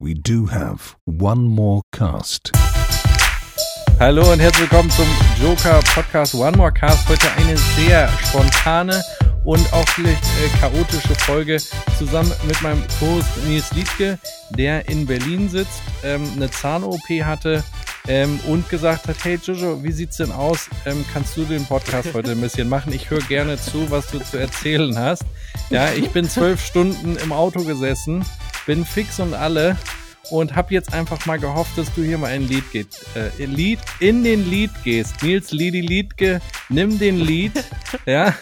we 0.00 0.14
do 0.14 0.46
have 0.46 0.96
one 1.04 1.42
more 1.42 1.82
cast. 1.92 2.52
Hallo 3.98 4.32
und 4.32 4.40
herzlich 4.40 4.70
willkommen 4.70 4.90
zum 4.90 5.06
Joker 5.38 5.78
Podcast 5.94 6.34
One 6.34 6.56
More 6.56 6.72
Cast. 6.72 7.06
Heute 7.06 7.30
eine 7.32 7.54
sehr 7.58 8.08
spontane 8.24 9.02
und 9.44 9.70
auch 9.74 9.86
vielleicht 9.88 10.24
äh, 10.24 10.58
chaotische 10.58 11.14
Folge 11.16 11.58
zusammen 11.98 12.32
mit 12.46 12.60
meinem 12.62 12.82
Co-Host 12.98 13.28
Nils 13.46 13.70
Liedke, 13.72 14.18
der 14.56 14.88
in 14.88 15.04
Berlin 15.04 15.50
sitzt, 15.50 15.82
ähm, 16.02 16.26
eine 16.34 16.50
Zahn-OP 16.50 17.06
hatte 17.22 17.62
ähm, 18.08 18.40
und 18.46 18.70
gesagt 18.70 19.06
hat, 19.06 19.16
hey 19.22 19.38
Jojo, 19.42 19.84
wie 19.84 19.92
sieht's 19.92 20.16
denn 20.16 20.32
aus? 20.32 20.70
Ähm, 20.86 21.04
kannst 21.12 21.36
du 21.36 21.44
den 21.44 21.66
Podcast 21.66 22.08
heute 22.14 22.30
ein 22.30 22.40
bisschen 22.40 22.70
machen? 22.70 22.94
Ich 22.94 23.10
höre 23.10 23.20
gerne 23.20 23.58
zu, 23.58 23.90
was 23.90 24.10
du 24.10 24.18
zu 24.20 24.38
erzählen 24.38 24.98
hast. 24.98 25.24
Ja, 25.68 25.90
ich 25.92 26.10
bin 26.10 26.26
zwölf 26.26 26.64
Stunden 26.64 27.16
im 27.16 27.32
Auto 27.32 27.64
gesessen, 27.64 28.24
bin 28.66 28.84
fix 28.84 29.20
und 29.20 29.34
alle 29.34 29.76
und 30.30 30.54
habe 30.54 30.72
jetzt 30.72 30.92
einfach 30.92 31.26
mal 31.26 31.38
gehofft, 31.38 31.76
dass 31.76 31.92
du 31.94 32.02
hier 32.02 32.18
mal 32.18 32.28
ein 32.28 32.46
Lied 32.46 32.70
geht, 32.70 32.88
äh, 33.14 33.44
Lied 33.44 33.80
in 33.98 34.22
den 34.22 34.48
Lied 34.48 34.70
gehst. 34.84 35.22
Nils 35.22 35.50
Lidi 35.50 35.80
Liedke, 35.80 36.40
nimm 36.68 36.98
den 36.98 37.18
Lied, 37.18 37.52
ja, 38.06 38.34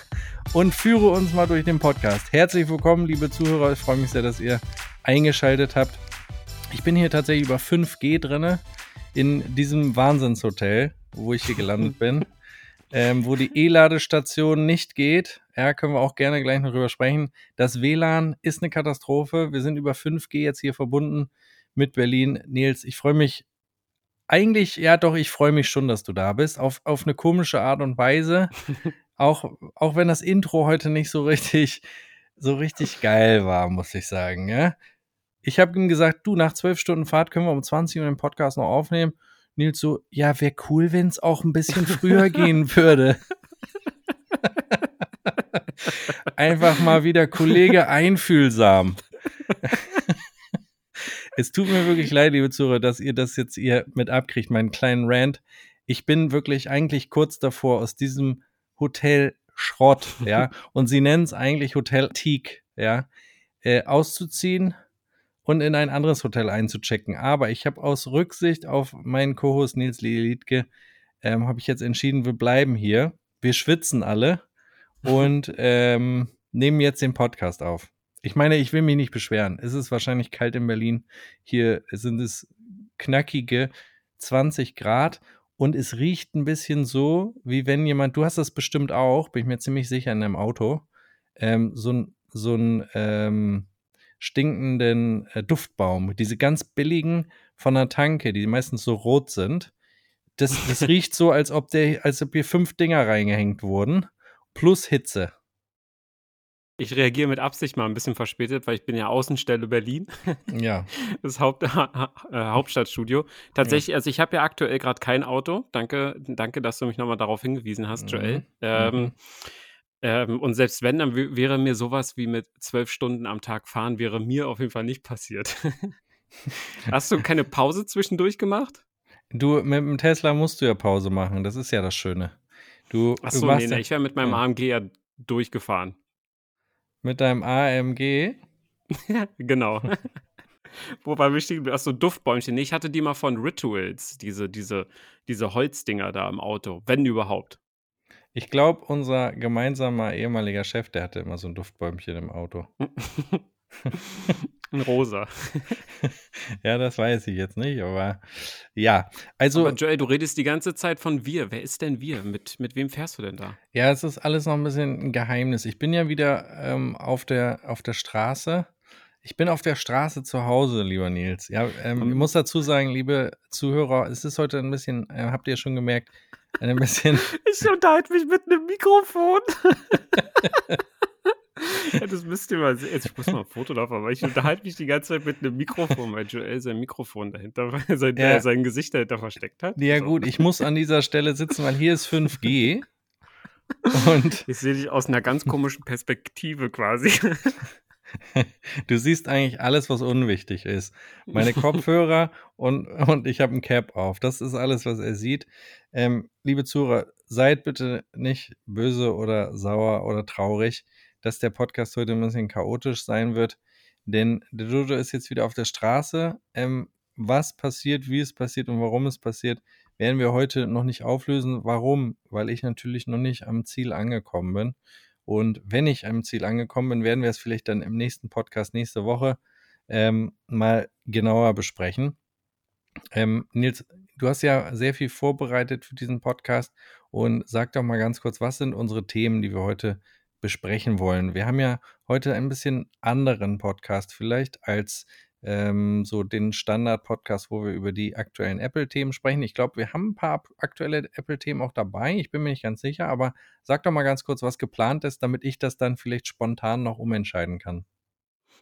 und 0.52 0.74
führe 0.74 1.08
uns 1.08 1.32
mal 1.32 1.46
durch 1.46 1.64
den 1.64 1.78
Podcast. 1.78 2.32
Herzlich 2.32 2.68
willkommen, 2.68 3.06
liebe 3.06 3.30
Zuhörer. 3.30 3.72
Ich 3.72 3.78
freue 3.78 3.96
mich 3.96 4.10
sehr, 4.10 4.22
dass 4.22 4.40
ihr 4.40 4.60
eingeschaltet 5.02 5.76
habt. 5.76 5.98
Ich 6.72 6.82
bin 6.82 6.96
hier 6.96 7.10
tatsächlich 7.10 7.46
über 7.46 7.56
5G 7.56 8.18
drinne 8.20 8.58
in 9.14 9.54
diesem 9.54 9.96
Wahnsinnshotel, 9.96 10.92
wo 11.12 11.32
ich 11.32 11.44
hier 11.44 11.54
gelandet 11.54 11.98
bin, 11.98 12.24
ähm, 12.92 13.24
wo 13.24 13.36
die 13.36 13.50
E-Ladestation 13.54 14.66
nicht 14.66 14.94
geht. 14.94 15.42
Ja, 15.56 15.74
können 15.74 15.94
wir 15.94 16.00
auch 16.00 16.14
gerne 16.14 16.42
gleich 16.42 16.60
noch 16.60 16.70
drüber 16.70 16.88
sprechen. 16.88 17.32
Das 17.56 17.80
WLAN 17.82 18.36
ist 18.42 18.62
eine 18.62 18.70
Katastrophe. 18.70 19.52
Wir 19.52 19.60
sind 19.60 19.76
über 19.76 19.92
5G 19.92 20.38
jetzt 20.38 20.60
hier 20.60 20.74
verbunden 20.74 21.30
mit 21.74 21.94
Berlin. 21.94 22.42
Nils, 22.46 22.84
ich 22.84 22.96
freue 22.96 23.14
mich 23.14 23.44
eigentlich, 24.26 24.76
ja 24.76 24.96
doch, 24.96 25.14
ich 25.16 25.30
freue 25.30 25.52
mich 25.52 25.68
schon, 25.68 25.88
dass 25.88 26.02
du 26.02 26.12
da 26.12 26.34
bist. 26.34 26.58
Auf, 26.58 26.80
auf 26.84 27.04
eine 27.04 27.14
komische 27.14 27.60
Art 27.60 27.80
und 27.80 27.96
Weise. 27.98 28.50
auch, 29.16 29.50
auch 29.74 29.96
wenn 29.96 30.08
das 30.08 30.20
Intro 30.20 30.66
heute 30.66 30.90
nicht 30.90 31.10
so 31.10 31.24
richtig, 31.24 31.82
so 32.36 32.56
richtig 32.56 33.00
geil 33.00 33.46
war, 33.46 33.68
muss 33.68 33.94
ich 33.94 34.06
sagen, 34.06 34.48
ja. 34.48 34.74
Ich 35.40 35.58
habe 35.58 35.78
ihm 35.78 35.88
gesagt, 35.88 36.26
du, 36.26 36.36
nach 36.36 36.52
zwölf 36.52 36.78
Stunden 36.78 37.06
Fahrt 37.06 37.30
können 37.30 37.46
wir 37.46 37.52
um 37.52 37.62
20 37.62 38.00
Uhr 38.00 38.06
den 38.06 38.16
Podcast 38.18 38.58
noch 38.58 38.66
aufnehmen. 38.66 39.14
Nils 39.58 39.78
so, 39.80 40.04
ja, 40.10 40.40
wäre 40.40 40.54
cool, 40.70 40.92
wenn 40.92 41.08
es 41.08 41.18
auch 41.18 41.44
ein 41.44 41.52
bisschen 41.52 41.86
früher 41.86 42.30
gehen 42.30 42.74
würde. 42.76 43.18
Einfach 46.36 46.78
mal 46.80 47.04
wieder 47.04 47.26
Kollege 47.26 47.88
einfühlsam. 47.88 48.96
es 51.36 51.52
tut 51.52 51.68
mir 51.68 51.86
wirklich 51.86 52.10
leid, 52.10 52.32
liebe 52.32 52.50
Zuhörer, 52.50 52.80
dass 52.80 53.00
ihr 53.00 53.12
das 53.12 53.36
jetzt 53.36 53.56
hier 53.56 53.84
mit 53.94 54.10
abkriegt, 54.10 54.50
meinen 54.50 54.70
kleinen 54.70 55.06
Rant. 55.06 55.42
Ich 55.86 56.06
bin 56.06 56.32
wirklich 56.32 56.70
eigentlich 56.70 57.10
kurz 57.10 57.38
davor, 57.38 57.80
aus 57.80 57.96
diesem 57.96 58.42
Hotel 58.78 59.34
Schrott, 59.54 60.06
ja, 60.24 60.50
und 60.72 60.86
sie 60.86 61.00
nennen 61.00 61.24
es 61.24 61.32
eigentlich 61.32 61.74
Hotel 61.74 62.10
Teak, 62.10 62.62
ja, 62.76 63.08
äh, 63.62 63.82
auszuziehen 63.82 64.74
und 65.48 65.62
in 65.62 65.74
ein 65.74 65.88
anderes 65.88 66.24
Hotel 66.24 66.50
einzuchecken. 66.50 67.16
Aber 67.16 67.48
ich 67.48 67.64
habe 67.64 67.82
aus 67.82 68.06
Rücksicht 68.06 68.66
auf 68.66 68.92
meinen 68.92 69.34
Co-Host 69.34 69.78
Nils 69.78 70.02
Liedke, 70.02 70.66
ähm, 71.22 71.48
habe 71.48 71.58
ich 71.58 71.66
jetzt 71.66 71.80
entschieden, 71.80 72.26
wir 72.26 72.34
bleiben 72.34 72.74
hier. 72.74 73.14
Wir 73.40 73.54
schwitzen 73.54 74.02
alle 74.02 74.42
und 75.02 75.50
ähm, 75.56 76.28
nehmen 76.52 76.82
jetzt 76.82 77.00
den 77.00 77.14
Podcast 77.14 77.62
auf. 77.62 77.90
Ich 78.20 78.36
meine, 78.36 78.58
ich 78.58 78.74
will 78.74 78.82
mich 78.82 78.96
nicht 78.96 79.10
beschweren. 79.10 79.58
Es 79.58 79.72
ist 79.72 79.90
wahrscheinlich 79.90 80.30
kalt 80.30 80.54
in 80.54 80.66
Berlin. 80.66 81.06
Hier 81.44 81.82
sind 81.92 82.20
es 82.20 82.46
knackige 82.98 83.70
20 84.18 84.74
Grad 84.76 85.22
und 85.56 85.74
es 85.74 85.96
riecht 85.96 86.34
ein 86.34 86.44
bisschen 86.44 86.84
so, 86.84 87.34
wie 87.42 87.64
wenn 87.64 87.86
jemand, 87.86 88.18
du 88.18 88.24
hast 88.26 88.36
das 88.36 88.50
bestimmt 88.50 88.92
auch, 88.92 89.30
bin 89.30 89.40
ich 89.40 89.48
mir 89.48 89.58
ziemlich 89.58 89.88
sicher 89.88 90.12
in 90.12 90.20
deinem 90.20 90.36
Auto, 90.36 90.82
ähm, 91.36 91.72
so 91.74 91.90
ein, 91.94 92.14
so 92.28 92.54
ein 92.54 92.86
ähm, 92.92 93.66
stinkenden 94.18 95.26
äh, 95.32 95.42
Duftbaum. 95.42 96.14
Diese 96.16 96.36
ganz 96.36 96.64
billigen 96.64 97.30
von 97.56 97.74
der 97.74 97.88
Tanke, 97.88 98.32
die 98.32 98.46
meistens 98.46 98.84
so 98.84 98.94
rot 98.94 99.30
sind. 99.30 99.72
Das, 100.36 100.66
das 100.68 100.82
riecht 100.88 101.14
so, 101.14 101.30
als 101.30 101.50
ob, 101.50 101.68
der, 101.68 102.04
als 102.04 102.22
ob 102.22 102.32
hier 102.32 102.44
fünf 102.44 102.74
Dinger 102.74 103.06
reingehängt 103.06 103.62
wurden. 103.62 104.06
Plus 104.54 104.86
Hitze. 104.86 105.32
Ich 106.80 106.94
reagiere 106.94 107.28
mit 107.28 107.40
Absicht 107.40 107.76
mal 107.76 107.86
ein 107.86 107.94
bisschen 107.94 108.14
verspätet, 108.14 108.68
weil 108.68 108.76
ich 108.76 108.84
bin 108.84 108.94
ja 108.94 109.08
Außenstelle 109.08 109.66
Berlin. 109.66 110.06
Ja. 110.52 110.86
Das 111.22 111.40
Haupt, 111.40 111.64
äh, 111.64 111.68
Hauptstadtstudio. 112.32 113.26
Tatsächlich, 113.52 113.88
ja. 113.88 113.96
also 113.96 114.08
ich 114.08 114.20
habe 114.20 114.36
ja 114.36 114.44
aktuell 114.44 114.78
gerade 114.78 115.00
kein 115.00 115.24
Auto. 115.24 115.64
Danke, 115.72 116.14
danke, 116.18 116.62
dass 116.62 116.78
du 116.78 116.86
mich 116.86 116.96
nochmal 116.96 117.16
darauf 117.16 117.42
hingewiesen 117.42 117.88
hast, 117.88 118.04
mhm. 118.04 118.08
Joel. 118.08 118.46
Ähm, 118.62 118.94
mhm. 118.94 119.12
Ähm, 120.00 120.40
und 120.40 120.54
selbst 120.54 120.82
wenn, 120.82 120.98
dann 120.98 121.14
wäre 121.14 121.58
mir 121.58 121.74
sowas 121.74 122.16
wie 122.16 122.26
mit 122.26 122.46
zwölf 122.60 122.90
Stunden 122.90 123.26
am 123.26 123.40
Tag 123.40 123.68
fahren, 123.68 123.98
wäre 123.98 124.20
mir 124.20 124.48
auf 124.48 124.60
jeden 124.60 124.70
Fall 124.70 124.84
nicht 124.84 125.02
passiert. 125.02 125.56
Hast 126.90 127.10
du 127.10 127.20
keine 127.22 127.44
Pause 127.44 127.86
zwischendurch 127.86 128.38
gemacht? 128.38 128.84
Du, 129.30 129.62
mit 129.62 129.78
dem 129.78 129.98
Tesla 129.98 130.34
musst 130.34 130.60
du 130.60 130.66
ja 130.66 130.74
Pause 130.74 131.10
machen. 131.10 131.44
Das 131.44 131.56
ist 131.56 131.70
ja 131.70 131.82
das 131.82 131.94
Schöne. 131.94 132.32
Du, 132.90 133.14
Achso, 133.22 133.54
nee, 133.54 133.66
nee, 133.66 133.80
ich 133.80 133.90
wäre 133.90 134.00
mit 134.00 134.16
meinem 134.16 134.30
ja. 134.30 134.44
AMG 134.44 134.60
ja 134.60 134.80
durchgefahren. 135.18 135.96
Mit 137.02 137.20
deinem 137.20 137.42
AMG? 137.42 138.36
genau. 139.38 139.82
Wobei 141.04 141.32
wichtig, 141.34 141.66
achso, 141.68 141.92
Duftbäumchen. 141.92 142.54
Nee, 142.54 142.62
ich 142.62 142.72
hatte 142.72 142.88
die 142.88 143.02
mal 143.02 143.14
von 143.14 143.36
Rituals, 143.36 144.16
diese, 144.16 144.48
diese, 144.48 144.86
diese 145.26 145.52
Holzdinger 145.52 146.12
da 146.12 146.28
im 146.28 146.40
Auto, 146.40 146.82
wenn 146.86 147.04
überhaupt. 147.04 147.60
Ich 148.32 148.50
glaube, 148.50 148.84
unser 148.86 149.32
gemeinsamer 149.32 150.14
ehemaliger 150.14 150.64
Chef, 150.64 150.90
der 150.90 151.02
hatte 151.04 151.20
immer 151.20 151.38
so 151.38 151.48
ein 151.48 151.54
Duftbäumchen 151.54 152.16
im 152.16 152.30
Auto. 152.30 152.66
ein 154.70 154.80
rosa. 154.82 155.26
ja, 156.62 156.78
das 156.78 156.98
weiß 156.98 157.26
ich 157.28 157.36
jetzt 157.36 157.56
nicht, 157.56 157.80
aber 157.80 158.20
ja. 158.74 159.08
Also, 159.38 159.66
aber 159.66 159.74
Joel, 159.74 159.96
du 159.96 160.04
redest 160.04 160.36
die 160.36 160.44
ganze 160.44 160.74
Zeit 160.74 161.00
von 161.00 161.24
wir. 161.24 161.50
Wer 161.50 161.62
ist 161.62 161.82
denn 161.82 162.00
wir? 162.00 162.22
Mit, 162.22 162.60
mit 162.60 162.76
wem 162.76 162.90
fährst 162.90 163.18
du 163.18 163.22
denn 163.22 163.36
da? 163.36 163.56
Ja, 163.72 163.90
es 163.90 164.04
ist 164.04 164.18
alles 164.18 164.46
noch 164.46 164.54
ein 164.54 164.64
bisschen 164.64 165.00
ein 165.00 165.12
Geheimnis. 165.12 165.64
Ich 165.64 165.78
bin 165.78 165.92
ja 165.92 166.08
wieder 166.08 166.46
ähm, 166.60 166.96
auf, 166.96 167.24
der, 167.24 167.60
auf 167.64 167.82
der 167.82 167.94
Straße. 167.94 168.66
Ich 169.22 169.36
bin 169.36 169.48
auf 169.48 169.62
der 169.62 169.74
Straße 169.74 170.22
zu 170.22 170.44
Hause, 170.44 170.82
lieber 170.82 171.10
Nils. 171.10 171.48
Ja, 171.48 171.68
ähm, 171.82 172.08
ich 172.08 172.14
muss 172.14 172.32
dazu 172.32 172.60
sagen, 172.60 172.90
liebe 172.90 173.32
Zuhörer, 173.50 174.08
es 174.08 174.24
ist 174.24 174.38
heute 174.38 174.58
ein 174.58 174.70
bisschen, 174.70 175.08
äh, 175.10 175.24
habt 175.30 175.48
ihr 175.48 175.56
schon 175.56 175.74
gemerkt, 175.74 176.10
ein 176.60 176.76
bisschen. 176.76 177.18
ich 177.50 177.70
unterhalte 177.70 178.12
mich 178.12 178.26
mit 178.26 178.42
einem 178.46 178.66
Mikrofon. 178.66 179.40
ja, 181.92 182.06
das 182.06 182.24
müsst 182.24 182.50
ihr 182.50 182.58
mal 182.58 182.76
sehen. 182.76 182.90
Jetzt, 182.92 183.06
ich 183.06 183.16
muss 183.16 183.26
mal 183.26 183.40
ein 183.40 183.46
Foto 183.46 183.74
davon, 183.74 183.98
aber 183.98 184.10
ich 184.10 184.22
unterhalte 184.22 184.64
mich 184.64 184.76
die 184.76 184.86
ganze 184.86 185.14
Zeit 185.14 185.24
mit 185.24 185.38
einem 185.40 185.56
Mikrofon, 185.56 186.12
weil 186.12 186.26
Joel 186.26 186.60
sein 186.60 186.78
Mikrofon 186.78 187.32
dahinter, 187.32 187.72
sein, 187.96 188.16
ja. 188.16 188.40
sein 188.40 188.62
Gesicht 188.62 188.94
dahinter 188.94 189.18
versteckt 189.18 189.62
hat. 189.62 189.80
Ja, 189.80 189.98
so. 189.98 190.04
gut, 190.04 190.26
ich 190.26 190.38
muss 190.38 190.60
an 190.60 190.74
dieser 190.74 191.02
Stelle 191.02 191.34
sitzen, 191.36 191.64
weil 191.64 191.74
hier 191.74 191.92
ist 191.92 192.06
5G. 192.06 192.82
Und 194.06 194.44
ich 194.46 194.56
sehe 194.56 194.72
dich 194.72 194.88
aus 194.88 195.08
einer 195.08 195.20
ganz 195.20 195.44
komischen 195.44 195.84
Perspektive 195.84 196.70
quasi. 196.70 197.10
Du 198.86 198.98
siehst 198.98 199.28
eigentlich 199.28 199.60
alles, 199.60 199.90
was 199.90 200.02
unwichtig 200.02 200.64
ist. 200.64 200.94
Meine 201.26 201.52
Kopfhörer 201.52 202.30
und, 202.56 202.86
und 202.86 203.26
ich 203.26 203.40
habe 203.40 203.54
ein 203.54 203.60
Cap 203.60 203.96
auf. 203.96 204.20
Das 204.20 204.40
ist 204.40 204.54
alles, 204.54 204.86
was 204.86 204.98
er 204.98 205.14
sieht. 205.14 205.46
Ähm, 205.92 206.28
liebe 206.42 206.64
Zuhörer, 206.64 207.06
seid 207.26 207.64
bitte 207.64 208.04
nicht 208.14 208.56
böse 208.66 209.14
oder 209.14 209.56
sauer 209.56 210.06
oder 210.06 210.24
traurig, 210.24 210.84
dass 211.20 211.38
der 211.38 211.50
Podcast 211.50 211.96
heute 211.96 212.12
ein 212.12 212.20
bisschen 212.20 212.48
chaotisch 212.48 213.04
sein 213.04 213.34
wird. 213.34 213.58
Denn 214.04 214.44
der 214.50 214.68
Jojo 214.68 214.94
ist 214.94 215.12
jetzt 215.12 215.28
wieder 215.30 215.44
auf 215.44 215.54
der 215.54 215.66
Straße. 215.66 216.40
Ähm, 216.54 216.88
was 217.16 217.54
passiert, 217.54 218.08
wie 218.08 218.20
es 218.20 218.32
passiert 218.32 218.68
und 218.68 218.80
warum 218.80 219.06
es 219.06 219.18
passiert, 219.18 219.60
werden 219.98 220.18
wir 220.18 220.32
heute 220.32 220.66
noch 220.66 220.84
nicht 220.84 221.02
auflösen. 221.02 221.64
Warum? 221.64 222.16
Weil 222.30 222.48
ich 222.48 222.62
natürlich 222.62 223.06
noch 223.06 223.18
nicht 223.18 223.46
am 223.46 223.64
Ziel 223.64 223.92
angekommen 223.92 224.54
bin. 224.54 224.74
Und 225.28 225.60
wenn 225.62 225.86
ich 225.86 226.06
am 226.06 226.24
Ziel 226.24 226.42
angekommen 226.42 226.88
bin, 226.88 227.04
werden 227.04 227.20
wir 227.22 227.28
es 227.28 227.36
vielleicht 227.36 227.68
dann 227.68 227.82
im 227.82 227.98
nächsten 227.98 228.30
Podcast 228.30 228.72
nächste 228.72 229.04
Woche 229.04 229.36
ähm, 229.86 230.32
mal 230.46 230.88
genauer 231.04 231.54
besprechen. 231.54 232.16
Ähm, 233.12 233.46
Nils, 233.52 233.84
du 234.16 234.26
hast 234.26 234.40
ja 234.40 234.74
sehr 234.74 234.94
viel 234.94 235.10
vorbereitet 235.10 235.84
für 235.84 235.94
diesen 235.94 236.22
Podcast 236.22 236.72
und 237.10 237.46
sag 237.46 237.74
doch 237.74 237.82
mal 237.82 237.98
ganz 237.98 238.22
kurz, 238.22 238.40
was 238.40 238.56
sind 238.56 238.72
unsere 238.72 239.06
Themen, 239.06 239.42
die 239.42 239.52
wir 239.52 239.60
heute 239.60 240.00
besprechen 240.40 240.98
wollen? 240.98 241.34
Wir 241.34 241.44
haben 241.44 241.60
ja 241.60 241.78
heute 242.08 242.32
ein 242.32 242.48
bisschen 242.48 242.90
anderen 243.02 243.58
Podcast 243.58 244.14
vielleicht 244.14 244.66
als 244.66 245.04
ähm, 245.42 246.04
so 246.04 246.22
den 246.22 246.52
Standard-Podcast, 246.52 247.50
wo 247.50 247.64
wir 247.64 247.72
über 247.72 247.92
die 247.92 248.16
aktuellen 248.16 248.58
Apple-Themen 248.58 249.12
sprechen. 249.12 249.42
Ich 249.42 249.54
glaube, 249.54 249.76
wir 249.76 249.92
haben 249.92 250.10
ein 250.10 250.14
paar 250.14 250.42
aktuelle 250.58 251.08
Apple-Themen 251.12 251.62
auch 251.62 251.72
dabei. 251.72 252.16
Ich 252.16 252.30
bin 252.30 252.42
mir 252.42 252.50
nicht 252.50 252.62
ganz 252.62 252.80
sicher, 252.80 253.08
aber 253.08 253.34
sag 253.62 253.82
doch 253.84 253.92
mal 253.92 254.02
ganz 254.02 254.24
kurz, 254.24 254.42
was 254.42 254.58
geplant 254.58 255.04
ist, 255.04 255.22
damit 255.22 255.44
ich 255.44 255.58
das 255.58 255.76
dann 255.76 255.96
vielleicht 255.96 256.26
spontan 256.26 256.82
noch 256.82 256.98
umentscheiden 256.98 257.58
kann. 257.58 257.84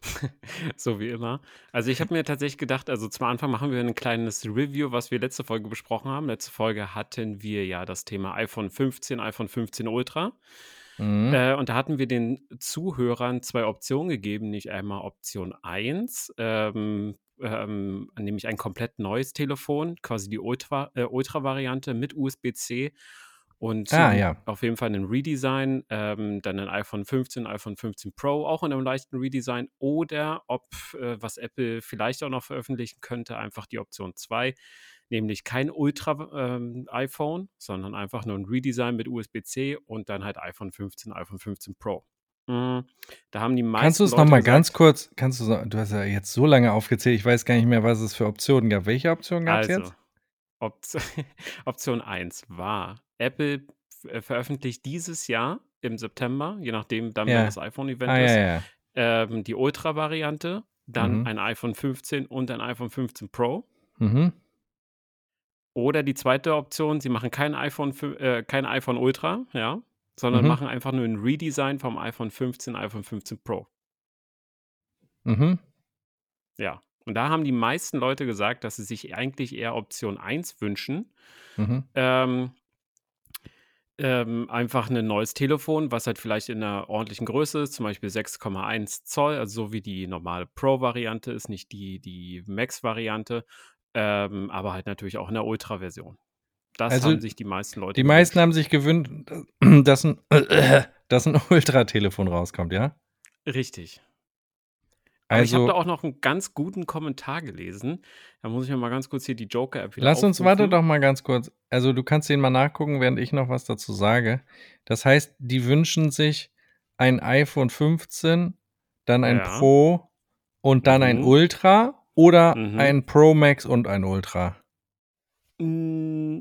so 0.75 0.99
wie 0.99 1.09
immer. 1.09 1.41
Also 1.71 1.91
ich 1.91 2.01
habe 2.01 2.13
mir 2.13 2.23
tatsächlich 2.23 2.57
gedacht, 2.57 2.89
also 2.89 3.07
zum 3.07 3.25
Anfang 3.25 3.51
machen 3.51 3.71
wir 3.71 3.79
ein 3.79 3.95
kleines 3.95 4.45
Review, 4.45 4.91
was 4.91 5.11
wir 5.11 5.19
letzte 5.19 5.43
Folge 5.43 5.69
besprochen 5.69 6.11
haben. 6.11 6.27
Letzte 6.27 6.51
Folge 6.51 6.95
hatten 6.95 7.41
wir 7.41 7.65
ja 7.65 7.85
das 7.85 8.05
Thema 8.05 8.35
iPhone 8.35 8.69
15, 8.69 9.19
iPhone 9.19 9.47
15 9.47 9.87
Ultra. 9.87 10.33
Mhm. 10.97 11.33
Äh, 11.33 11.53
und 11.55 11.69
da 11.69 11.75
hatten 11.75 11.99
wir 11.99 12.07
den 12.07 12.47
Zuhörern 12.59 13.41
zwei 13.41 13.65
Optionen 13.65 14.09
gegeben, 14.09 14.49
nicht 14.49 14.71
einmal 14.71 15.01
Option 15.01 15.53
1, 15.61 16.33
ähm, 16.37 17.15
ähm, 17.41 18.09
nämlich 18.17 18.47
ein 18.47 18.57
komplett 18.57 18.97
neues 18.99 19.33
Telefon, 19.33 19.95
quasi 20.01 20.29
die 20.29 20.39
Ultra, 20.39 20.91
äh, 20.95 21.03
Ultra-Variante 21.03 21.93
mit 21.93 22.15
USB-C 22.15 22.93
und 23.59 23.89
Ah, 23.91 24.13
ja. 24.13 24.35
auf 24.45 24.61
jeden 24.63 24.77
Fall 24.77 24.93
ein 24.95 25.05
Redesign, 25.05 25.83
ähm, 25.89 26.41
dann 26.41 26.59
ein 26.59 26.69
iPhone 26.69 27.05
15, 27.05 27.45
iPhone 27.47 27.75
15 27.75 28.13
Pro, 28.13 28.45
auch 28.47 28.63
in 28.63 28.71
einem 28.71 28.83
leichten 28.83 29.17
Redesign 29.17 29.69
oder 29.79 30.43
ob, 30.47 30.63
äh, 30.93 31.21
was 31.21 31.37
Apple 31.37 31.81
vielleicht 31.81 32.23
auch 32.23 32.29
noch 32.29 32.43
veröffentlichen 32.43 32.99
könnte, 33.01 33.37
einfach 33.37 33.65
die 33.65 33.79
Option 33.79 34.15
2, 34.15 34.55
nämlich 35.09 35.43
kein 35.43 35.69
Ultra-iPhone, 35.71 37.49
sondern 37.57 37.95
einfach 37.95 38.25
nur 38.25 38.37
ein 38.37 38.45
Redesign 38.45 38.95
mit 38.95 39.07
USB-C 39.07 39.77
und 39.85 40.09
dann 40.09 40.23
halt 40.23 40.37
iPhone 40.37 40.71
15, 40.71 41.13
iPhone 41.13 41.39
15 41.39 41.75
Pro. 41.75 42.05
Mm, 42.47 42.79
Da 43.31 43.39
haben 43.41 43.55
die 43.55 43.63
meisten 43.63 43.83
Kannst 43.85 43.99
du 43.99 44.03
es 44.05 44.11
nochmal 44.15 44.41
ganz 44.41 44.71
kurz, 44.73 45.11
kannst 45.15 45.41
du, 45.41 45.45
du 45.65 45.77
hast 45.77 45.91
ja 45.91 46.03
jetzt 46.03 46.31
so 46.31 46.45
lange 46.45 46.71
aufgezählt, 46.71 47.15
ich 47.15 47.25
weiß 47.25 47.45
gar 47.45 47.55
nicht 47.55 47.65
mehr, 47.65 47.83
was 47.83 47.99
es 47.99 48.15
für 48.15 48.25
Optionen 48.25 48.69
gab. 48.69 48.85
Welche 48.85 49.11
Option 49.11 49.45
gab 49.45 49.61
es 49.63 49.69
Also, 49.69 49.81
jetzt? 49.81 49.93
Option, 50.59 51.01
Option 51.65 52.01
1 52.01 52.45
war, 52.47 53.01
Apple 53.17 53.67
äh, 54.07 54.21
veröffentlicht 54.21 54.85
dieses 54.85 55.27
Jahr 55.27 55.59
im 55.81 55.97
September, 55.97 56.57
je 56.61 56.71
nachdem 56.71 57.13
dann, 57.13 57.27
Ja. 57.27 57.45
das 57.45 57.57
iPhone-Event 57.57 58.09
Ah, 58.09 58.17
ist, 58.25 58.35
ja, 58.35 58.41
ja. 58.55 58.63
ähm, 58.95 59.43
die 59.43 59.53
Ultra-Variante, 59.53 60.63
dann 60.87 61.19
Mhm. 61.19 61.27
ein 61.27 61.37
iPhone 61.39 61.75
15 61.75 62.25
und 62.25 62.49
ein 62.49 62.61
iPhone 62.61 62.89
15 62.89 63.29
Pro. 63.29 63.67
Mhm. 63.99 64.31
Oder 65.77 66.01
die 66.01 66.15
zweite 66.15 66.55
Option, 66.55 67.01
sie 67.01 67.09
machen 67.09 67.29
kein 67.29 67.53
iPhone, 67.53 67.93
äh, 68.17 68.41
kein 68.41 68.65
iPhone 68.65 68.97
Ultra, 68.97 69.45
ja, 69.53 69.79
sondern 70.15 70.41
Mhm. 70.41 70.47
machen 70.47 70.67
einfach 70.67 70.91
nur 70.91 71.05
ein 71.05 71.17
Redesign 71.17 71.77
vom 71.77 71.99
iPhone 71.99 72.31
15, 72.31 72.75
iPhone 72.75 73.03
15 73.03 73.37
Pro. 73.43 73.67
Mhm. 75.23 75.59
Ja. 76.57 76.81
Und 77.05 77.13
da 77.13 77.29
haben 77.29 77.43
die 77.43 77.51
meisten 77.51 77.99
Leute 77.99 78.25
gesagt, 78.25 78.63
dass 78.63 78.77
sie 78.77 78.83
sich 78.85 79.13
eigentlich 79.13 79.55
eher 79.55 79.75
Option 79.75 80.17
1 80.17 80.59
wünschen. 80.61 81.13
Mhm. 81.57 81.83
Ähm, 81.93 82.51
ähm, 83.99 84.49
einfach 84.49 84.89
ein 84.89 85.05
neues 85.05 85.35
Telefon, 85.35 85.91
was 85.91 86.07
halt 86.07 86.17
vielleicht 86.17 86.49
in 86.49 86.63
einer 86.63 86.89
ordentlichen 86.89 87.25
Größe 87.27 87.61
ist, 87.61 87.73
zum 87.73 87.83
Beispiel 87.83 88.09
6,1 88.09 89.03
Zoll, 89.05 89.35
also 89.35 89.65
so 89.67 89.73
wie 89.73 89.81
die 89.81 90.07
normale 90.07 90.47
Pro-Variante 90.47 91.31
ist, 91.31 91.49
nicht 91.49 91.71
die, 91.71 91.99
die 91.99 92.43
Max-Variante, 92.47 93.45
ähm, 93.93 94.49
aber 94.51 94.73
halt 94.73 94.85
natürlich 94.85 95.17
auch 95.17 95.27
in 95.29 95.33
der 95.35 95.45
Ultra-Version. 95.45 96.17
Das 96.77 96.93
Also, 96.93 97.09
haben 97.09 97.19
sich 97.21 97.35
die 97.35 97.43
meisten 97.45 97.79
Leute 97.79 97.93
Die 97.93 98.03
meisten 98.03 98.33
gewünscht. 98.35 98.41
haben 98.43 98.53
sich 98.53 98.69
gewünscht, 98.69 99.11
dass 99.87 100.03
ein, 100.03 100.19
dass 101.07 101.25
ein 101.27 101.39
Ultra-Telefon 101.49 102.27
rauskommt, 102.27 102.71
ja? 102.73 102.95
Richtig. 103.47 104.01
Aber 105.29 105.43
ich 105.43 105.53
habe 105.53 105.65
da 105.65 105.73
Also, 105.73 105.81
auch 105.81 105.85
noch 105.85 106.03
einen 106.03 106.21
ganz 106.21 106.53
guten 106.53 106.85
Kommentar 106.85 107.41
gelesen. 107.41 108.01
Da 108.41 108.49
muss 108.49 108.65
ich 108.65 108.69
mir 108.71 108.77
mal 108.77 108.89
ganz 108.89 109.09
kurz 109.09 109.25
hier 109.25 109.35
die 109.35 109.45
Joker-App 109.45 109.95
wieder 109.97 110.05
lass 110.05 110.23
uns, 110.23 110.41
warte 110.43 110.69
doch 110.69 110.81
mal 110.81 110.99
ganz 110.99 111.23
kurz. 111.23 111.51
Also, 111.69 111.91
du 111.93 112.03
kannst 112.03 112.29
den 112.29 112.39
mal 112.39 112.49
nachgucken, 112.49 113.01
während 113.01 113.19
ich 113.19 113.33
noch 113.33 113.49
was 113.49 113.65
dazu 113.65 113.91
sage. 113.93 114.41
Das 114.85 115.03
heißt, 115.03 115.35
die 115.39 115.65
wünschen 115.65 116.11
sich 116.11 116.51
ein 116.97 117.19
iPhone 117.19 117.69
15, 117.69 118.57
dann 119.05 119.23
ein 119.25 119.37
Ja. 119.37 119.59
Pro 119.59 120.09
und 120.61 120.87
dann 120.87 121.03
ein 121.03 121.19
Mhm. 121.19 121.27
Ultra 121.27 122.06
oder 122.17 122.55
Mhm. 122.57 122.79
ein 122.79 123.05
Pro 123.05 123.33
Max 123.35 123.65
und 123.65 123.87
ein 123.87 124.03
Ultra. 124.03 124.57
Mm, 125.59 126.39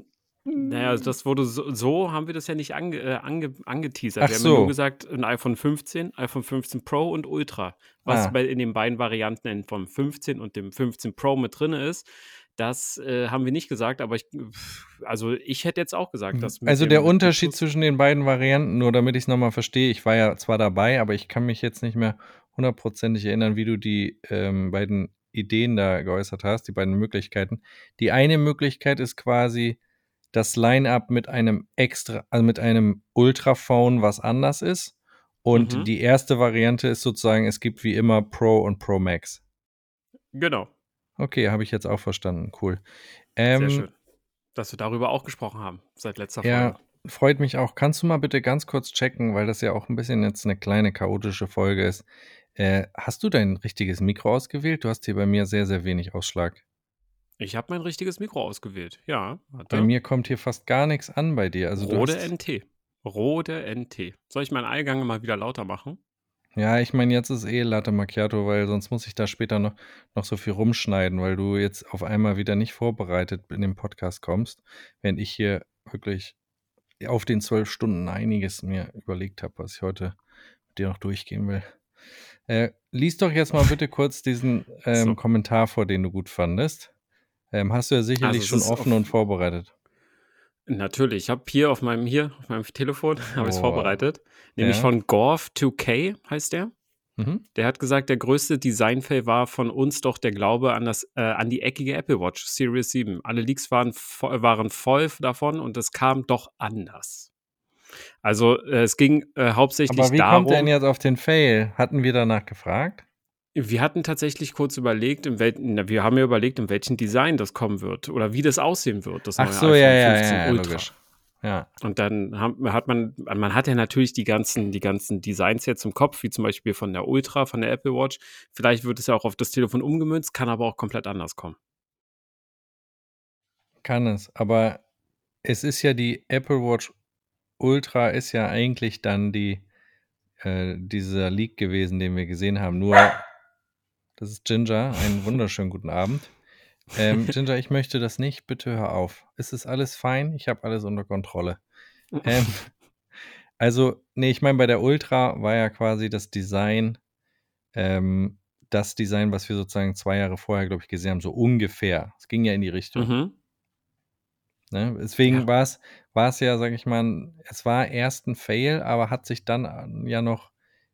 Naja, 0.49 0.91
also 0.91 1.03
das 1.03 1.27
wurde 1.27 1.45
so, 1.45 1.73
so 1.75 2.13
haben 2.13 2.29
wir 2.29 2.35
das 2.35 2.47
ja 2.47 2.55
nicht 2.55 2.73
ange, 2.73 2.99
äh, 3.01 3.15
ange, 3.15 3.53
angeteasert. 3.65 4.23
Ach 4.23 4.29
wir 4.29 4.37
haben 4.37 4.45
ja 4.45 4.49
nur 4.51 4.59
so. 4.61 4.67
gesagt, 4.67 5.05
ein 5.11 5.25
iPhone 5.25 5.57
15, 5.57 6.13
iPhone 6.17 6.45
15 6.45 6.85
Pro 6.85 7.11
und 7.11 7.27
Ultra. 7.27 7.77
Was 8.05 8.27
Ah. 8.27 8.31
bei, 8.31 8.45
in 8.47 8.61
den 8.61 8.73
beiden 8.73 8.99
Varianten 9.01 9.65
vom 9.65 9.89
15 9.89 10.41
und 10.41 10.55
dem 10.55 10.71
15 10.71 11.15
Pro 11.17 11.35
mit 11.37 11.59
drin 11.59 11.73
ist, 11.73 12.09
das 12.55 12.97
äh, 12.99 13.27
haben 13.29 13.45
wir 13.45 13.51
nicht 13.51 13.69
gesagt, 13.69 14.01
aber 14.01 14.15
ich, 14.15 14.25
also 15.05 15.33
ich 15.33 15.65
hätte 15.65 15.81
jetzt 15.81 15.95
auch 15.97 16.13
gesagt, 16.13 16.41
dass 16.45 16.61
mit 16.61 16.71
Also 16.71 16.87
der 16.87 17.03
Unterschied 17.03 17.53
zwischen 17.53 17.81
den 17.81 17.97
beiden 17.99 18.25
Varianten, 18.25 18.79
nur 18.79 18.93
damit 18.93 19.17
ich 19.17 19.25
es 19.25 19.29
nochmal 19.29 19.51
verstehe, 19.51 19.91
ich 19.91 20.07
war 20.07 20.15
ja 20.15 20.37
zwar 20.37 20.59
dabei, 20.59 21.01
aber 21.01 21.13
ich 21.15 21.27
kann 21.27 21.45
mich 21.45 21.61
jetzt 21.61 21.83
nicht 21.83 21.97
mehr 21.97 22.17
hundertprozentig 22.57 23.25
erinnern, 23.27 23.57
wie 23.57 23.65
du 23.65 23.77
die 23.77 24.21
ähm, 24.31 24.71
beiden 24.71 25.09
Ideen 25.37 25.77
da 25.77 26.03
geäußert 26.03 26.45
hast, 26.45 26.65
die 26.65 26.73
beiden 26.73 26.95
Möglichkeiten. 26.95 27.63
Die 28.01 28.13
eine 28.13 28.39
Möglichkeit 28.39 29.01
ist 29.01 29.17
quasi 29.17 29.79
das 30.33 30.57
Line-up 30.57 31.11
mit 31.11 31.29
einem 31.29 31.69
extra, 31.77 32.25
also 32.31 32.45
mit 32.45 32.59
einem 32.59 33.03
Ultraphone, 33.15 34.03
was 34.03 34.21
anders 34.21 34.63
ist. 34.63 34.97
Und 35.43 35.77
Mhm. 35.77 35.85
die 35.85 36.01
erste 36.01 36.39
Variante 36.39 36.89
ist 36.89 37.03
sozusagen, 37.03 37.47
es 37.47 37.61
gibt 37.61 37.85
wie 37.85 37.95
immer 37.95 38.23
Pro 38.23 38.59
und 38.59 38.79
Pro 38.79 38.99
Max. 38.99 39.43
Genau, 40.33 40.69
Okay, 41.19 41.49
habe 41.49 41.63
ich 41.63 41.71
jetzt 41.71 41.87
auch 41.87 42.01
verstanden. 42.01 42.53
Cool. 42.61 42.79
sehr 43.37 43.57
Ähm, 43.57 43.71
schön. 43.71 43.93
Dass 44.55 44.73
wir 44.73 44.77
darüber 44.77 45.11
auch 45.11 45.25
gesprochen 45.25 45.61
haben, 45.61 45.81
seit 45.95 46.19
letzter 46.19 46.43
Ja, 46.45 46.73
Folge. 46.73 46.81
freut 47.07 47.41
mich 47.41 47.57
auch. 47.57 47.75
Kannst 47.75 48.03
du 48.03 48.07
mal 48.07 48.19
bitte 48.19 48.43
ganz 48.43 48.67
kurz 48.67 48.93
checken, 48.93 49.35
weil 49.35 49.47
das 49.47 49.61
ja 49.63 49.73
auch 49.73 49.89
ein 49.89 49.97
bisschen 49.97 50.23
jetzt 50.23 50.45
eine 50.45 50.57
kleine 50.57 50.93
chaotische 50.93 51.47
Folge 51.47 51.85
ist. 51.87 52.05
Äh, 52.57 52.87
hast 52.97 53.23
du 53.23 53.29
dein 53.29 53.59
richtiges 53.59 54.01
Mikro 54.01 54.35
ausgewählt? 54.35 54.83
Du 54.85 54.89
hast 54.89 55.05
hier 55.05 55.15
bei 55.15 55.27
mir 55.27 55.45
sehr, 55.45 55.67
sehr 55.67 55.85
wenig 55.85 56.15
Ausschlag. 56.15 56.65
Ich 57.39 57.55
habe 57.55 57.67
mein 57.69 57.83
richtiges 57.83 58.19
Mikro 58.19 58.43
ausgewählt. 58.43 58.99
Ja, 59.07 59.39
Bei 59.69 59.83
mir 59.83 60.01
kommt 60.01 60.27
hier 60.27 60.39
fast 60.39 60.67
gar 60.67 60.87
nichts 60.87 61.11
an 61.11 61.37
bei 61.37 61.51
dir. 61.51 61.69
Also 61.69 61.85
Rode 61.87 62.15
hast, 62.17 62.31
NT. 62.31 62.65
Rode 63.05 63.75
NT. 63.75 64.15
Soll 64.33 64.43
ich 64.43 64.51
meinen 64.51 64.65
Eingang 64.65 65.07
mal 65.07 65.23
wieder 65.23 65.37
lauter 65.37 65.65
machen? 65.65 65.99
ja, 66.55 66.81
ich 66.81 66.95
meine, 66.95 67.13
jetzt 67.13 67.29
ist 67.29 67.45
eh 67.45 67.63
Latte 67.63 67.93
Macchiato, 67.93 68.47
weil 68.47 68.67
sonst 68.67 68.91
muss 68.91 69.07
ich 69.07 69.15
da 69.15 69.27
später 69.27 69.59
noch, 69.59 69.75
noch 70.15 70.25
so 70.25 70.39
viel 70.39 70.55
rumschneiden, 70.55 71.21
weil 71.21 71.37
du 71.37 71.59
jetzt 71.59 71.85
auf 71.93 72.03
einmal 72.03 72.39
wieder 72.39 72.57
nicht 72.57 72.73
vorbereitet 72.73 73.53
in 73.53 73.61
den 73.61 73.77
Podcast 73.77 74.23
kommst, 74.23 74.63
während 75.03 75.19
ich 75.21 75.31
hier 75.31 75.67
wirklich 75.85 76.35
auf 77.07 77.27
den 77.27 77.43
zwölf 77.43 77.71
Stunden 77.71 78.09
einiges 78.09 78.63
mir 78.63 78.91
überlegt 78.95 79.43
habe, 79.43 79.53
was 79.59 79.77
ich 79.77 79.83
heute 79.83 80.17
mit 80.69 80.79
dir 80.79 80.89
noch 80.89 80.97
durchgehen 80.97 81.47
will. 81.47 81.63
Äh, 82.47 82.71
lies 82.93 83.17
doch 83.17 83.33
jetzt 83.33 83.53
mal 83.53 83.65
bitte 83.65 83.89
kurz 83.89 84.23
diesen 84.23 84.65
ähm, 84.85 85.05
So. 85.05 85.15
Kommentar 85.15 85.67
vor, 85.67 85.87
den 85.87 86.03
du 86.03 86.11
gut 86.11 86.29
fandest. 86.29 86.93
Ähm, 87.53 87.73
hast 87.73 87.91
du 87.91 87.97
ja 87.97 88.03
sicherlich 88.03 88.43
Also 88.43 88.59
schon 88.61 88.73
offen 88.73 88.93
und 88.93 89.07
vorbereitet. 89.07 89.75
Natürlich, 90.67 91.25
ich 91.25 91.31
habe 91.31 91.45
hier 91.49 91.71
auf 91.71 91.81
meinem 91.81 92.07
hier 92.07 92.33
auf 92.41 92.49
meinem 92.49 92.65
Telefon 92.65 93.19
habe 93.37 93.49
ich 93.49 93.55
es 93.55 93.61
vorbereitet, 93.61 94.21
nämlich 94.57 94.77
Ja. 94.77 94.83
von 94.83 95.05
Gorf2K 95.05 96.17
heißt 96.29 96.53
der. 96.53 96.73
Mhm. 97.17 97.45
Der 97.57 97.67
hat 97.67 97.79
gesagt, 97.79 98.11
der 98.11 98.17
größte 98.19 98.59
Designfail 98.59 99.25
war 99.27 99.47
von 99.47 99.71
uns 99.71 100.01
doch 100.03 100.19
der 100.19 100.33
Glaube 100.33 100.75
an 100.75 100.85
das 100.85 101.09
äh, 101.15 101.23
an 101.23 101.49
die 101.51 101.63
eckige 101.63 101.95
Apple 101.95 102.21
Watch 102.21 102.45
Series 102.45 102.91
7. 102.91 103.21
Alle 103.25 103.41
Leaks 103.41 103.71
waren 103.71 103.93
waren 104.21 104.69
voll 104.71 105.09
davon 105.21 105.61
und 105.61 105.77
es 105.77 105.93
kam 105.93 106.27
doch 106.27 106.51
anders. 106.59 107.33
Also 108.23 108.63
äh, 108.65 108.83
es 108.83 108.97
ging 108.97 109.25
äh, 109.35 109.53
hauptsächlich 109.53 109.99
Aber 109.99 110.13
wie 110.13 110.19
darum. 110.19 110.45
kommt 110.45 110.57
denn 110.57 110.67
jetzt 110.67 110.85
auf 110.85 110.99
den 110.99 111.17
Fail? 111.17 111.73
Hatten 111.77 112.03
wir 112.03 112.13
danach 112.13 112.45
gefragt? 112.47 113.05
Wir 113.55 113.81
hatten 113.81 114.03
tatsächlich 114.03 114.53
kurz 114.53 114.77
überlegt, 114.77 115.25
in 115.25 115.39
wel 115.39 115.55
na, 115.59 115.89
wir 115.89 116.03
haben 116.03 116.19
ja 116.19 116.25
überlegt, 116.25 116.59
in 116.59 116.69
welchem 116.69 116.97
Design 116.99 117.39
das 117.39 117.55
kommen 117.55 117.81
wird 117.81 118.11
oder 118.11 118.33
wie 118.35 118.43
das 118.43 118.59
aussehen 118.59 119.05
wird. 119.07 119.27
Das 119.27 119.39
Ach 119.39 119.47
neue 119.47 119.55
so, 119.55 119.67
iPhone 119.69 119.79
ja, 119.81 119.95
ja, 119.95 120.15
15 120.17 120.37
ja, 120.37 120.45
ja, 120.45 120.51
Ultra. 120.51 120.65
logisch. 120.65 120.93
Ja. 121.43 121.71
Und 121.81 121.99
dann 121.99 122.41
hat 122.41 122.89
man, 122.89 123.15
man 123.17 123.55
hat 123.55 123.69
ja 123.69 123.75
natürlich 123.75 124.13
die 124.13 124.25
ganzen, 124.25 124.73
die 124.73 124.81
ganzen 124.81 125.21
Designs 125.21 125.65
jetzt 125.65 125.85
im 125.85 125.95
Kopf, 125.95 126.23
wie 126.23 126.31
zum 126.31 126.45
Beispiel 126.45 126.75
von 126.75 126.93
der 126.93 127.07
Ultra, 127.07 127.47
von 127.47 127.61
der 127.61 127.71
Apple 127.71 127.93
Watch. 127.93 128.19
Vielleicht 128.53 128.85
wird 128.85 128.99
es 128.99 129.07
ja 129.07 129.15
auch 129.15 129.25
auf 129.25 129.37
das 129.37 129.53
Telefon 129.53 129.81
umgemünzt, 129.81 130.35
kann 130.35 130.49
aber 130.49 130.67
auch 130.67 130.77
komplett 130.77 131.07
anders 131.07 131.37
kommen. 131.37 131.57
Kann 133.83 134.07
es. 134.09 134.29
Aber 134.35 134.81
es 135.45 135.63
ist 135.63 135.83
ja 135.83 135.95
die 135.95 136.25
Apple 136.29 136.57
Watch 136.57 136.93
Ultra 137.59 138.09
ist 138.09 138.33
ja 138.33 138.49
eigentlich 138.49 139.03
dann 139.03 139.33
die 139.33 139.63
äh, 140.43 140.77
dieser 140.79 141.31
Leak 141.31 141.57
gewesen, 141.57 141.99
den 141.99 142.17
wir 142.17 142.27
gesehen 142.27 142.61
haben. 142.61 142.79
Nur, 142.79 142.97
das 144.17 144.31
ist 144.31 144.45
Ginger. 144.45 144.95
Einen 145.05 145.25
wunderschönen 145.25 145.71
guten 145.71 145.91
Abend. 145.91 146.31
Ähm, 146.99 147.27
Ginger, 147.31 147.57
ich 147.57 147.71
möchte 147.71 147.99
das 147.99 148.19
nicht. 148.19 148.47
Bitte 148.47 148.77
hör 148.77 148.93
auf. 148.93 149.25
Es 149.37 149.53
ist 149.53 149.67
alles 149.67 149.97
fein. 149.97 150.35
Ich 150.35 150.49
habe 150.49 150.65
alles 150.65 150.85
unter 150.85 151.05
Kontrolle. 151.05 151.59
Ähm, 152.25 152.47
also, 153.59 154.05
nee, 154.15 154.31
ich 154.31 154.43
meine, 154.43 154.59
bei 154.59 154.67
der 154.67 154.81
Ultra 154.81 155.41
war 155.41 155.55
ja 155.55 155.71
quasi 155.71 156.11
das 156.11 156.31
Design, 156.31 156.99
ähm, 157.75 158.39
das 158.71 158.95
Design, 158.95 159.33
was 159.33 159.49
wir 159.49 159.57
sozusagen 159.57 159.95
zwei 159.95 160.19
Jahre 160.19 160.37
vorher, 160.37 160.67
glaube 160.67 160.83
ich, 160.83 160.89
gesehen 160.89 161.13
haben, 161.13 161.21
so 161.21 161.31
ungefähr. 161.31 162.13
Es 162.19 162.29
ging 162.29 162.45
ja 162.45 162.53
in 162.53 162.61
die 162.61 162.69
Richtung. 162.69 163.09
Mhm. 163.09 163.33
Ne? 164.73 164.97
Deswegen 165.01 165.41
Ja. 165.41 165.47
war 165.47 165.63
es 165.63 165.79
war 166.13 166.29
es 166.31 166.41
ja, 166.41 166.57
sag 166.57 166.73
ich 166.73 166.87
mal, 166.87 167.31
es 167.45 167.65
war 167.67 167.89
erst 167.89 168.27
ein 168.27 168.37
Fail, 168.37 168.83
aber 168.83 169.11
hat 169.11 169.27
sich 169.27 169.45
dann 169.45 170.07
ja 170.07 170.23
noch, 170.23 170.51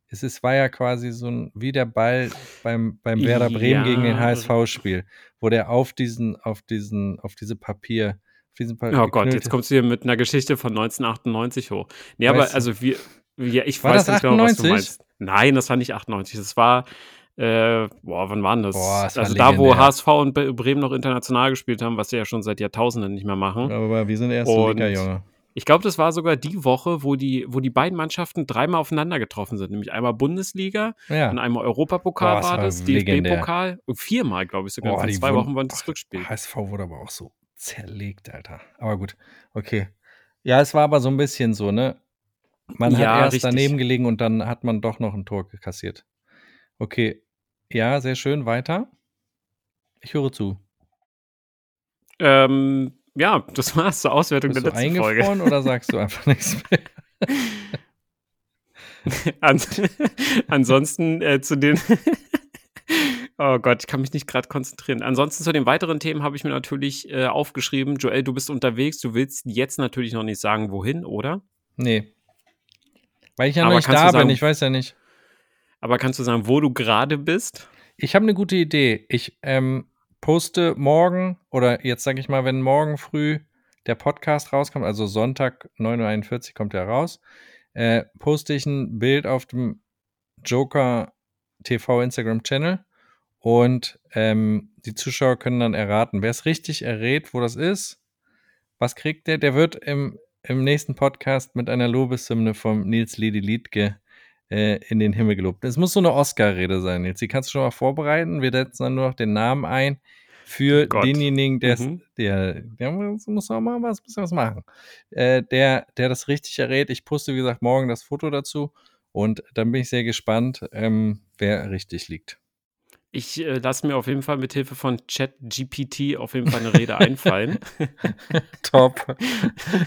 es 0.09 0.23
ist, 0.25 0.43
war 0.43 0.55
ja 0.57 0.69
quasi 0.69 1.13
so 1.13 1.29
ein, 1.31 1.53
wie 1.55 1.71
der 1.71 1.87
Ball 1.87 2.31
beim, 2.65 2.99
beim 3.05 3.23
Werder 3.23 3.49
Bremen 3.49 3.71
Ja. 3.71 3.85
gegen 3.85 4.03
den 4.03 4.19
HSV-Spiel, 4.19 5.07
wo 5.41 5.49
der 5.49 5.71
auf 5.71 5.93
diesen, 5.93 6.35
auf 6.37 6.61
diesen, 6.63 7.21
auf 7.21 7.37
diese 7.37 7.55
Papier, 7.55 8.19
auf 8.51 8.55
diesen 8.59 8.77
Papier 8.77 9.01
Oh 9.01 9.07
Gott, 9.09 9.33
jetzt 9.33 9.49
kommst 9.49 9.71
du 9.71 9.77
hier 9.77 9.85
mit 9.85 10.03
einer 10.03 10.17
Geschichte 10.17 10.57
von 10.57 10.73
1998 10.73 11.71
hoch. 11.71 11.87
Nee, 12.19 12.27
aber 12.29 12.41
Weißt 12.41 12.53
du- 12.53 12.57
also 12.57 12.81
wir, 12.81 12.97
wir 13.37 13.67
ich 13.69 13.83
War 13.85 13.95
weiß 13.95 14.09
nicht 14.09 14.23
genau, 14.23 14.43
was 14.43 14.57
du 14.57 14.63
98? 14.65 14.71
meinst. 14.73 15.05
Nein, 15.19 15.55
das 15.55 15.71
war 15.71 15.77
nicht 15.77 15.95
98. 15.95 16.37
Das 16.37 16.57
war, 16.57 16.85
äh, 17.37 17.89
boah, 18.03 18.29
wann 18.31 18.43
war 18.43 18.55
denn 18.57 18.63
das? 18.65 18.75
Boah, 18.77 19.05
das 19.05 19.17
war 19.17 19.25
also 19.25 19.35
da, 19.35 19.57
wo 19.57 19.65
legendär. 19.67 19.87
HSV 19.87 20.07
und 20.09 20.37
Bre- 20.37 20.53
Bremen 20.53 20.81
noch 20.81 20.93
international 20.93 21.51
gespielt 21.51 21.81
haben, 21.83 21.97
was 21.97 22.11
sie 22.11 22.17
ja 22.17 22.25
schon 22.25 22.43
seit 22.43 22.61
Jahrtausenden 22.61 23.15
nicht 23.15 23.25
mehr 23.25 23.37
machen. 23.37 23.73
Aber 23.73 24.07
wir 24.09 24.19
sind 24.19 24.31
erste 24.31 24.53
Und- 24.55 24.75
Liga, 24.79 24.89
Junge. 24.89 25.23
Ich 25.55 25.67
glaube, 25.67 25.83
das 25.85 25.99
war 25.99 26.13
sogar 26.13 26.37
die 26.37 26.65
Woche, 26.65 27.03
wo 27.03 27.15
die, 27.15 27.45
wo 27.47 27.61
die 27.61 27.69
beiden 27.69 27.95
Mannschaften 27.95 28.47
dreimal 28.47 28.81
aufeinander 28.81 29.19
getroffen 29.19 29.59
sind. 29.59 29.71
Nämlich 29.71 29.93
einmal 29.93 30.15
Bundesliga 30.15 30.95
Ja. 31.11 31.31
und 31.31 31.39
einmal 31.39 31.67
Europapokal 31.67 32.41
Boah, 32.41 32.49
war 32.53 32.57
das, 32.57 32.87
legendär. 32.87 33.33
DFB-Pokal. 33.33 33.79
Viermal, 33.95 34.47
glaube 34.47 34.69
ich, 34.69 34.75
sogar. 34.75 34.93
Boah, 34.95 35.01
Vor 35.03 35.11
zwei 35.11 35.35
Wochen 35.35 35.55
war 35.55 35.65
das 35.65 35.87
Rückspiel. 35.87 36.27
HSV 36.27 36.57
wurde 36.57 36.85
aber 36.85 37.01
auch 37.03 37.11
so 37.11 37.33
zerlegt, 37.55 38.33
Alter. 38.33 38.61
Aber 38.79 38.97
gut, 38.97 39.15
okay. 39.53 39.89
Ja, 40.43 40.61
es 40.63 40.73
war 40.73 40.85
aber 40.85 41.01
so 41.01 41.09
ein 41.11 41.19
bisschen 41.19 41.53
so, 41.53 41.71
ne? 41.71 41.97
Man 42.69 42.93
Ja, 42.93 43.17
hat 43.17 43.21
erst 43.25 43.35
richtig. 43.35 43.51
daneben 43.51 43.77
gelegen 43.77 44.07
und 44.07 44.23
dann 44.23 44.47
hat 44.47 44.65
man 44.65 44.81
doch 44.81 45.01
noch 45.01 45.13
ein 45.13 45.27
Tor 45.27 45.47
kassiert. 45.61 46.07
Okay. 46.79 47.23
Ja, 47.71 48.01
sehr 48.01 48.15
schön. 48.15 48.47
Weiter. 48.47 48.91
Ich 50.01 50.15
höre 50.15 50.33
zu. 50.33 50.59
Ähm, 52.19 52.93
ja, 53.15 53.45
das 53.55 53.77
war's 53.77 54.01
zur 54.01 54.13
Auswertung 54.13 54.53
Bist 54.53 54.65
der 54.65 54.73
du 54.73 54.79
letzten 54.79 54.97
Folge. 54.97 55.21
eingefroren 55.21 55.41
oder 55.41 55.63
sagst 55.63 55.93
du 55.93 55.99
einfach 55.99 56.27
nichts 56.27 56.57
mehr? 56.71 56.81
An 59.41 59.61
ansonsten 60.49 61.23
äh, 61.23 61.41
zu 61.41 61.57
den. 61.57 61.79
oh 63.39 63.59
Gott, 63.59 63.83
ich 63.83 63.87
kann 63.89 64.01
mich 64.01 64.13
nicht 64.13 64.27
gerade 64.27 64.49
konzentrieren. 64.49 65.03
Ansonsten 65.03 65.43
zu 65.45 65.53
den 65.53 65.67
weiteren 65.67 65.99
Themen 65.99 66.23
habe 66.23 66.37
ich 66.37 66.45
mir 66.45 66.51
natürlich 66.51 67.11
äh, 67.11 67.27
aufgeschrieben. 67.27 67.97
Joel, 67.97 68.23
du 68.23 68.33
bist 68.33 68.51
unterwegs. 68.51 69.01
Du 69.01 69.15
willst 69.15 69.43
jetzt 69.47 69.79
natürlich 69.79 70.13
noch 70.13 70.23
nicht 70.23 70.41
sagen, 70.41 70.71
wohin, 70.71 71.05
oder? 71.05 71.43
Nee. 71.77 72.15
Weil 73.37 73.51
ich 73.51 73.57
ja 73.57 73.65
Aber 73.65 73.73
noch 73.73 73.79
nicht 73.79 73.89
da 73.89 73.93
du 73.95 74.03
bin, 74.05 74.13
sagen- 74.13 74.31
ich 74.31 74.43
weiß 74.43 74.61
ja 74.61 74.71
nicht. 74.71 74.95
Aber 75.83 75.99
kannst 75.99 76.21
du 76.21 76.23
sagen, 76.23 76.47
wo 76.47 76.61
du 76.61 76.73
gerade 76.73 77.19
bist? 77.19 77.69
Ich 77.97 78.15
habe 78.15 78.23
eine 78.23 78.35
gute 78.35 78.55
Idee. 78.55 79.05
Ich 79.09 79.37
ähm, 79.43 79.89
poste 80.21 80.77
morgen 80.77 81.41
oder 81.51 81.85
jetzt 81.85 82.05
sage 82.05 82.21
ich 82.21 82.29
mal, 82.29 82.45
wenn 82.45 82.63
morgen 82.63 82.99
früh 82.99 83.41
der 83.87 83.97
Podcast 83.97 84.53
rauskommt, 84.53 84.85
also 84.85 85.09
Sonntag 85.09 85.69
9.41 85.79 86.51
Uhr 86.51 86.55
kommt 86.55 86.75
er 86.75 86.87
raus, 86.87 87.21
äh, 87.75 88.05
poste 88.21 88.55
ich 88.55 88.65
ein 88.65 89.01
Bild 89.01 89.27
auf 89.27 89.45
dem 89.45 89.81
Joker 90.45 91.13
TV 91.65 92.01
Instagram 92.01 92.45
Channel 92.45 92.85
und 93.41 93.99
ähm, 94.15 94.71
die 94.87 94.95
Zuschauer 94.95 95.37
können 95.37 95.59
dann 95.59 95.75
erraten. 95.75 96.23
Wer 96.23 96.31
es 96.31 96.45
richtig 96.45 96.83
errät, 96.83 97.35
wo 97.35 97.41
das 97.41 97.57
ist, 97.57 98.01
was 98.79 98.95
kriegt 98.95 99.27
der? 99.27 99.39
Der 99.39 99.55
wird 99.55 99.75
im, 99.75 100.17
im 100.45 100.63
nächsten 100.63 100.95
Podcast 100.95 101.57
mit 101.57 101.69
einer 101.69 101.89
Lobeshymne 101.89 102.55
vom 102.55 102.89
Nils 102.89 103.19
Ledi 103.19 103.41
Liedke 103.41 103.99
äh, 104.53 104.77
in 104.89 104.99
den 104.99 105.13
Himmel 105.15 105.35
gelobt. 105.37 105.65
Es 105.65 105.77
muss 105.79 105.95
so 105.95 106.01
eine 106.01 106.13
Oscar-Rede 106.13 106.81
sein 106.83 107.05
jetzt. 107.07 107.23
Die 107.23 107.29
kannst 107.29 107.49
du 107.49 107.53
schon 107.53 107.63
mal 107.63 107.71
vorbereiten. 107.71 108.43
Wir 108.43 108.53
setzen 108.53 108.83
dann 108.85 108.95
nur 108.95 109.09
noch 109.09 109.15
den 109.15 109.33
Namen 109.33 109.65
ein 109.65 109.99
für 110.45 110.87
Gott. 110.87 111.05
denjenigen, 111.05 111.59
der, 111.61 111.81
Mhm. 111.81 112.03
der, 112.19 112.61
der 112.61 112.91
muss 112.91 113.51
auch 113.51 113.61
mal 113.61 113.81
was, 113.83 114.03
bisschen 114.03 114.23
was 114.25 114.33
machen. 114.33 114.63
Äh, 115.11 115.43
der, 115.43 115.87
der 115.97 116.09
das 116.11 116.29
richtig 116.29 116.59
errät. 116.59 116.91
Ich 116.91 117.05
poste, 117.07 117.33
wie 117.33 117.39
gesagt, 117.39 117.63
morgen 117.63 117.89
das 117.89 118.03
Foto 118.03 118.29
dazu. 118.29 118.73
Und 119.13 119.43
dann 119.55 119.73
bin 119.73 119.81
ich 119.83 119.89
sehr 119.89 120.05
gespannt, 120.05 120.67
ähm, 120.73 121.21
wer 121.39 121.71
richtig 121.71 122.09
liegt. 122.09 122.39
Ich 123.11 123.41
äh, 123.45 123.59
lasse 123.59 123.87
mir 123.87 123.97
auf 123.97 124.07
jeden 124.07 124.23
Fall 124.23 124.39
mit 124.39 124.53
Hilfe 124.55 124.75
von 124.75 124.99
ChatGPT 125.07 126.17
auf 126.17 126.35
jeden 126.35 126.51
Fall 126.51 126.61
eine 126.61 126.75
Rede 126.75 126.97
einfallen. 126.99 127.59
Top. 128.63 129.17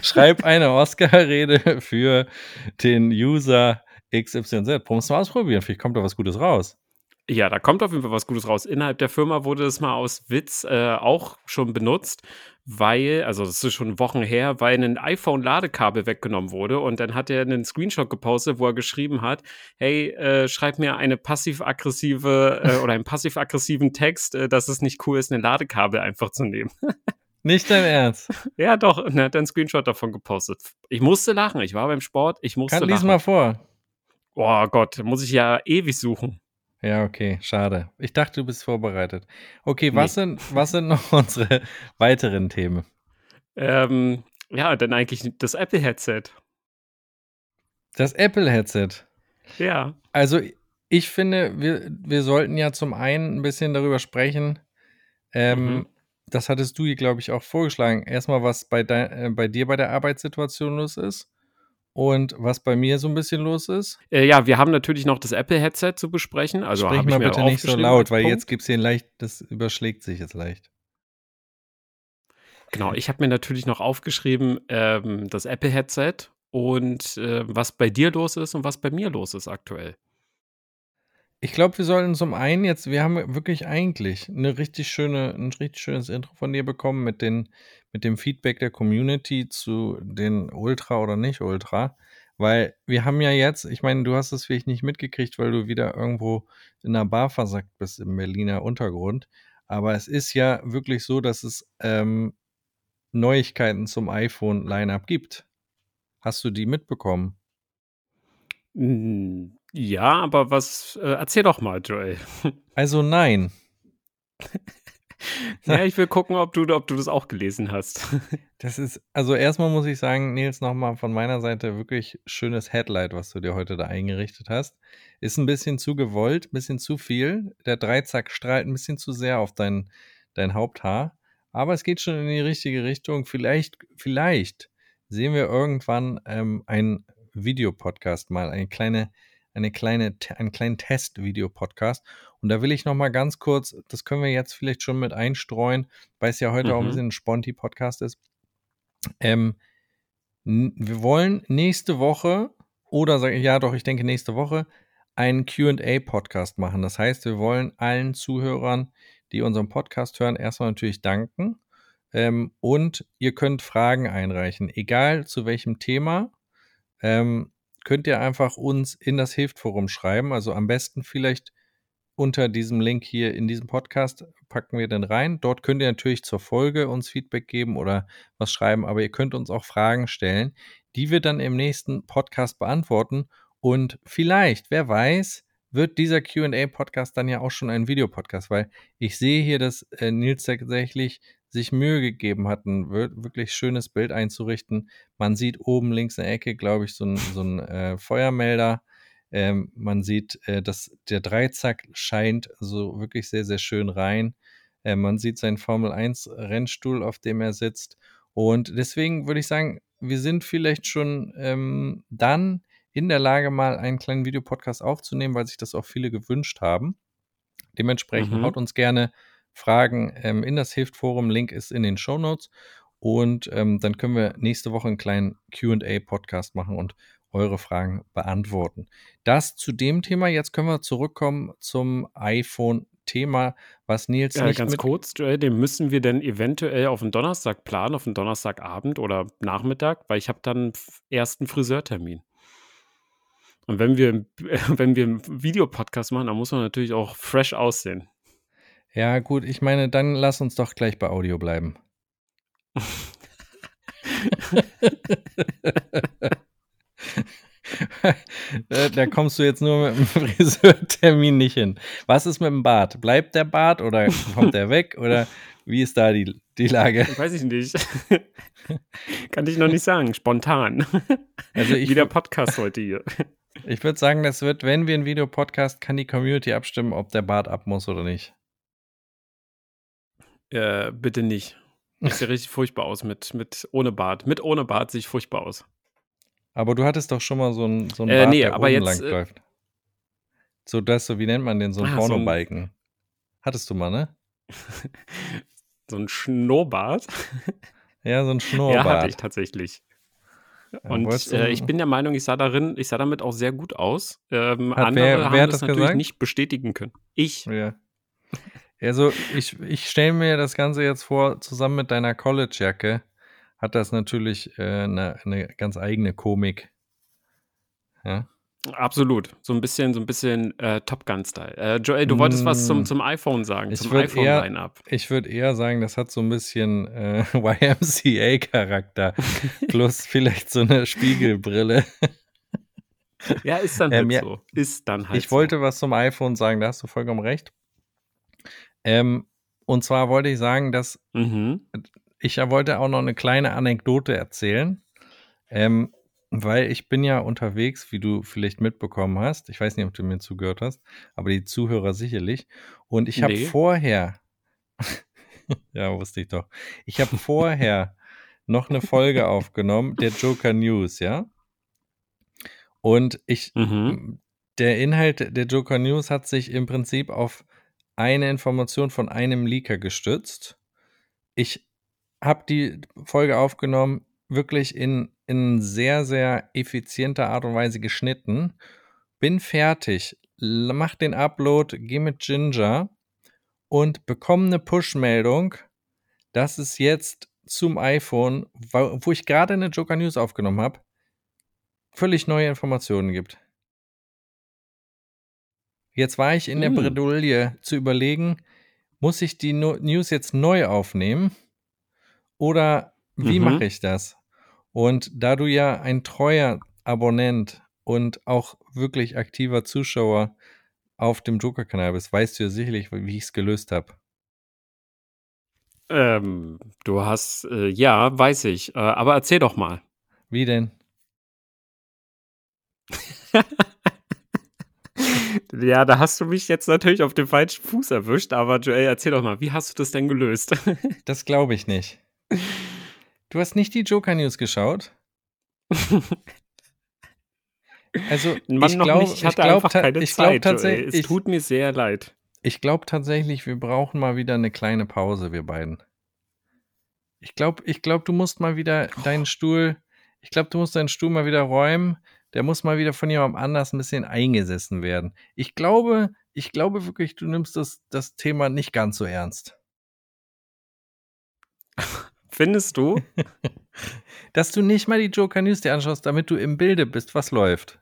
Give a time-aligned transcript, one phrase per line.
[0.02, 2.26] Schreib eine Oscar-Rede für
[2.82, 3.82] den User
[4.22, 4.88] XYZ.
[4.88, 5.62] Muss mal ausprobieren.
[5.62, 6.76] Vielleicht kommt da was Gutes raus.
[7.28, 8.66] Ja, da kommt auf jeden Fall was Gutes raus.
[8.66, 12.22] Innerhalb der Firma wurde es mal aus Witz äh, auch schon benutzt,
[12.66, 17.28] weil, also das ist schon Wochen her, weil ein iPhone-Ladekabel weggenommen wurde und dann hat
[17.28, 19.42] er einen Screenshot gepostet, wo er geschrieben hat,
[19.76, 25.04] hey, äh, schreib mir eine passiv-aggressive äh, oder einen passiv-aggressiven Text, äh, dass es nicht
[25.08, 26.70] cool ist, ein Ladekabel einfach zu nehmen.
[27.42, 28.28] Nicht dein Ernst.
[28.56, 30.60] ja, doch, und er hat einen Screenshot davon gepostet.
[30.88, 33.06] Ich musste lachen, ich war beim Sport, ich musste Kann, lies lachen.
[33.06, 33.60] mal vor.
[34.38, 36.40] Oh Gott, muss ich ja ewig suchen.
[36.82, 37.90] Ja, okay, schade.
[37.98, 39.26] Ich dachte, du bist vorbereitet.
[39.64, 41.62] Okay, was, sind, was sind noch unsere
[41.98, 42.84] weiteren Themen?
[43.56, 46.24] Ähm, ja, dann eigentlich das Apple-Headset.
[47.96, 48.88] Das Apple-Headset.
[49.58, 49.94] Ja.
[50.12, 50.40] Also,
[50.88, 54.58] ich finde, wir, wir sollten ja zum einen ein bisschen darüber sprechen.
[55.32, 55.86] Ähm, Mhm.
[56.28, 58.02] Das hattest du, glaube ich, auch vorgeschlagen.
[58.02, 61.30] Erstmal, was bei, dei- äh, bei dir bei der Arbeitssituation los ist
[61.96, 63.98] und was bei mir so ein bisschen los ist.
[64.10, 66.62] Äh, ja, wir haben natürlich noch das Apple-Headset zu besprechen.
[66.62, 68.34] Also Sprich mal mir bitte nicht so laut, weil Punkt.
[68.34, 70.70] jetzt gibt es hier ein leicht, das überschlägt sich jetzt leicht.
[72.70, 78.10] Genau, ich habe mir natürlich noch aufgeschrieben, ähm, das Apple-Headset und äh, was bei dir
[78.10, 79.96] los ist und was bei mir los ist aktuell.
[81.46, 85.52] Ich glaube, wir sollten zum einen jetzt, wir haben wirklich eigentlich eine richtig schöne, ein
[85.52, 87.50] richtig schönes Intro von dir bekommen mit, den,
[87.92, 91.96] mit dem Feedback der Community zu den Ultra oder nicht Ultra.
[92.36, 95.68] Weil wir haben ja jetzt, ich meine, du hast es vielleicht nicht mitgekriegt, weil du
[95.68, 96.48] wieder irgendwo
[96.82, 99.28] in einer Bar versackt bist im Berliner Untergrund.
[99.68, 102.34] Aber es ist ja wirklich so, dass es ähm,
[103.12, 105.46] Neuigkeiten zum iPhone-Line-Up gibt.
[106.20, 107.36] Hast du die mitbekommen?
[109.72, 112.18] Ja, aber was, äh, erzähl doch mal, Joel.
[112.74, 113.52] Also nein.
[115.64, 118.06] ja, ich will gucken, ob du, ob du das auch gelesen hast.
[118.58, 123.12] Das ist, also erstmal muss ich sagen, Nils, nochmal von meiner Seite wirklich schönes Headlight,
[123.12, 124.78] was du dir heute da eingerichtet hast.
[125.20, 127.54] Ist ein bisschen zu gewollt, ein bisschen zu viel.
[127.66, 129.90] Der Dreizack strahlt ein bisschen zu sehr auf dein,
[130.32, 131.18] dein Haupthaar.
[131.52, 133.26] Aber es geht schon in die richtige Richtung.
[133.26, 134.70] Vielleicht, vielleicht
[135.10, 137.04] sehen wir irgendwann ähm, einen
[137.34, 139.10] Videopodcast mal, eine kleine,
[139.56, 142.04] eine kleine, einen kleinen Test-Video-Podcast.
[142.40, 145.12] Und da will ich noch mal ganz kurz, das können wir jetzt vielleicht schon mit
[145.12, 146.88] einstreuen, weil es ja heute auch ein Mhm.
[146.88, 148.18] bisschen ein Sponti-Podcast ist.
[149.20, 149.56] Ähm,
[150.44, 152.50] wir wollen nächste Woche
[152.84, 154.66] oder sag ich, ja doch, ich denke nächste Woche
[155.16, 156.82] einen QA-Podcast machen.
[156.82, 158.92] Das heißt, wir wollen allen Zuhörern,
[159.32, 161.58] die unseren Podcast hören, erstmal natürlich danken.
[162.12, 166.30] Ähm, und ihr könnt Fragen einreichen, egal zu welchem Thema.
[167.02, 167.50] Ähm,
[167.86, 170.32] könnt ihr einfach uns in das Hilftforum schreiben.
[170.32, 171.52] Also am besten vielleicht
[172.16, 175.38] unter diesem Link hier in diesem Podcast packen wir den rein.
[175.40, 179.34] Dort könnt ihr natürlich zur Folge uns Feedback geben oder was schreiben, aber ihr könnt
[179.34, 180.56] uns auch Fragen stellen,
[180.96, 183.28] die wir dann im nächsten Podcast beantworten.
[183.60, 189.16] Und vielleicht, wer weiß, wird dieser QA-Podcast dann ja auch schon ein Videopodcast, weil ich
[189.16, 194.90] sehe hier, dass äh, Nils tatsächlich sich Mühe gegeben hat, ein wirklich schönes Bild einzurichten.
[195.18, 198.82] Man sieht oben links in der Ecke, glaube ich, so ein, so ein äh, Feuermelder.
[199.30, 204.34] Ähm, man sieht, äh, dass der Dreizack scheint so wirklich sehr, sehr schön rein.
[204.84, 207.96] Äh, man sieht seinen Formel 1 Rennstuhl, auf dem er sitzt.
[208.34, 212.62] Und deswegen würde ich sagen, wir sind vielleicht schon ähm, dann
[212.92, 216.96] in der Lage, mal einen kleinen Videopodcast aufzunehmen, weil sich das auch viele gewünscht haben.
[217.78, 218.42] Dementsprechend mhm.
[218.42, 219.12] haut uns gerne
[219.56, 221.30] Fragen ähm, in das Hilft-Forum.
[221.30, 222.50] Link ist in den Show Notes.
[222.98, 226.94] Und ähm, dann können wir nächste Woche einen kleinen QA-Podcast machen und
[227.32, 228.86] eure Fragen beantworten.
[229.24, 230.28] Das zu dem Thema.
[230.28, 233.54] Jetzt können wir zurückkommen zum iPhone-Thema,
[233.86, 237.64] was Nils ja, nicht ganz kurz, Joel, den müssen wir denn eventuell auf den Donnerstag
[237.64, 240.72] planen, auf den Donnerstagabend oder Nachmittag, weil ich habe dann
[241.08, 242.20] ersten Friseurtermin.
[243.66, 244.26] Und wenn wir,
[244.68, 248.08] wenn wir einen Videopodcast machen, dann muss man natürlich auch fresh aussehen.
[248.96, 251.76] Ja, gut, ich meine, dann lass uns doch gleich bei Audio bleiben.
[258.94, 261.78] da, kommst du jetzt nur mit dem Friseurtermin nicht hin.
[262.06, 262.98] Was ist mit dem Bart?
[263.02, 264.96] Bleibt der Bart oder kommt der weg?
[264.98, 265.26] Oder
[265.66, 267.06] wie ist da die, die Lage?
[267.18, 267.74] Weiß ich nicht.
[269.30, 270.14] Kann ich noch nicht sagen.
[270.14, 270.86] Spontan.
[271.52, 273.04] Also ich, Wie der Podcast heute hier.
[273.66, 277.20] Ich würde sagen, das wird, wenn wir einen Videopodcast, kann die Community abstimmen, ob der
[277.20, 278.32] Bart ab muss oder nicht.
[280.50, 281.56] Äh, bitte nicht.
[282.00, 284.26] Das sieht richtig furchtbar aus mit, mit ohne Bart.
[284.26, 285.64] Mit ohne Bart sehe ich furchtbar aus.
[286.54, 288.72] Aber du hattest doch schon mal so einen so äh, Bart, nee, der aber oben
[288.72, 289.42] jetzt, lang äh, läuft.
[290.64, 292.56] So das, so wie nennt man den, so ein ah, Pornobalken.
[292.56, 292.70] So ein,
[293.42, 294.16] Hattest du mal, ne?
[295.90, 297.06] so ein Schnurrbart?
[298.02, 298.84] ja, so ein Schnurrbart.
[298.84, 299.82] Ja, hatte ich tatsächlich.
[300.82, 303.76] Und äh, ich bin der Meinung, ich sah darin, ich sah damit auch sehr gut
[303.76, 304.20] aus.
[304.30, 306.92] Ähm, hat andere wer, wer haben das, das natürlich nicht bestätigen können.
[307.14, 307.46] Ich.
[307.46, 307.74] Ja.
[308.80, 313.02] Also ich, ich stelle mir das Ganze jetzt vor, zusammen mit deiner College-Jacke
[313.58, 316.70] hat das natürlich äh, eine, eine ganz eigene Komik.
[318.04, 318.28] Ja.
[318.72, 319.30] Absolut.
[319.42, 321.56] So ein bisschen, so ein bisschen äh, Top Gun-Style.
[321.56, 322.84] Äh, Joel, du wolltest mm, was zum, mm.
[322.84, 324.80] zum iPhone sagen, ich zum iPhone-Line-Up.
[324.86, 329.14] Ich würde eher sagen, das hat so ein bisschen äh, YMCA-Charakter.
[329.68, 331.84] Plus vielleicht so eine Spiegelbrille.
[333.44, 334.40] ja, ist dann halt ähm, so.
[334.52, 335.36] Ist dann halt Ich so.
[335.36, 337.52] wollte was zum iPhone sagen, da hast du vollkommen recht.
[338.86, 339.26] Ähm,
[339.66, 341.68] und zwar wollte ich sagen, dass mhm.
[342.20, 344.80] ich wollte auch noch eine kleine Anekdote erzählen.
[345.50, 345.92] Ähm,
[346.30, 349.48] weil ich bin ja unterwegs, wie du vielleicht mitbekommen hast.
[349.48, 350.82] Ich weiß nicht, ob du mir zugehört hast,
[351.14, 352.46] aber die Zuhörer sicherlich.
[352.88, 353.44] Und ich habe nee.
[353.44, 354.20] vorher,
[355.72, 356.46] ja, wusste ich doch,
[356.84, 357.96] ich habe vorher
[358.46, 361.26] noch eine Folge aufgenommen, der Joker News, ja.
[362.80, 364.20] Und ich, mhm.
[364.58, 367.44] der Inhalt der Joker News hat sich im Prinzip auf
[367.96, 370.58] eine Information von einem Leaker gestützt.
[371.34, 371.66] Ich
[372.22, 378.54] habe die Folge aufgenommen, wirklich in, in sehr, sehr effizienter Art und Weise geschnitten.
[379.18, 382.90] Bin fertig, mach den Upload, geh mit Ginger
[383.68, 385.54] und bekomme eine Push-Meldung,
[386.32, 390.80] dass es jetzt zum iPhone, wo ich gerade eine Joker News aufgenommen habe,
[391.92, 393.38] völlig neue Informationen gibt.
[395.96, 396.76] Jetzt war ich in der hm.
[396.76, 398.36] Bredouille zu überlegen,
[399.00, 401.34] muss ich die no News jetzt neu aufnehmen
[402.36, 403.46] oder wie mhm.
[403.46, 404.16] mache ich das?
[404.72, 410.36] Und da du ja ein treuer Abonnent und auch wirklich aktiver Zuschauer
[410.98, 413.94] auf dem Joker-Kanal bist, weißt du ja sicherlich, wie ich es gelöst habe.
[415.88, 418.74] Ähm, du hast, äh, ja, weiß ich.
[418.74, 419.80] Äh, aber erzähl doch mal.
[420.28, 420.72] Wie denn?
[425.52, 429.12] Ja, da hast du mich jetzt natürlich auf dem falschen Fuß erwischt, aber Joel, erzähl
[429.12, 430.54] doch mal, wie hast du das denn gelöst?
[431.04, 432.00] Das glaube ich nicht.
[433.30, 434.92] Du hast nicht die Joker News geschaut?
[438.10, 440.42] Also, Mann, ich glaube, ich ich glaub, keine ich Zeit.
[440.42, 442.14] Tatsächlich, es tut mir sehr leid.
[442.42, 445.82] Ich glaube tatsächlich, wir brauchen mal wieder eine kleine Pause, wir beiden.
[447.20, 449.76] Ich glaube, ich glaube, du musst mal wieder deinen Stuhl,
[450.20, 451.96] ich glaube, du musst deinen Stuhl mal wieder räumen
[452.34, 455.14] der muss mal wieder von jemandem anders ein bisschen eingesessen werden.
[455.34, 459.56] Ich glaube, ich glaube wirklich, du nimmst das, das Thema nicht ganz so ernst.
[462.28, 463.00] Findest du?
[464.32, 467.30] Dass du nicht mal die Joker News dir anschaust, damit du im Bilde bist, was
[467.30, 467.80] läuft.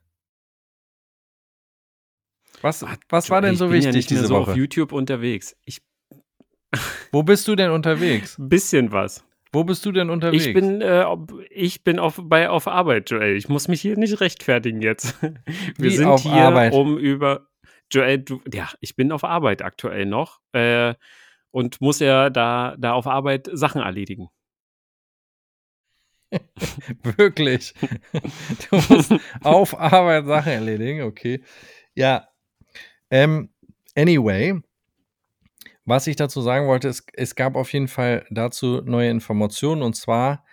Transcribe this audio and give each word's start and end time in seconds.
Was, 2.60 2.84
was 3.08 3.30
war 3.30 3.42
denn 3.42 3.56
so 3.56 3.70
wichtig 3.70 3.78
ich 3.78 3.84
bin 3.84 3.92
ja 3.92 3.96
nicht 3.96 4.10
diese 4.10 4.26
so 4.26 4.36
Woche? 4.36 4.52
auf 4.52 4.56
YouTube 4.56 4.92
unterwegs. 4.92 5.56
Ich 5.64 5.82
Wo 7.12 7.22
bist 7.22 7.46
du 7.48 7.56
denn 7.56 7.70
unterwegs? 7.70 8.36
bisschen 8.38 8.92
was. 8.92 9.24
Wo 9.54 9.62
bist 9.64 9.86
du 9.86 9.92
denn 9.92 10.10
unterwegs? 10.10 10.46
Ich 10.46 10.52
bin, 10.52 10.80
äh, 10.80 11.06
ich 11.50 11.84
bin 11.84 12.00
auf, 12.00 12.20
bei, 12.22 12.50
auf 12.50 12.66
Arbeit, 12.66 13.10
Joel. 13.10 13.36
Ich 13.36 13.48
muss 13.48 13.68
mich 13.68 13.80
hier 13.80 13.96
nicht 13.96 14.20
rechtfertigen 14.20 14.82
jetzt. 14.82 15.16
Wir 15.22 15.90
Wie 15.90 15.96
sind 15.96 16.18
hier, 16.20 16.32
Arbeit? 16.32 16.72
um 16.72 16.98
über. 16.98 17.46
Joel, 17.90 18.18
du, 18.18 18.40
ja, 18.52 18.68
ich 18.80 18.96
bin 18.96 19.12
auf 19.12 19.22
Arbeit 19.22 19.62
aktuell 19.62 20.06
noch 20.06 20.40
äh, 20.52 20.94
und 21.52 21.80
muss 21.80 22.00
ja 22.00 22.30
da, 22.30 22.74
da 22.78 22.94
auf 22.94 23.06
Arbeit 23.06 23.48
Sachen 23.52 23.80
erledigen. 23.82 24.28
Wirklich. 27.16 27.74
Du 28.70 28.76
musst 28.88 29.14
auf 29.42 29.78
Arbeit 29.78 30.26
Sachen 30.26 30.52
erledigen, 30.52 31.02
okay. 31.02 31.44
Ja. 31.94 32.28
Ähm, 33.10 33.50
anyway, 33.94 34.60
was 35.84 36.06
ich 36.06 36.16
dazu 36.16 36.40
sagen 36.42 36.66
wollte, 36.66 36.88
ist, 36.88 37.08
es 37.14 37.34
gab 37.34 37.56
auf 37.56 37.72
jeden 37.72 37.88
Fall 37.88 38.26
dazu 38.30 38.80
neue 38.84 39.10
Informationen 39.10 39.82
und 39.82 39.94
zwar 39.96 40.44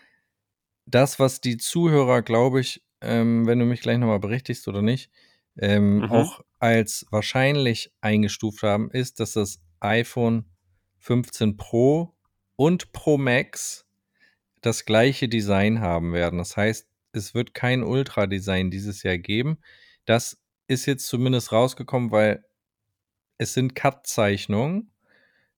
das, 0.86 1.20
was 1.20 1.41
die 1.41 1.58
Zuhörer, 1.58 2.22
glaube 2.22 2.60
ich, 2.62 2.84
ähm, 3.02 3.46
wenn 3.48 3.60
du 3.60 3.65
mich 3.65 3.82
gleich 3.82 3.98
nochmal 3.98 4.20
berichtigst 4.20 4.67
oder 4.67 4.82
nicht, 4.82 5.12
ähm, 5.58 5.98
Mhm. 6.00 6.12
auch 6.12 6.41
als 6.60 7.06
wahrscheinlich 7.12 7.91
eingestuft 8.02 8.63
haben, 8.63 8.91
ist, 8.91 9.20
dass 9.20 9.34
das 9.34 9.60
iPhone 9.80 10.46
15 11.00 11.58
Pro 11.58 12.15
und 12.56 12.91
Pro 12.94 13.17
Max 13.17 13.88
das 14.62 14.86
gleiche 14.86 15.28
Design 15.28 15.82
haben 15.82 16.13
werden. 16.13 16.38
Das 16.38 16.56
heißt, 16.58 16.88
es 17.13 17.34
wird 17.34 17.54
kein 17.54 17.84
Ultra-Design 17.84 18.70
dieses 18.72 19.04
Jahr 19.04 19.17
geben. 19.17 19.58
Das 20.06 20.39
ist 20.67 20.86
jetzt 20.86 21.08
zumindest 21.08 21.52
rausgekommen, 21.52 22.12
weil 22.12 22.46
es 23.38 23.54
sind 23.54 23.76
Cut-Zeichnungen. 23.76 24.90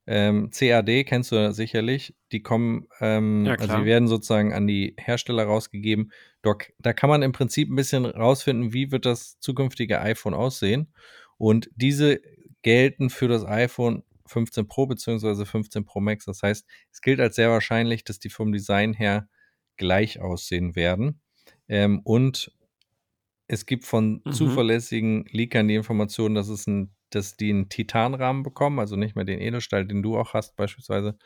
Ähm, 0.05 0.49
CAD 0.51 1.05
kennst 1.05 1.31
du 1.31 1.53
sicherlich. 1.53 2.15
Die 2.31 2.41
kommen, 2.41 2.87
ähm, 2.99 3.45
Ja, 3.45 3.53
also 3.55 3.77
die 3.77 3.85
werden 3.85 4.07
sozusagen 4.07 4.53
an 4.53 4.67
die 4.67 4.95
Hersteller 4.97 5.45
rausgegeben. 5.45 6.11
Dort, 6.41 6.65
da 6.79 6.91
kann 6.93 7.09
man 7.09 7.21
im 7.21 7.31
Prinzip 7.31 7.69
ein 7.69 7.75
bisschen 7.75 8.05
rausfinden, 8.05 8.73
wie 8.73 8.91
wird 8.91 9.05
das 9.05 9.39
zukünftige 9.39 10.01
iPhone 10.01 10.33
aussehen. 10.33 10.93
Und 11.37 11.69
diese 11.75 12.19
gelten 12.63 13.09
für 13.09 13.27
das 13.27 13.45
iPhone 13.45 14.03
15 14.25 14.67
Pro 14.67 14.87
bzw. 14.87 15.45
15 15.45 15.85
Pro 15.85 15.99
Max. 15.99 16.25
Das 16.25 16.41
heißt, 16.43 16.65
es 16.91 17.01
gilt 17.01 17.19
als 17.19 17.35
sehr 17.35 17.49
wahrscheinlich, 17.49 18.03
dass 18.03 18.19
die 18.19 18.29
vom 18.29 18.51
Design 18.51 18.93
her 18.93 19.27
gleich 19.77 20.19
aussehen 20.19 20.75
werden. 20.75 21.21
Ähm, 21.67 22.01
und 22.03 22.51
es 23.47 23.65
gibt 23.65 23.85
von 23.85 24.21
Mhm. 24.25 24.31
zuverlässigen 24.31 25.25
Leakern 25.31 25.67
die 25.67 25.75
Information, 25.75 26.35
dass 26.35 26.47
es 26.49 26.67
ein, 26.67 26.93
dass 27.15 27.37
die 27.37 27.49
einen 27.49 27.69
Titanrahmen 27.69 28.43
bekommen, 28.43 28.79
also 28.79 28.95
nicht 28.95 29.15
mehr 29.15 29.25
den 29.25 29.39
Edelstahl, 29.39 29.85
den 29.85 30.01
du 30.01 30.17
auch 30.17 30.33
hast 30.33 30.55
beispielsweise, 30.55 31.17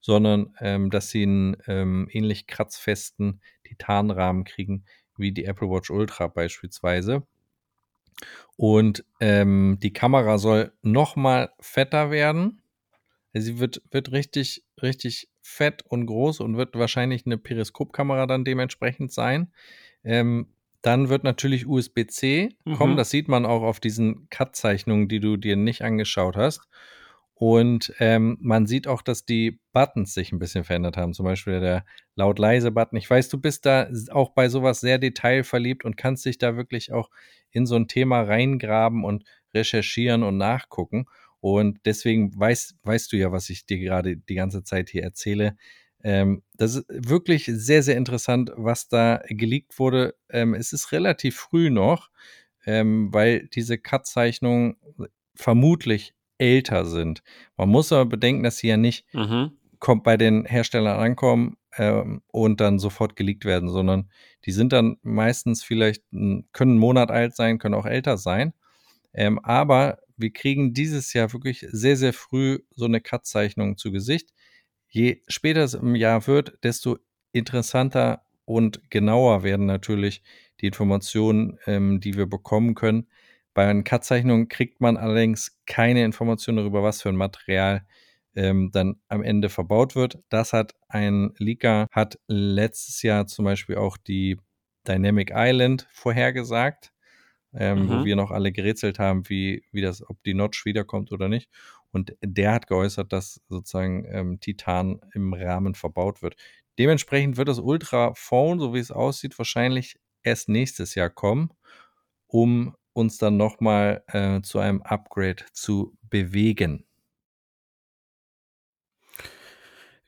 sondern 0.00 0.54
ähm, 0.60 0.90
dass 0.90 1.10
sie 1.10 1.22
einen 1.22 1.56
ähm, 1.66 2.08
ähnlich 2.10 2.46
kratzfesten 2.46 3.40
Titanrahmen 3.64 4.44
kriegen 4.44 4.84
wie 5.16 5.32
die 5.32 5.44
Apple 5.44 5.68
Watch 5.68 5.90
Ultra 5.90 6.26
beispielsweise. 6.26 7.26
Und 8.56 9.04
ähm, 9.20 9.78
die 9.82 9.92
Kamera 9.92 10.38
soll 10.38 10.72
noch 10.82 11.16
mal 11.16 11.52
fetter 11.60 12.10
werden. 12.10 12.62
Sie 13.32 13.58
wird, 13.58 13.82
wird 13.90 14.12
richtig, 14.12 14.64
richtig 14.80 15.28
fett 15.40 15.84
und 15.88 16.06
groß 16.06 16.40
und 16.40 16.56
wird 16.56 16.74
wahrscheinlich 16.76 17.26
eine 17.26 17.36
Periskopkamera 17.38 18.26
dann 18.26 18.44
dementsprechend 18.44 19.12
sein. 19.12 19.52
Ähm, 20.04 20.53
dann 20.84 21.08
wird 21.08 21.24
natürlich 21.24 21.66
USB-C 21.66 22.50
kommen. 22.76 22.92
Mhm. 22.92 22.96
Das 22.98 23.08
sieht 23.08 23.26
man 23.26 23.46
auch 23.46 23.62
auf 23.62 23.80
diesen 23.80 24.28
Cut-Zeichnungen, 24.28 25.08
die 25.08 25.18
du 25.18 25.38
dir 25.38 25.56
nicht 25.56 25.80
angeschaut 25.80 26.36
hast. 26.36 26.60
Und 27.32 27.92
ähm, 28.00 28.36
man 28.40 28.66
sieht 28.66 28.86
auch, 28.86 29.00
dass 29.00 29.24
die 29.24 29.60
Buttons 29.72 30.12
sich 30.12 30.30
ein 30.30 30.38
bisschen 30.38 30.62
verändert 30.62 30.98
haben. 30.98 31.14
Zum 31.14 31.24
Beispiel 31.24 31.58
der 31.58 31.86
laut-leise-Button. 32.16 32.98
Ich 32.98 33.08
weiß, 33.08 33.30
du 33.30 33.40
bist 33.40 33.64
da 33.64 33.88
auch 34.10 34.34
bei 34.34 34.50
sowas 34.50 34.80
sehr 34.80 34.98
detailverliebt 34.98 35.86
und 35.86 35.96
kannst 35.96 36.26
dich 36.26 36.36
da 36.36 36.54
wirklich 36.54 36.92
auch 36.92 37.08
in 37.50 37.64
so 37.64 37.76
ein 37.76 37.88
Thema 37.88 38.20
reingraben 38.20 39.04
und 39.04 39.24
recherchieren 39.54 40.22
und 40.22 40.36
nachgucken. 40.36 41.06
Und 41.40 41.80
deswegen 41.86 42.38
weißt, 42.38 42.76
weißt 42.82 43.10
du 43.10 43.16
ja, 43.16 43.32
was 43.32 43.48
ich 43.48 43.64
dir 43.64 43.78
gerade 43.78 44.18
die 44.18 44.34
ganze 44.34 44.62
Zeit 44.62 44.90
hier 44.90 45.02
erzähle. 45.02 45.56
Ähm, 46.04 46.42
das 46.54 46.76
ist 46.76 46.86
wirklich 46.88 47.46
sehr, 47.46 47.82
sehr 47.82 47.96
interessant, 47.96 48.52
was 48.56 48.88
da 48.88 49.22
geleakt 49.28 49.78
wurde. 49.80 50.14
Ähm, 50.30 50.54
es 50.54 50.72
ist 50.74 50.92
relativ 50.92 51.36
früh 51.36 51.70
noch, 51.70 52.10
ähm, 52.66 53.12
weil 53.12 53.48
diese 53.48 53.78
Cut-Zeichnungen 53.78 54.76
vermutlich 55.34 56.14
älter 56.38 56.84
sind. 56.84 57.22
Man 57.56 57.68
muss 57.68 57.92
aber 57.92 58.06
bedenken, 58.06 58.42
dass 58.42 58.58
sie 58.58 58.68
ja 58.68 58.76
nicht 58.76 59.06
Mhm. 59.12 59.52
kommt 59.80 60.04
bei 60.04 60.16
den 60.16 60.44
Herstellern 60.46 60.98
ankommen 60.98 61.56
ähm, 61.76 62.22
und 62.28 62.60
dann 62.60 62.78
sofort 62.78 63.16
geleakt 63.16 63.44
werden, 63.44 63.68
sondern 63.68 64.10
die 64.46 64.52
sind 64.52 64.72
dann 64.72 64.96
meistens 65.02 65.62
vielleicht, 65.62 66.02
können 66.10 66.42
einen 66.72 66.78
Monat 66.78 67.10
alt 67.10 67.36
sein, 67.36 67.58
können 67.58 67.74
auch 67.74 67.86
älter 67.86 68.16
sein. 68.18 68.54
Ähm, 69.14 69.38
aber 69.40 69.98
wir 70.16 70.32
kriegen 70.32 70.74
dieses 70.74 71.12
Jahr 71.12 71.32
wirklich 71.32 71.66
sehr, 71.70 71.96
sehr 71.96 72.12
früh 72.12 72.60
so 72.74 72.84
eine 72.86 73.00
Cut-Zeichnung 73.00 73.76
zu 73.76 73.92
Gesicht. 73.92 74.30
Je 74.94 75.22
später 75.28 75.64
es 75.64 75.74
im 75.74 75.94
Jahr 75.96 76.26
wird, 76.26 76.58
desto 76.62 76.98
interessanter 77.32 78.22
und 78.44 78.90
genauer 78.90 79.42
werden 79.42 79.66
natürlich 79.66 80.22
die 80.60 80.66
Informationen, 80.66 81.58
ähm, 81.66 82.00
die 82.00 82.16
wir 82.16 82.26
bekommen 82.26 82.74
können. 82.74 83.08
Bei 83.54 83.66
einer 83.66 83.82
Cut-Zeichnung 83.82 84.48
kriegt 84.48 84.80
man 84.80 84.96
allerdings 84.96 85.58
keine 85.66 86.04
Informationen 86.04 86.58
darüber, 86.58 86.82
was 86.82 87.02
für 87.02 87.08
ein 87.08 87.16
Material 87.16 87.84
ähm, 88.36 88.70
dann 88.72 88.96
am 89.08 89.22
Ende 89.22 89.48
verbaut 89.48 89.96
wird. 89.96 90.18
Das 90.28 90.52
hat 90.52 90.74
ein 90.88 91.32
Leaker, 91.38 91.86
hat 91.90 92.18
letztes 92.28 93.02
Jahr 93.02 93.26
zum 93.26 93.44
Beispiel 93.46 93.76
auch 93.76 93.96
die 93.96 94.38
Dynamic 94.86 95.32
Island 95.34 95.88
vorhergesagt, 95.90 96.92
ähm, 97.54 97.88
wo 97.88 98.02
Mhm. 98.02 98.04
wir 98.04 98.16
noch 98.16 98.30
alle 98.30 98.52
gerätselt 98.52 98.98
haben, 98.98 99.28
wie, 99.28 99.64
wie 99.72 99.80
das, 99.82 100.08
ob 100.08 100.22
die 100.24 100.34
Notch 100.34 100.64
wiederkommt 100.64 101.12
oder 101.12 101.28
nicht. 101.28 101.48
Und 101.94 102.16
der 102.20 102.52
hat 102.52 102.66
geäußert, 102.66 103.12
dass 103.12 103.40
sozusagen 103.48 104.04
ähm, 104.10 104.40
Titan 104.40 105.00
im 105.14 105.32
Rahmen 105.32 105.74
verbaut 105.74 106.22
wird. 106.22 106.36
Dementsprechend 106.78 107.36
wird 107.36 107.48
das 107.48 107.60
Ultra 107.60 108.12
Phone, 108.14 108.58
so 108.58 108.74
wie 108.74 108.80
es 108.80 108.90
aussieht, 108.90 109.38
wahrscheinlich 109.38 109.98
erst 110.24 110.48
nächstes 110.48 110.96
Jahr 110.96 111.08
kommen, 111.08 111.50
um 112.26 112.74
uns 112.92 113.18
dann 113.18 113.36
nochmal 113.36 114.02
äh, 114.08 114.40
zu 114.42 114.58
einem 114.58 114.82
Upgrade 114.82 115.44
zu 115.52 115.96
bewegen. 116.02 116.84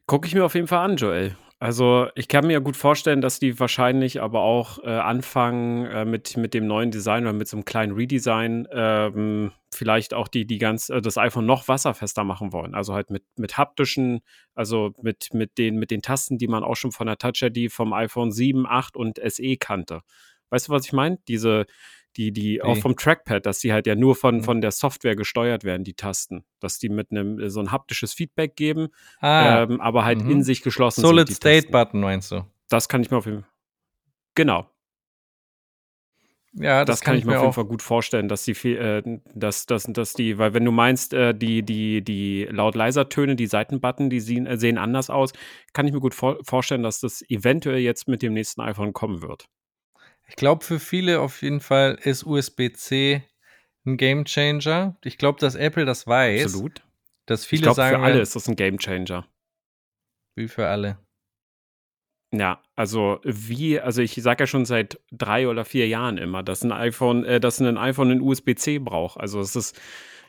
Gucke 0.07 0.27
ich 0.29 0.35
mir 0.35 0.44
auf 0.44 0.55
jeden 0.55 0.68
Fall 0.68 0.85
an, 0.85 0.96
Joel. 0.96 1.37
Also 1.66 2.07
ich 2.14 2.29
kann 2.29 2.46
mir 2.46 2.61
gut 2.61 2.76
vorstellen, 2.76 3.20
dass 3.20 3.40
die 3.40 3.59
wahrscheinlich 3.59 4.22
aber 4.22 4.42
auch 4.42 4.79
äh, 4.85 4.87
anfangen 4.87 5.85
äh, 5.87 6.05
mit, 6.05 6.37
mit 6.37 6.55
dem 6.55 6.68
neuen 6.68 6.92
Design 6.92 7.24
oder 7.24 7.33
mit 7.33 7.48
so 7.48 7.57
einem 7.57 7.64
kleinen 7.64 7.92
Redesign 7.92 8.68
ähm, 8.70 9.50
vielleicht 9.74 10.14
auch 10.14 10.29
die, 10.29 10.46
die 10.46 10.59
ganz, 10.59 10.90
äh, 10.90 11.02
das 11.02 11.18
iPhone 11.18 11.44
noch 11.44 11.66
wasserfester 11.66 12.22
machen 12.22 12.52
wollen. 12.52 12.76
Also 12.76 12.94
halt 12.94 13.11
mit, 13.11 13.24
mit 13.37 13.59
haptischen, 13.59 14.20
also 14.55 14.92
mit, 15.02 15.35
mit, 15.35 15.59
den, 15.59 15.74
mit 15.74 15.90
den 15.90 16.02
Tasten, 16.02 16.38
die 16.38 16.46
man 16.46 16.62
auch 16.62 16.76
schon 16.76 16.92
von 16.92 17.09
der 17.09 17.18
Touch 17.18 17.42
ID 17.42 17.72
vom 17.72 17.92
iPhone 17.92 18.31
7, 18.31 18.64
8 18.64 18.96
und 18.96 19.18
SE 19.26 19.57
kannte. 19.57 20.02
Weißt 20.50 20.68
du, 20.68 20.72
was 20.72 20.87
ich 20.87 20.92
meine? 20.92 21.18
Diese, 21.26 21.66
die, 22.16 22.33
die, 22.33 22.62
auch 22.62 22.76
vom 22.79 22.96
Trackpad, 22.96 23.44
dass 23.46 23.59
die 23.61 23.72
halt 23.72 23.87
ja 23.87 23.94
nur 23.94 24.14
von, 24.16 24.37
Mhm. 24.37 24.42
von 24.44 24.61
der 24.61 24.70
Software 24.70 25.16
gesteuert 25.16 25.64
werden, 25.64 25.85
die 25.85 25.94
Tasten. 25.94 26.44
Dass 26.61 26.79
die 26.79 26.88
mit 26.88 27.11
einem 27.11 27.48
so 27.50 27.61
ein 27.61 27.70
haptisches 27.72 28.12
Feedback 28.14 28.57
geben, 28.57 28.88
Ah, 29.20 29.62
ähm, 29.62 29.81
aber 29.81 30.05
halt 30.05 30.22
mhm. 30.22 30.31
in 30.31 30.42
sich 30.42 30.62
geschlossen 30.62 31.00
Solid 31.02 31.26
sind. 31.26 31.31
die 31.31 31.35
State 31.35 31.57
Tasten. 31.66 31.72
Button 31.72 32.00
meinst 32.00 32.31
du? 32.33 32.44
Das 32.68 32.88
kann 32.88 33.02
ich 33.02 33.11
mir 33.11 33.18
auf 33.18 33.26
jeden 33.26 33.42
Fall. 33.42 33.50
Genau, 34.35 34.68
Ja, 36.59 36.87
das, 36.87 37.02
kann 37.02 37.16
ich 37.16 37.26
mir 37.26 37.37
auf 37.37 37.42
jeden 37.42 37.52
Fall 37.52 37.64
gut 37.66 37.83
vorstellen, 37.83 38.29
dass 38.29 38.44
die, 38.44 38.52
äh, 38.74 39.02
dass, 39.35 39.66
dass, 39.66 39.85
dass 39.85 40.14
die, 40.14 40.38
weil 40.38 40.55
wenn 40.55 40.64
du 40.64 40.72
meinst, 40.72 41.12
äh, 41.12 41.35
die, 41.35 41.62
die, 41.62 42.02
die 42.02 42.44
laut-leiser-Töne, 42.50 43.37
die 43.37 43.46
Seitenbutton, 43.46 44.09
die 44.09 44.20
sehen, 44.20 44.46
äh, 44.46 44.57
sehen 44.57 44.79
anders 44.79 45.11
aus, 45.11 45.33
kann 45.74 45.87
ich 45.87 45.92
mir 45.92 46.00
gut 46.00 46.14
vor 46.14 46.38
vorstellen, 46.44 46.83
dass 46.83 47.00
das 47.00 47.22
eventuell 47.29 47.81
jetzt 47.81 48.09
mit 48.09 48.22
dem 48.22 48.33
nächsten 48.33 48.62
iPhone 48.62 48.94
kommen 48.94 49.20
wird. 49.20 49.48
Ich 50.28 50.36
glaube, 50.36 50.64
für 50.64 50.80
viele 50.80 51.20
auf 51.20 51.40
jeden 51.42 51.60
Fall 51.60 51.98
ist 52.02 52.24
USB-C 52.24 53.22
ein 53.86 53.96
Gamechanger. 53.96 54.96
Ich 55.04 55.18
glaube, 55.18 55.38
dass 55.38 55.54
Apple 55.54 55.84
das 55.84 56.06
weiß. 56.06 56.44
Absolut. 56.44 56.82
Dass 57.26 57.42
Ich 57.42 57.48
viele 57.48 57.62
glaube, 57.62 57.76
sagen, 57.76 57.96
für 57.98 58.02
alle 58.02 58.20
ist 58.20 58.36
das 58.36 58.48
ein 58.48 58.56
Gamechanger. 58.56 59.26
wie 60.34 60.48
für 60.48 60.66
alle. 60.68 60.98
Ja, 62.32 62.60
also 62.74 63.20
wie, 63.22 63.80
also 63.80 64.02
ich 64.02 64.14
sage 64.14 64.42
ja 64.42 64.46
schon 64.46 64.64
seit 64.66 65.00
drei 65.12 65.48
oder 65.48 65.64
vier 65.64 65.86
Jahren 65.86 66.18
immer, 66.18 66.42
dass 66.42 66.62
ein 66.62 66.72
iPhone, 66.72 67.24
äh, 67.24 67.40
dass 67.40 67.60
ein 67.60 67.78
iPhone 67.78 68.10
einen 68.10 68.20
USB-C 68.20 68.78
braucht. 68.80 69.18
Also 69.18 69.40
es 69.40 69.54
ist 69.54 69.80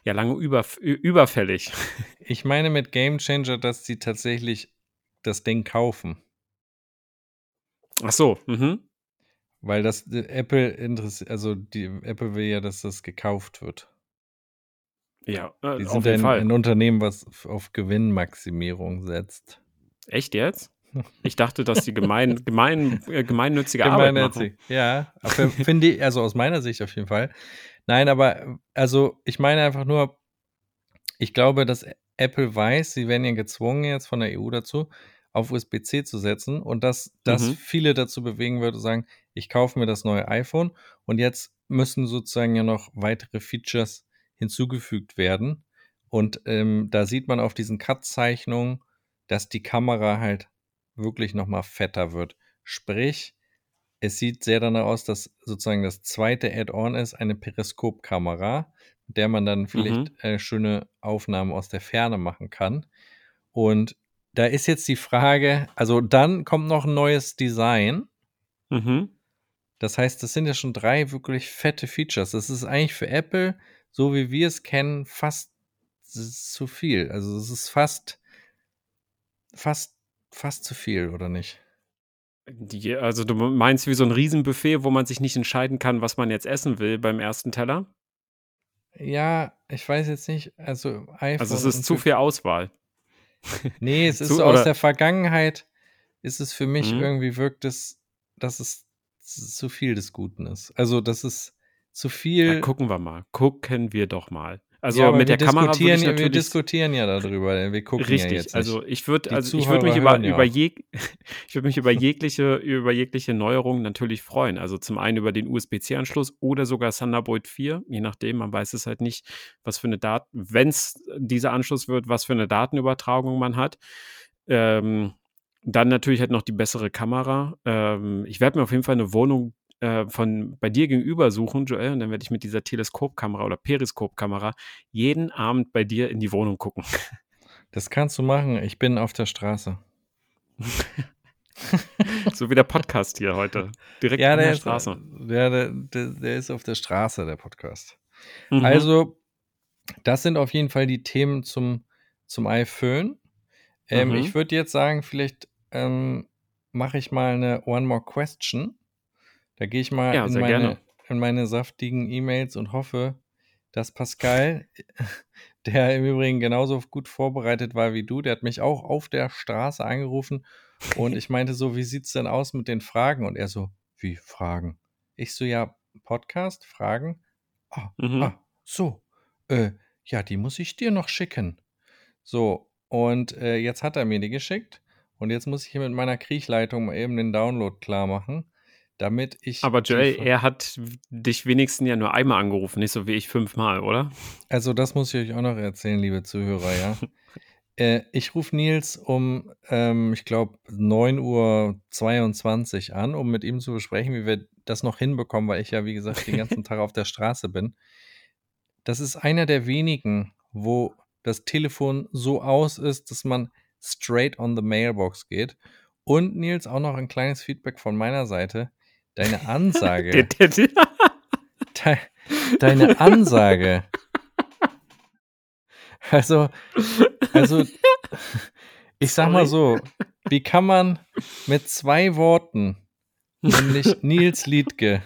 ja 0.03 0.13
lange 0.13 0.35
über, 0.35 0.65
überfällig. 0.79 1.71
Ich 2.29 2.43
meine 2.43 2.69
mit 2.69 2.91
Gamechanger, 2.91 3.57
dass 3.57 3.85
sie 3.85 3.99
tatsächlich 3.99 4.73
das 5.23 5.43
Ding 5.43 5.63
kaufen. 5.63 6.21
Ach 8.03 8.11
so, 8.11 8.37
mhm. 8.47 8.86
Weil 9.67 9.83
das 9.83 10.07
äh, 10.11 10.19
Apple 10.27 10.69
interessiert, 10.69 11.29
also 11.29 11.55
die 11.55 11.85
Apple 12.03 12.35
will 12.35 12.45
ja, 12.45 12.61
dass 12.61 12.81
das 12.81 13.03
gekauft 13.03 13.61
wird. 13.61 13.89
Ja, 15.25 15.53
äh, 15.61 15.77
Die 15.79 15.85
auf 15.85 15.91
sind 15.91 16.05
jeden 16.05 16.15
ein, 16.15 16.21
Fall. 16.21 16.39
ein 16.39 16.51
Unternehmen, 16.51 17.01
was 17.01 17.25
auf 17.45 17.73
Gewinnmaximierung 17.73 19.05
setzt. 19.05 19.61
Echt 20.07 20.33
jetzt? 20.33 20.71
Ich 21.21 21.35
dachte, 21.35 21.63
dass 21.65 21.83
die 21.83 21.93
gemein, 21.93 22.35
gemein, 22.45 23.01
äh, 23.07 23.23
gemeinnützige 23.23 23.85
Arbeit 23.85 24.13
machen. 24.13 24.57
Ja, 24.69 25.13
finde 25.25 25.87
ich, 25.87 26.01
also 26.01 26.21
aus 26.21 26.33
meiner 26.33 26.61
Sicht 26.61 26.81
auf 26.81 26.95
jeden 26.95 27.07
Fall. 27.07 27.31
Nein, 27.87 28.07
aber 28.07 28.57
also 28.73 29.21
ich 29.25 29.37
meine 29.37 29.63
einfach 29.63 29.85
nur, 29.85 30.17
ich 31.19 31.33
glaube, 31.33 31.65
dass 31.65 31.85
Apple 32.15 32.55
weiß, 32.55 32.93
sie 32.93 33.07
werden 33.07 33.25
ja 33.25 33.31
gezwungen 33.31 33.83
jetzt 33.83 34.07
von 34.07 34.21
der 34.21 34.39
EU 34.39 34.49
dazu, 34.49 34.89
auf 35.37 35.51
USB-C 35.51 36.03
zu 36.03 36.17
setzen 36.19 36.61
und 36.61 36.83
dass 36.83 37.13
das 37.23 37.49
Mhm. 37.49 37.55
viele 37.55 37.93
dazu 37.93 38.23
bewegen 38.23 38.61
würde, 38.61 38.79
sagen, 38.79 39.05
ich 39.33 39.49
kaufe 39.49 39.79
mir 39.79 39.85
das 39.85 40.03
neue 40.03 40.27
iPhone 40.27 40.71
und 41.05 41.19
jetzt 41.19 41.53
müssen 41.67 42.07
sozusagen 42.07 42.55
ja 42.55 42.63
noch 42.63 42.89
weitere 42.93 43.39
Features 43.39 44.05
hinzugefügt 44.37 45.17
werden. 45.17 45.65
Und 46.09 46.41
ähm, 46.45 46.87
da 46.89 47.05
sieht 47.05 47.27
man 47.27 47.39
auf 47.39 47.53
diesen 47.53 47.77
Cut-Zeichnungen, 47.77 48.81
dass 49.27 49.49
die 49.49 49.63
Kamera 49.63 50.19
halt 50.19 50.49
wirklich 50.95 51.33
nochmal 51.33 51.63
fetter 51.63 52.13
wird. 52.13 52.35
Sprich, 52.63 53.35
es 53.99 54.17
sieht 54.19 54.43
sehr 54.43 54.59
danach 54.59 54.85
aus, 54.85 55.03
dass 55.05 55.35
sozusagen 55.45 55.83
das 55.83 56.01
zweite 56.03 56.53
Add-on 56.53 56.95
ist, 56.95 57.13
eine 57.15 57.35
Periskopkamera, 57.35 58.73
mit 59.07 59.17
der 59.17 59.27
man 59.27 59.45
dann 59.45 59.67
vielleicht 59.67 60.11
äh, 60.23 60.39
schöne 60.39 60.87
Aufnahmen 61.01 61.51
aus 61.51 61.69
der 61.69 61.81
Ferne 61.81 62.17
machen 62.17 62.49
kann. 62.49 62.85
Und 63.51 63.97
da 64.37 64.45
ist 64.45 64.67
jetzt 64.67 64.87
die 64.87 64.95
Frage, 64.95 65.67
also 65.75 65.99
dann 65.99 66.45
kommt 66.45 66.67
noch 66.67 66.85
ein 66.85 66.93
neues 66.93 67.35
Design. 67.35 68.07
Mhm. 68.69 69.09
Das 69.79 69.97
heißt, 69.97 70.21
das 70.21 70.33
sind 70.33 70.45
ja 70.45 70.53
schon 70.53 70.73
drei 70.73 71.11
wirklich 71.11 71.49
fette 71.49 71.87
Features. 71.87 72.31
Das 72.31 72.51
ist 72.51 72.63
eigentlich 72.63 72.93
für 72.93 73.07
Apple, 73.07 73.57
so 73.89 74.13
wie 74.13 74.29
wir 74.29 74.47
es 74.47 74.61
kennen, 74.61 75.07
fast 75.07 75.51
zu 76.03 76.67
viel. 76.67 77.09
Also 77.11 77.35
es 77.37 77.49
ist 77.49 77.69
fast, 77.69 78.21
fast, 79.55 79.97
fast 80.29 80.65
zu 80.65 80.75
viel, 80.75 81.09
oder 81.09 81.29
nicht? 81.29 81.59
Die, 82.47 82.95
also 82.95 83.23
du 83.23 83.33
meinst 83.33 83.87
wie 83.87 83.95
so 83.95 84.03
ein 84.03 84.11
Riesenbuffet, 84.11 84.83
wo 84.83 84.91
man 84.91 85.07
sich 85.07 85.19
nicht 85.19 85.35
entscheiden 85.35 85.79
kann, 85.79 86.01
was 86.01 86.17
man 86.17 86.29
jetzt 86.29 86.45
essen 86.45 86.77
will 86.77 86.99
beim 86.99 87.19
ersten 87.19 87.51
Teller? 87.51 87.87
Ja, 88.93 89.57
ich 89.67 89.87
weiß 89.87 90.07
jetzt 90.07 90.27
nicht. 90.27 90.53
Also 90.59 91.07
iPhone. 91.17 91.39
Also 91.39 91.55
es 91.55 91.65
ist 91.65 91.85
zu 91.85 91.97
viel 91.97 92.13
Auswahl. 92.13 92.69
Nee, 93.79 94.07
es 94.07 94.21
ist 94.21 94.29
so 94.29 94.43
aus 94.43 94.63
der 94.63 94.75
Vergangenheit, 94.75 95.67
ist 96.21 96.39
es 96.39 96.53
für 96.53 96.67
mich 96.67 96.93
Mhm. 96.93 96.99
irgendwie 96.99 97.37
wirkt 97.37 97.65
es, 97.65 97.99
dass 98.37 98.59
es 98.59 98.85
zu 99.21 99.69
viel 99.69 99.95
des 99.95 100.13
Guten 100.13 100.47
ist. 100.47 100.71
Also 100.77 101.01
das 101.01 101.23
ist 101.23 101.53
zu 101.91 102.09
viel. 102.09 102.55
Ja, 102.55 102.59
gucken 102.61 102.89
wir 102.89 102.99
mal. 102.99 103.23
Gucken 103.31 103.93
wir 103.93 104.07
doch 104.07 104.29
mal. 104.31 104.61
Also 104.87 105.01
Ja, 105.01 105.11
mit 105.11 105.27
der 105.27 105.35
Kamera 105.35 105.67
würde 105.67 105.73
ich 105.73 105.79
ja- 105.81 105.99
wir 105.99 106.11
natürlich 106.13 106.31
diskutieren 106.31 106.93
ja 106.93 107.05
darüber. 107.05 107.53
denn 107.55 107.73
Wir 107.73 107.83
gucken 107.83 108.05
Richtig, 108.05 108.31
ja 108.31 108.37
jetzt. 108.37 108.55
also 108.55 108.81
ich 108.85 109.05
würde, 109.05 109.31
also 109.31 109.57
ich 109.57 109.67
würde 109.67 109.83
mich 109.85 109.97
über, 109.97 110.17
ja 110.17 110.29
über, 110.33 110.45
jeg, 110.45 110.85
ich 111.49 111.55
würde 111.55 111.67
mich 111.67 111.75
über 111.75 111.91
jegliche, 111.91 112.55
über 112.55 112.93
jegliche 112.93 113.33
Neuerungen 113.33 113.81
natürlich 113.83 114.21
freuen. 114.21 114.57
Also 114.57 114.77
zum 114.77 114.97
einen 114.97 115.17
über 115.17 115.33
den 115.33 115.49
USB-C-Anschluss 115.49 116.37
oder 116.39 116.65
sogar 116.65 116.93
Thunderbolt 116.93 117.49
4, 117.49 117.81
je 117.89 117.99
nachdem, 117.99 118.37
man 118.37 118.53
weiß 118.53 118.71
es 118.71 118.87
halt 118.87 119.01
nicht, 119.01 119.25
was 119.61 119.77
für 119.77 119.87
eine 119.87 119.97
Daten, 119.97 120.27
wenn 120.31 120.69
es 120.69 120.93
dieser 121.17 121.51
Anschluss 121.51 121.89
wird, 121.89 122.07
was 122.07 122.23
für 122.23 122.31
eine 122.31 122.47
Datenübertragung 122.47 123.37
man 123.39 123.57
hat. 123.57 123.77
Ähm, 124.47 125.15
dann 125.63 125.89
natürlich 125.89 126.21
halt 126.21 126.31
noch 126.31 126.43
die 126.43 126.53
bessere 126.53 126.89
Kamera. 126.89 127.57
Ähm, 127.65 128.23
ich 128.25 128.39
werde 128.39 128.57
mir 128.57 128.63
auf 128.63 128.71
jeden 128.71 128.83
Fall 128.83 128.95
eine 128.95 129.11
Wohnung 129.11 129.53
äh, 129.79 130.05
von 130.09 130.57
bei 130.59 130.69
dir 130.69 130.87
gegenüber 130.87 131.29
suchen, 131.31 131.65
Joel, 131.65 131.91
und 131.93 131.99
dann 131.99 132.09
werde 132.11 132.23
ich 132.23 132.31
mit 132.31 132.43
dieser 132.43 132.63
Teleskopkamera 132.63 133.43
oder 133.45 133.57
Periskopkamera 133.57 134.53
jeden 134.91 135.31
Abend 135.31 135.71
bei 135.73 135.83
dir 135.83 136.09
in 136.09 136.19
die 136.19 136.31
Wohnung 136.31 136.57
gucken. 136.57 136.83
Das 137.71 137.89
kannst 137.89 138.17
du 138.17 138.23
machen. 138.23 138.57
Ich 138.63 138.79
bin 138.79 138.97
auf 138.97 139.13
der 139.13 139.25
Straße. 139.25 139.77
So 142.33 142.49
wie 142.49 142.55
der 142.55 142.63
Podcast 142.63 143.17
hier 143.17 143.35
heute. 143.35 143.71
Direkt 144.03 144.21
Ja, 144.21 144.33
an 144.33 144.37
der 144.37 144.45
der 144.47 144.53
ist, 144.53 144.59
Straße. 144.59 144.95
der, 145.01 145.49
der, 145.49 145.69
der, 145.71 146.07
der 146.11 146.37
ist 146.37 146.51
auf 146.51 146.63
der 146.63 146.75
Straße, 146.75 147.25
der 147.25 147.35
Podcast. 147.35 147.97
Mhm. 148.51 148.63
Also, 148.63 149.19
das 150.03 150.21
sind 150.21 150.37
auf 150.37 150.53
jeden 150.53 150.69
Fall 150.69 150.85
die 150.85 151.01
Themen 151.01 151.41
zum, 151.43 151.83
zum 152.27 152.45
iPhone. 152.47 153.17
Ähm, 153.89 154.09
Mhm. 154.09 154.15
Ich 154.17 154.35
würde 154.35 154.55
jetzt 154.55 154.71
sagen, 154.71 155.01
vielleicht 155.01 155.47
ähm, 155.71 156.27
mache 156.73 156.99
ich 156.99 157.11
mal 157.11 157.33
eine 157.33 157.63
One 157.65 157.87
More 157.87 158.03
Question. 158.05 158.77
Da 159.57 159.65
gehe 159.65 159.81
ich 159.81 159.91
mal 159.91 160.15
Ja, 160.15 160.25
in, 160.25 160.33
meine, 160.33 160.77
in 161.09 161.19
meine 161.19 161.47
saftigen 161.47 162.09
E-Mails 162.09 162.55
und 162.55 162.71
hoffe, 162.71 163.19
dass 163.71 163.91
Pascal, 163.91 164.67
der 165.65 165.95
im 165.95 166.05
Übrigen 166.05 166.39
genauso 166.39 166.81
gut 166.89 167.07
vorbereitet 167.07 167.75
war 167.75 167.93
wie 167.93 168.03
du, 168.05 168.21
der 168.21 168.31
hat 168.33 168.43
mich 168.43 168.61
auch 168.61 168.83
auf 168.83 169.09
der 169.09 169.29
Straße 169.29 169.83
angerufen 169.83 170.45
und 170.97 171.15
ich 171.15 171.29
meinte 171.29 171.53
so, 171.53 171.75
wie 171.75 171.83
sieht's 171.83 172.13
denn 172.13 172.27
aus 172.27 172.53
mit 172.53 172.67
den 172.67 172.81
Fragen? 172.81 173.25
Und 173.25 173.35
er 173.35 173.47
so, 173.47 173.69
wie 173.97 174.15
Fragen? 174.15 174.79
Ich 175.15 175.35
so, 175.35 175.43
ja, 175.45 175.75
Podcast, 176.03 176.65
Fragen? 176.65 177.23
Ah, 177.69 177.89
Mhm. 177.97 178.23
ah 178.23 178.43
so, 178.63 179.01
äh, 179.47 179.71
ja, 180.05 180.23
die 180.23 180.37
muss 180.37 180.59
ich 180.59 180.75
dir 180.75 180.91
noch 180.91 181.09
schicken. 181.09 181.59
So, 182.23 182.69
und 182.89 183.35
äh, 183.37 183.57
jetzt 183.57 183.83
hat 183.83 183.95
er 183.95 184.05
mir 184.05 184.19
die 184.19 184.29
geschickt 184.29 184.81
und 185.17 185.29
jetzt 185.31 185.47
muss 185.47 185.65
ich 185.65 185.71
hier 185.71 185.81
mit 185.81 185.91
meiner 185.93 186.17
Kriechleitung 186.17 186.91
eben 186.93 187.17
den 187.17 187.33
Download 187.33 187.77
klar 187.79 188.07
machen, 188.07 188.51
damit 188.97 189.37
ich. 189.41 189.63
Aber 189.63 189.83
Fra- 189.83 189.99
er 189.99 190.41
hat 190.41 190.79
dich 191.09 191.45
wenigstens 191.45 191.87
ja 191.87 191.95
nur 191.95 192.13
einmal 192.13 192.41
angerufen, 192.41 192.79
nicht 192.79 192.91
so 192.91 193.07
wie 193.07 193.13
ich 193.13 193.27
fünfmal, 193.27 193.81
oder? 193.81 194.11
Also, 194.49 194.73
das 194.73 194.95
muss 194.95 195.13
ich 195.13 195.29
euch 195.29 195.35
auch 195.35 195.41
noch 195.41 195.57
erzählen, 195.57 195.99
liebe 195.99 196.23
Zuhörer, 196.23 196.75
ja. 196.75 196.97
äh, 197.75 198.01
ich 198.11 198.35
rufe 198.35 198.55
Nils 198.55 198.97
um, 198.97 199.51
ähm, 199.69 200.13
ich 200.13 200.25
glaube, 200.25 200.57
9.22 200.69 202.91
Uhr 202.91 202.95
an, 202.95 203.15
um 203.15 203.29
mit 203.29 203.43
ihm 203.43 203.59
zu 203.59 203.73
besprechen, 203.73 204.13
wie 204.13 204.25
wir 204.25 204.47
das 204.65 204.83
noch 204.83 204.97
hinbekommen, 204.97 205.49
weil 205.49 205.61
ich 205.61 205.71
ja, 205.71 205.85
wie 205.85 205.93
gesagt, 205.93 206.27
den 206.27 206.37
ganzen 206.37 206.63
Tag 206.63 206.79
auf 206.79 206.91
der 206.91 207.05
Straße 207.05 207.49
bin. 207.49 207.75
Das 208.83 208.99
ist 208.99 209.15
einer 209.15 209.45
der 209.45 209.67
wenigen, 209.67 210.33
wo 210.51 210.93
das 211.23 211.45
Telefon 211.45 212.07
so 212.11 212.41
aus 212.41 212.77
ist, 212.77 213.11
dass 213.11 213.25
man 213.25 213.49
straight 213.81 214.39
on 214.39 214.55
the 214.55 214.61
mailbox 214.61 215.27
geht. 215.27 215.57
Und 216.03 216.37
Nils, 216.37 216.67
auch 216.67 216.79
noch 216.79 216.95
ein 216.95 217.09
kleines 217.09 217.43
Feedback 217.43 217.79
von 217.79 217.97
meiner 217.97 218.25
Seite. 218.25 218.71
Deine 219.17 219.47
Ansage. 219.47 220.25
De 220.27 221.97
deine 222.59 222.99
Ansage. 222.99 223.83
Also, 226.11 226.49
also, 227.33 227.65
ich 228.99 229.11
sag 229.11 229.31
mal 229.31 229.47
so, 229.47 229.79
wie 230.29 230.43
kann 230.43 230.65
man 230.65 230.99
mit 231.47 231.67
zwei 231.67 232.15
Worten, 232.15 232.77
nämlich 233.41 233.97
Nils 234.03 234.45
Liedke, 234.45 235.01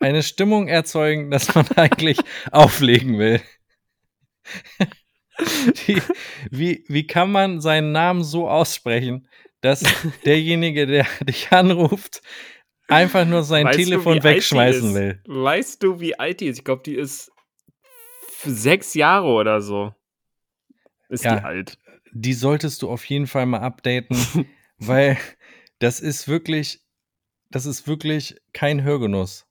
eine 0.00 0.24
Stimmung 0.24 0.66
erzeugen, 0.66 1.30
dass 1.30 1.54
man 1.54 1.68
eigentlich 1.76 2.18
auflegen 2.50 3.20
will? 3.20 3.40
Die, 5.86 6.02
wie, 6.50 6.84
wie 6.88 7.06
kann 7.06 7.30
man 7.30 7.60
seinen 7.60 7.92
Namen 7.92 8.24
so 8.24 8.50
aussprechen, 8.50 9.28
dass 9.60 9.84
derjenige, 10.24 10.86
der 10.86 11.06
dich 11.22 11.52
anruft, 11.52 12.20
einfach 12.88 13.24
nur 13.26 13.42
sein 13.42 13.66
Weißt 13.66 13.78
du, 13.78 13.84
Telefon 13.84 14.14
die 14.14 14.22
wegschmeißen 14.24 14.94
will? 14.94 15.20
Weißt 15.26 15.82
du, 15.82 16.00
wie 16.00 16.18
alt 16.18 16.40
die 16.40 16.46
ist? 16.46 16.58
Ich 16.58 16.64
glaube, 16.64 16.82
die 16.84 16.94
ist 16.96 17.30
sechs 18.44 18.94
Jahre 18.94 19.28
oder 19.28 19.60
so. 19.60 19.94
Ist 21.08 21.24
Ja. 21.24 21.36
die 21.36 21.44
alt. 21.44 21.78
die 22.12 22.34
solltest 22.34 22.82
du 22.82 22.90
auf 22.90 23.04
jeden 23.04 23.26
Fall 23.26 23.46
mal 23.46 23.60
updaten, 23.60 24.16
weil 24.78 25.16
das 25.78 26.00
ist 26.00 26.28
wirklich, 26.28 26.80
das 27.50 27.66
ist 27.66 27.86
wirklich 27.86 28.36
kein 28.52 28.82
Hörgenuss. 28.82 29.46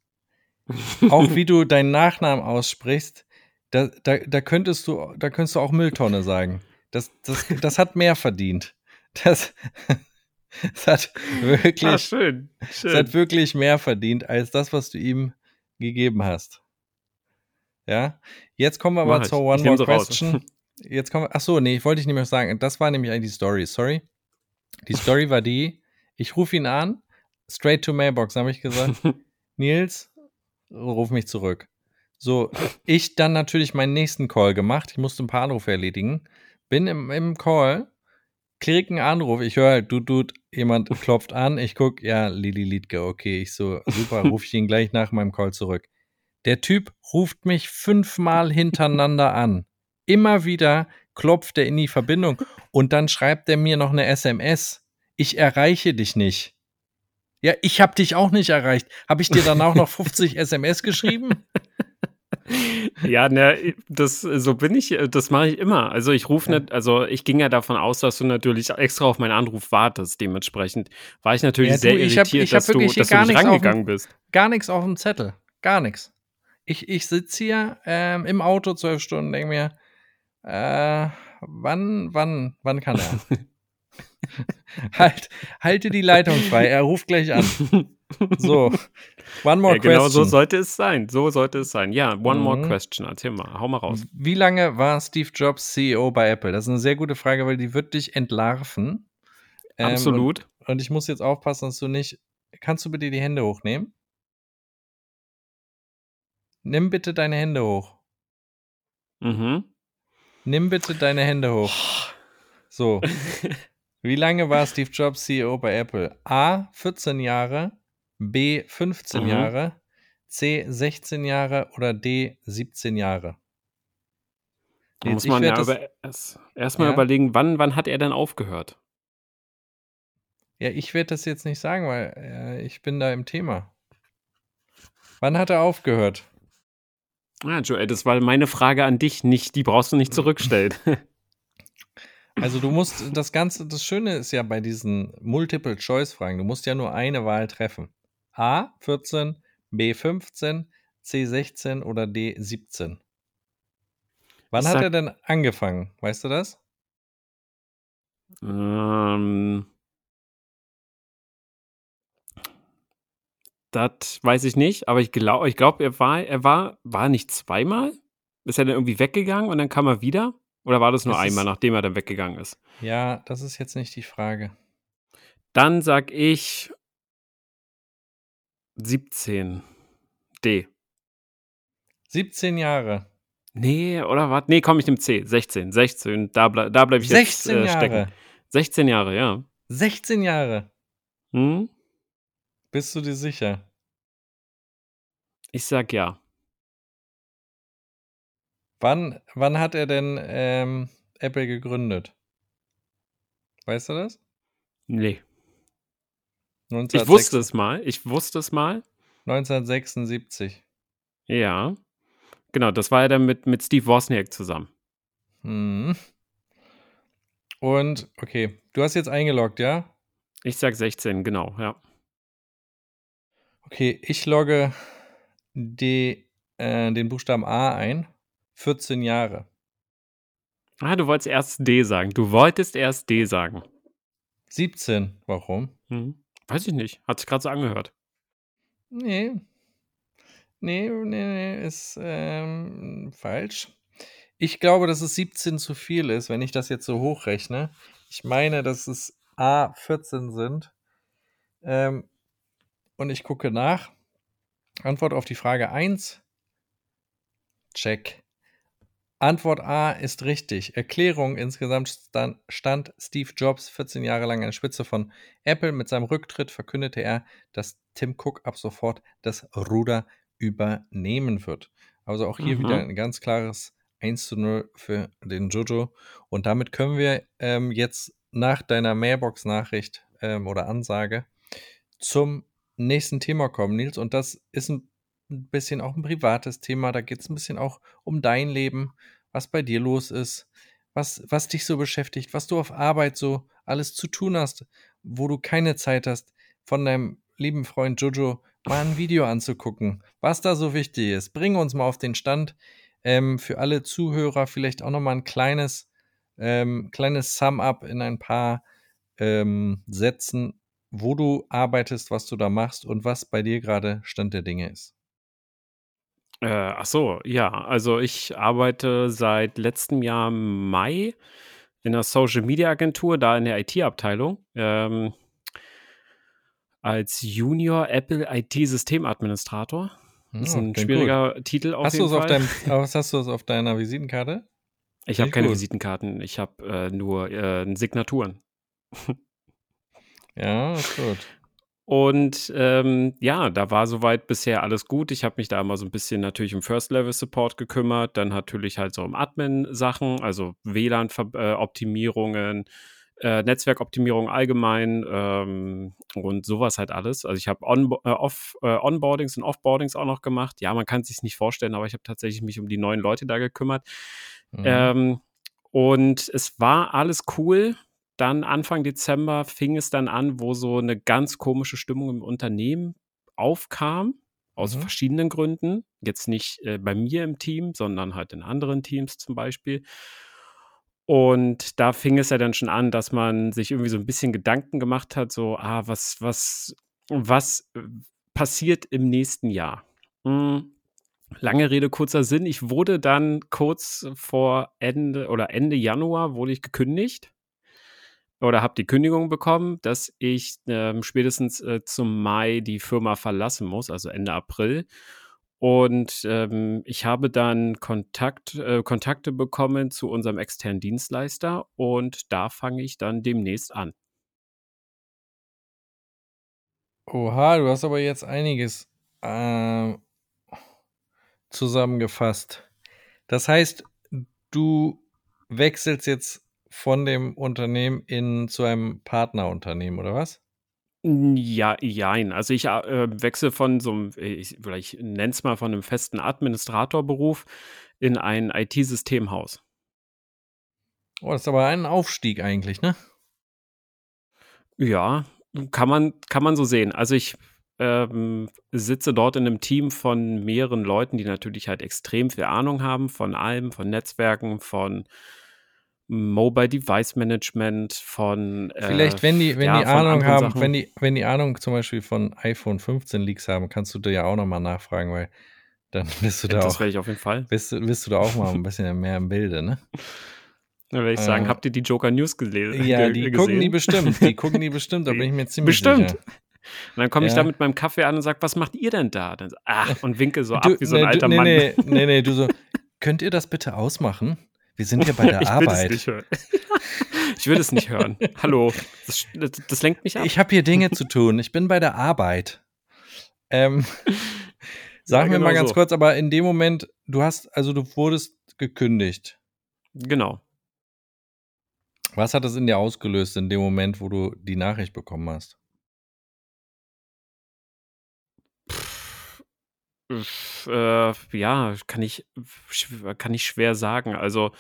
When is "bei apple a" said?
115.58-116.68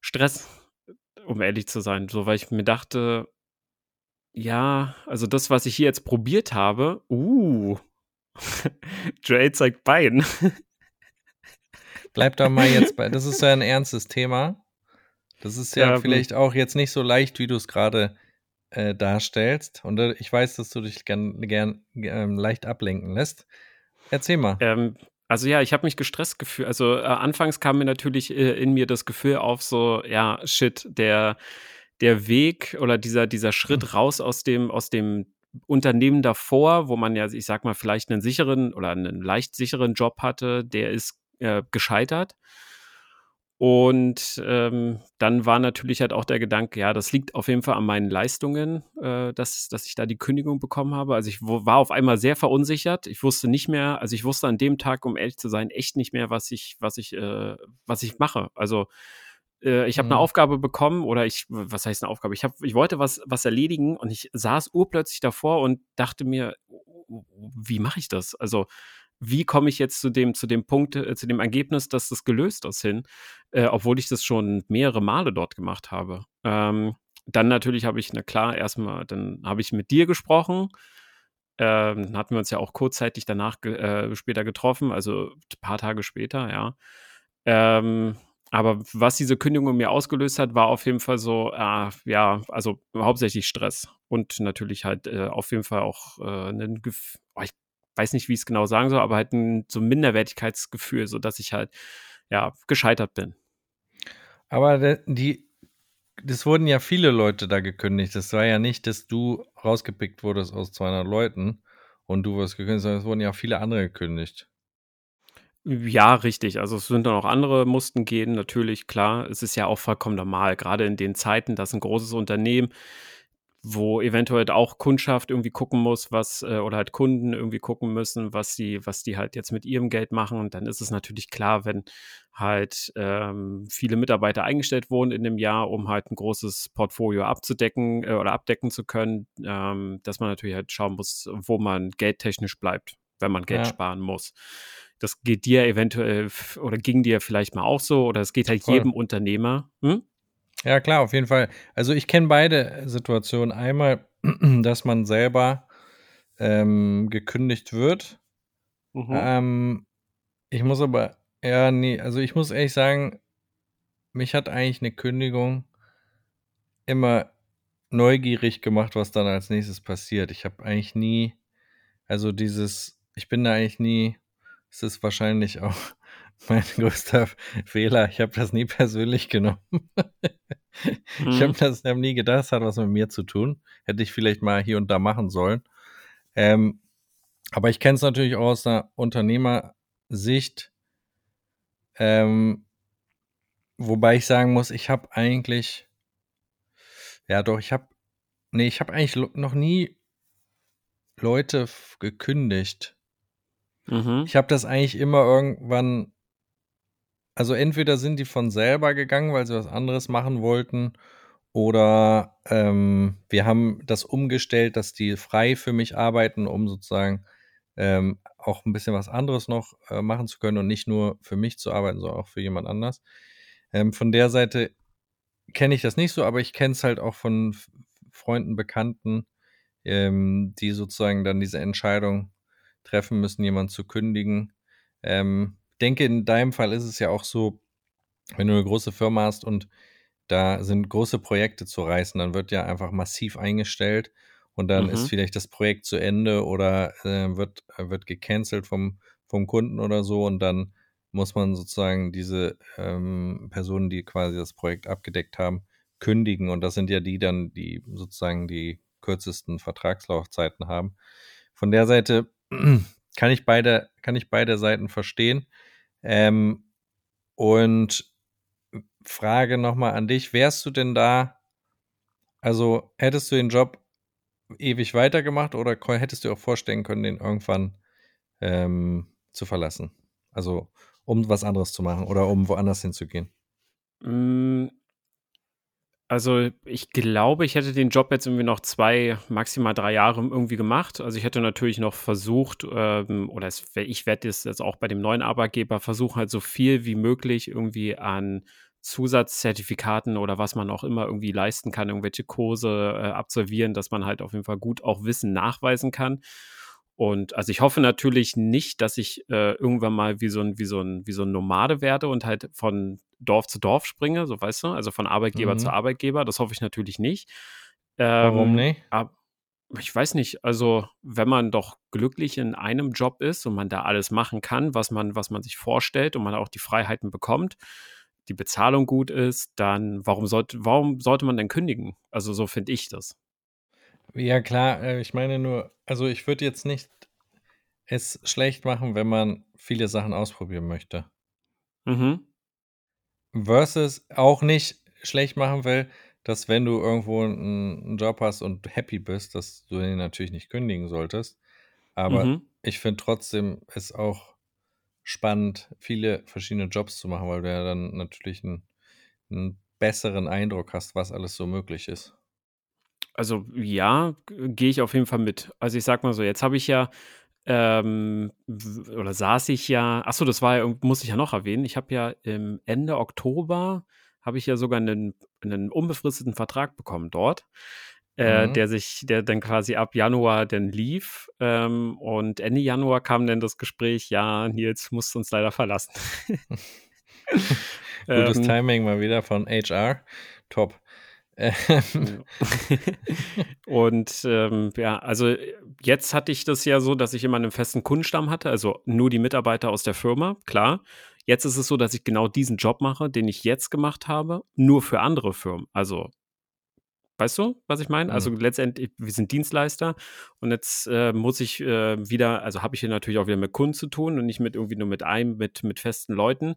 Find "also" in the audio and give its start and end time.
5.06-5.26, 25.28-25.48, 26.66-26.96, 51.14-51.28, 54.00-54.14, 58.54-58.86, 68.34-68.68, 84.92-85.32, 92.48-92.80, 116.58-116.76, 151.74-151.92, 162.00-162.18, 172.06-172.32, 207.34-207.54, 272.40-272.92, 280.32-280.70, 286.10-286.50, 291.00-291.16, 307.36-307.52, 314.68-314.90, 320.44-320.88, 332.10-332.32, 335.86-336.06, 363.14-363.44, 365.58-365.78, 394.98-395.34, 398.50-398.80, 405.72-406.10, 408.12-408.30, 408.36-408.44, 412.42-412.62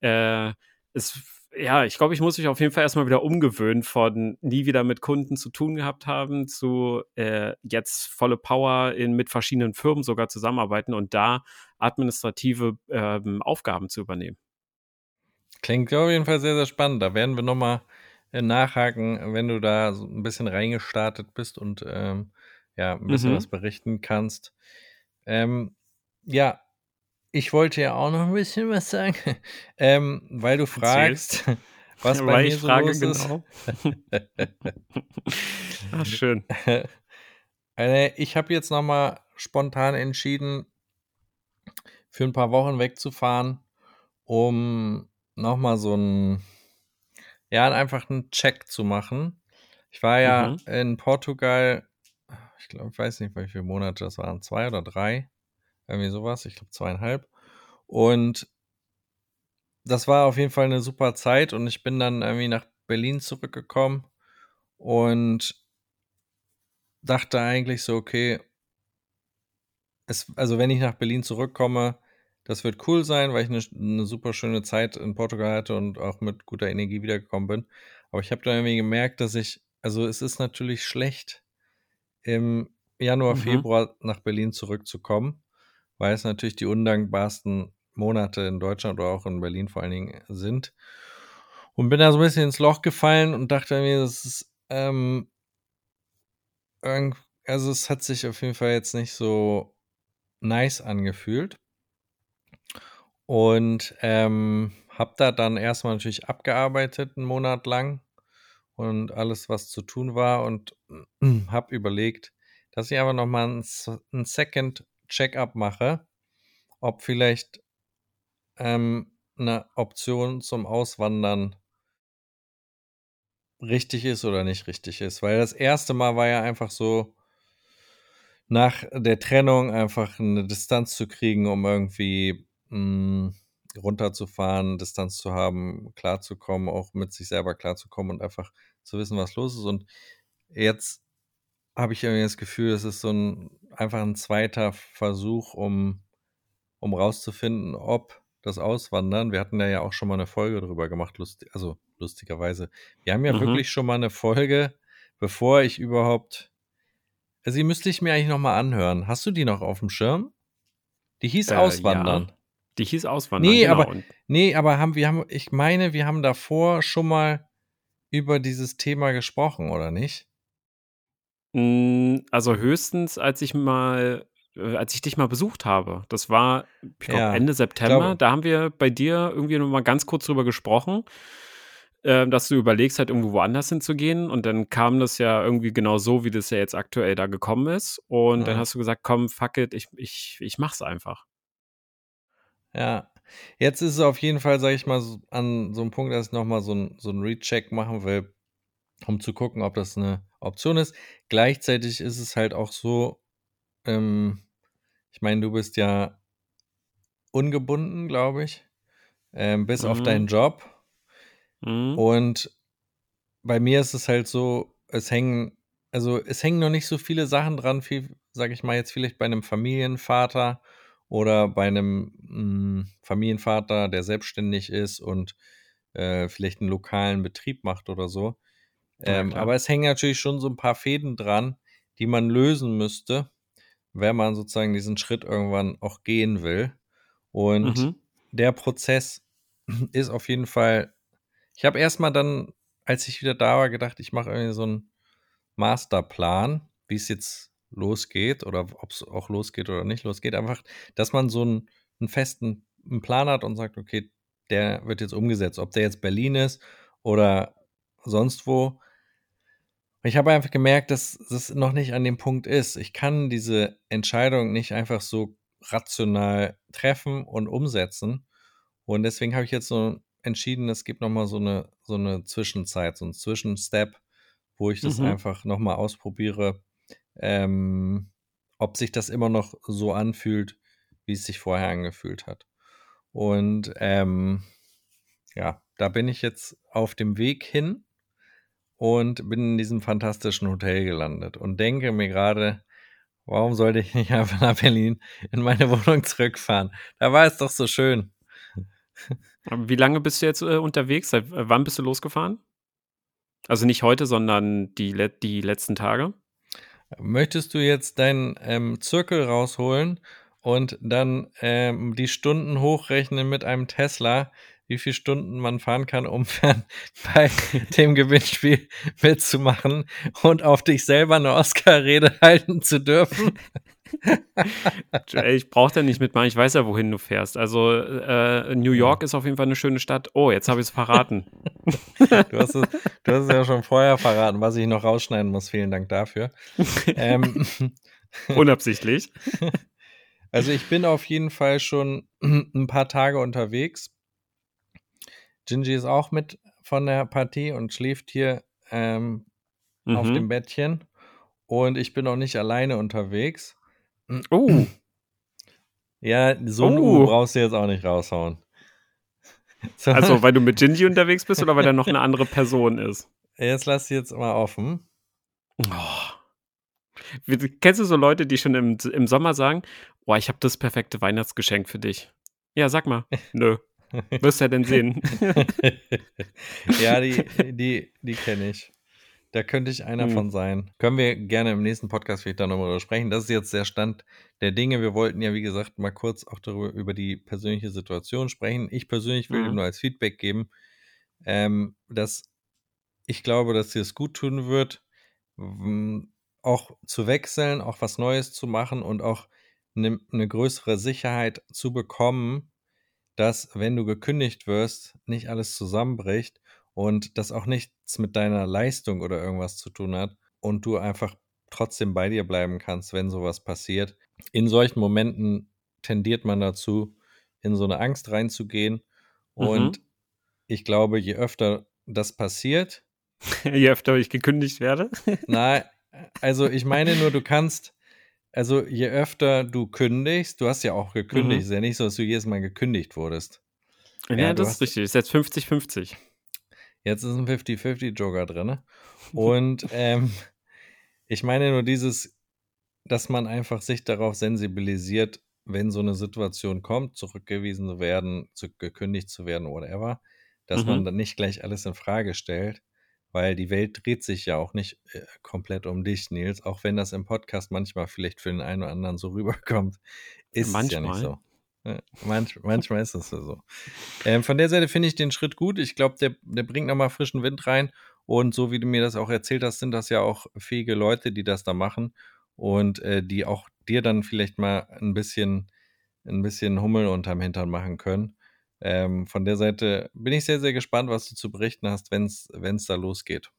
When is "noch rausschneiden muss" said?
334.66-335.50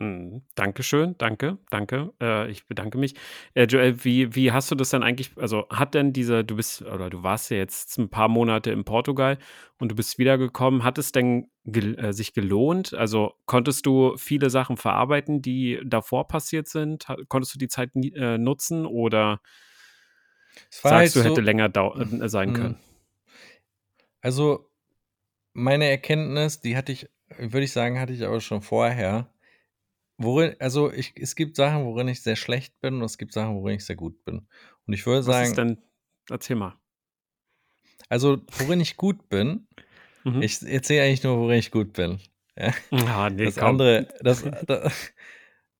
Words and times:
Mhm. 0.00 0.40
Dankeschön, 0.54 1.14
danke, 1.18 1.58
danke. 1.68 2.14
Äh, 2.22 2.50
ich 2.50 2.66
bedanke 2.66 2.96
mich. 2.96 3.14
Äh, 3.52 3.64
Joel, 3.64 4.02
wie, 4.02 4.34
wie 4.34 4.50
hast 4.50 4.70
du 4.70 4.74
das 4.74 4.88
dann 4.88 5.02
eigentlich, 5.02 5.32
also 5.36 5.66
hat 5.68 5.92
denn 5.92 6.14
dieser, 6.14 6.42
du 6.42 6.56
bist, 6.56 6.80
oder 6.80 7.10
du 7.10 7.22
warst 7.22 7.50
ja 7.50 7.58
jetzt 7.58 7.98
ein 7.98 8.08
paar 8.08 8.28
Monate 8.28 8.70
in 8.70 8.84
Portugal 8.84 9.36
und 9.78 9.90
du 9.90 9.94
bist 9.94 10.18
wiedergekommen, 10.18 10.84
hat 10.84 10.96
es 10.96 11.12
denn 11.12 11.50
gel 11.66 11.98
äh, 11.98 12.14
sich 12.14 12.32
gelohnt? 12.32 12.94
Also 12.94 13.34
konntest 13.44 13.84
du 13.84 14.16
viele 14.16 14.48
Sachen 14.48 14.78
verarbeiten, 14.78 15.42
die 15.42 15.78
davor 15.84 16.26
passiert 16.26 16.66
sind? 16.66 17.06
Ha 17.06 17.16
konntest 17.28 17.54
du 17.54 17.58
die 17.58 17.68
Zeit 17.68 17.90
äh, 17.94 18.38
nutzen 18.38 18.86
oder 18.86 19.42
sagst 20.70 20.92
halt 20.92 21.14
du, 21.14 21.18
so, 21.20 21.24
hätte 21.28 21.40
länger 21.42 21.70
äh, 21.76 22.28
sein 22.30 22.54
können? 22.54 22.78
Also 24.20 24.70
meine 25.52 25.86
Erkenntnis, 25.86 26.60
die 26.60 26.76
hatte 26.76 26.92
ich, 26.92 27.08
würde 27.38 27.64
ich 27.64 27.72
sagen, 27.72 27.98
hatte 27.98 28.12
ich 28.12 28.24
aber 28.24 28.40
schon 28.40 28.62
vorher 28.62 29.32
Worin, 30.22 30.54
also 30.58 30.92
ich, 30.92 31.14
es 31.16 31.34
gibt 31.34 31.56
Sachen, 31.56 31.86
worin 31.86 32.06
ich 32.06 32.20
sehr 32.20 32.36
schlecht 32.36 32.78
bin 32.82 32.96
und 32.96 33.04
es 33.04 33.16
gibt 33.16 33.32
Sachen, 33.32 33.54
worin 33.54 33.76
ich 33.76 33.86
sehr 33.86 33.96
gut 33.96 34.22
bin. 34.26 34.46
Und 34.86 34.92
ich 34.92 35.06
würde 35.06 35.22
sagen. 35.22 35.44
Was 35.44 35.48
ist 35.48 35.56
denn? 35.56 35.78
Erzähl 36.28 36.56
mal. 36.56 36.78
Also, 38.10 38.42
worin 38.58 38.80
ich 38.80 38.98
gut 38.98 39.30
bin, 39.30 39.66
mhm. 40.24 40.42
ich 40.42 40.60
erzähle 40.60 41.04
eigentlich 41.04 41.22
nur, 41.22 41.38
worin 41.38 41.58
ich 41.58 41.70
gut 41.70 41.94
bin. 41.94 42.20
Ja? 42.54 42.74
Ah, 42.90 43.30
nee, 43.30 43.46
das 43.46 43.54
komm. 43.56 43.68
andere, 43.68 44.08
das, 44.20 44.44
das, 44.66 44.92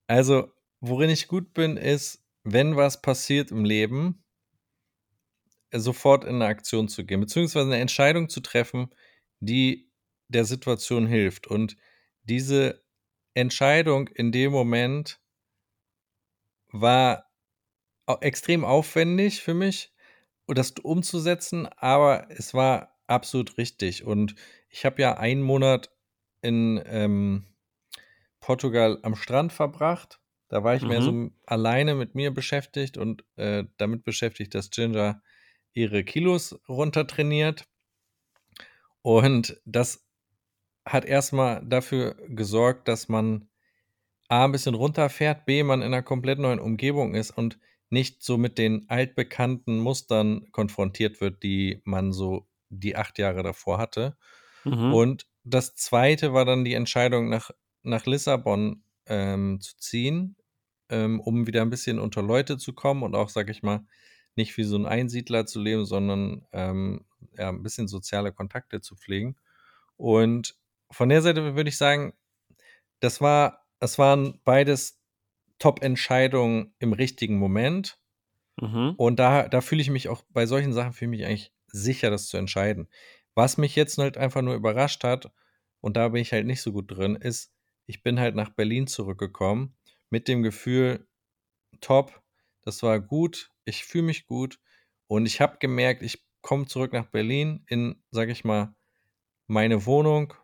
also, 0.06 0.50
worin 0.80 1.10
ich 1.10 1.28
gut 1.28 1.52
bin, 1.52 1.76
ist, 1.76 2.24
wenn 2.42 2.76
was 2.76 3.02
passiert 3.02 3.50
im 3.50 3.66
Leben, 3.66 4.24
sofort 5.72 6.24
in 6.24 6.36
eine 6.36 6.46
Aktion 6.46 6.88
zu 6.88 7.04
gehen, 7.04 7.20
beziehungsweise 7.20 7.66
eine 7.66 7.80
Entscheidung 7.80 8.28
zu 8.28 8.40
treffen, 8.40 8.90
die 9.40 9.90
der 10.28 10.44
Situation 10.44 11.06
hilft. 11.06 11.46
Und 11.46 11.76
diese 12.22 12.82
Entscheidung 13.34 14.08
in 14.08 14.32
dem 14.32 14.52
Moment 14.52 15.20
war 16.68 17.30
extrem 18.20 18.64
aufwendig 18.64 19.42
für 19.42 19.54
mich, 19.54 19.92
das 20.46 20.72
umzusetzen, 20.82 21.66
aber 21.76 22.26
es 22.30 22.54
war 22.54 22.98
absolut 23.06 23.56
richtig. 23.56 24.04
Und 24.04 24.34
ich 24.68 24.84
habe 24.84 25.00
ja 25.00 25.16
einen 25.16 25.42
Monat 25.42 25.90
in 26.42 26.82
ähm, 26.86 27.44
Portugal 28.40 28.98
am 29.02 29.14
Strand 29.14 29.52
verbracht. 29.52 30.20
Da 30.48 30.64
war 30.64 30.74
ich 30.74 30.82
mhm. 30.82 30.88
mehr 30.88 31.02
so 31.02 31.12
mhm. 31.12 31.34
alleine 31.46 31.94
mit 31.94 32.14
mir 32.14 32.32
beschäftigt 32.32 32.96
und 32.96 33.24
äh, 33.36 33.64
damit 33.76 34.04
beschäftigt, 34.04 34.54
dass 34.54 34.70
Ginger 34.70 35.22
ihre 35.72 36.04
Kilos 36.04 36.58
runtertrainiert. 36.68 37.66
Und 39.02 39.60
das 39.64 40.06
hat 40.84 41.04
erstmal 41.04 41.64
dafür 41.64 42.16
gesorgt, 42.28 42.88
dass 42.88 43.08
man 43.08 43.48
A, 44.28 44.44
ein 44.44 44.52
bisschen 44.52 44.74
runterfährt, 44.74 45.44
B, 45.44 45.62
man 45.62 45.80
in 45.82 45.88
einer 45.88 46.02
komplett 46.02 46.38
neuen 46.38 46.60
Umgebung 46.60 47.14
ist 47.14 47.30
und 47.30 47.58
nicht 47.88 48.22
so 48.22 48.38
mit 48.38 48.58
den 48.58 48.88
altbekannten 48.88 49.78
Mustern 49.78 50.46
konfrontiert 50.52 51.20
wird, 51.20 51.42
die 51.42 51.82
man 51.84 52.12
so 52.12 52.46
die 52.68 52.94
acht 52.94 53.18
Jahre 53.18 53.42
davor 53.42 53.78
hatte. 53.78 54.16
Mhm. 54.64 54.94
Und 54.94 55.26
das 55.42 55.74
zweite 55.74 56.32
war 56.32 56.44
dann 56.44 56.64
die 56.64 56.74
Entscheidung, 56.74 57.28
nach, 57.28 57.50
nach 57.82 58.06
Lissabon 58.06 58.84
ähm, 59.06 59.60
zu 59.60 59.76
ziehen, 59.78 60.36
ähm, 60.88 61.18
um 61.20 61.46
wieder 61.46 61.62
ein 61.62 61.70
bisschen 61.70 61.98
unter 61.98 62.22
Leute 62.22 62.58
zu 62.58 62.72
kommen 62.72 63.02
und 63.02 63.16
auch, 63.16 63.28
sag 63.28 63.50
ich 63.50 63.62
mal, 63.62 63.84
nicht 64.36 64.56
wie 64.56 64.64
so 64.64 64.76
ein 64.76 64.86
Einsiedler 64.86 65.46
zu 65.46 65.60
leben, 65.60 65.84
sondern 65.84 66.46
ähm, 66.52 67.04
ja, 67.36 67.48
ein 67.48 67.62
bisschen 67.62 67.88
soziale 67.88 68.32
Kontakte 68.32 68.80
zu 68.80 68.96
pflegen. 68.96 69.36
Und 69.96 70.56
von 70.90 71.08
der 71.08 71.22
Seite 71.22 71.54
würde 71.54 71.68
ich 71.68 71.76
sagen, 71.76 72.14
das 73.00 73.20
war, 73.20 73.66
das 73.78 73.98
waren 73.98 74.40
beides 74.44 75.00
Top-Entscheidungen 75.58 76.74
im 76.78 76.92
richtigen 76.92 77.38
Moment. 77.38 77.98
Mhm. 78.60 78.94
Und 78.96 79.18
da, 79.18 79.48
da 79.48 79.60
fühle 79.60 79.82
ich 79.82 79.90
mich 79.90 80.08
auch 80.08 80.22
bei 80.30 80.46
solchen 80.46 80.72
Sachen 80.72 80.92
fühle 80.92 81.12
ich 81.12 81.18
mich 81.20 81.26
eigentlich 81.26 81.52
sicher, 81.66 82.10
das 82.10 82.28
zu 82.28 82.36
entscheiden. 82.36 82.88
Was 83.34 83.58
mich 83.58 83.76
jetzt 83.76 83.98
halt 83.98 84.16
einfach 84.16 84.42
nur 84.42 84.54
überrascht 84.54 85.04
hat, 85.04 85.30
und 85.80 85.96
da 85.96 86.08
bin 86.08 86.20
ich 86.20 86.32
halt 86.32 86.46
nicht 86.46 86.62
so 86.62 86.72
gut 86.72 86.90
drin, 86.90 87.16
ist, 87.16 87.52
ich 87.86 88.02
bin 88.02 88.20
halt 88.20 88.34
nach 88.34 88.50
Berlin 88.50 88.86
zurückgekommen 88.86 89.74
mit 90.10 90.28
dem 90.28 90.42
Gefühl, 90.42 91.06
top, 91.80 92.22
das 92.62 92.82
war 92.82 93.00
gut, 93.00 93.50
ich 93.70 93.84
fühle 93.86 94.04
mich 94.04 94.26
gut 94.26 94.60
und 95.08 95.26
ich 95.26 95.40
habe 95.42 95.58
gemerkt, 95.60 96.02
ich 96.02 96.26
komme 96.42 96.66
zurück 96.66 96.92
nach 96.94 97.06
Berlin 97.06 97.64
in, 97.68 98.02
sag 98.12 98.28
ich 98.30 98.44
mal, 98.44 98.76
meine 99.48 99.86
Wohnung 99.86 100.34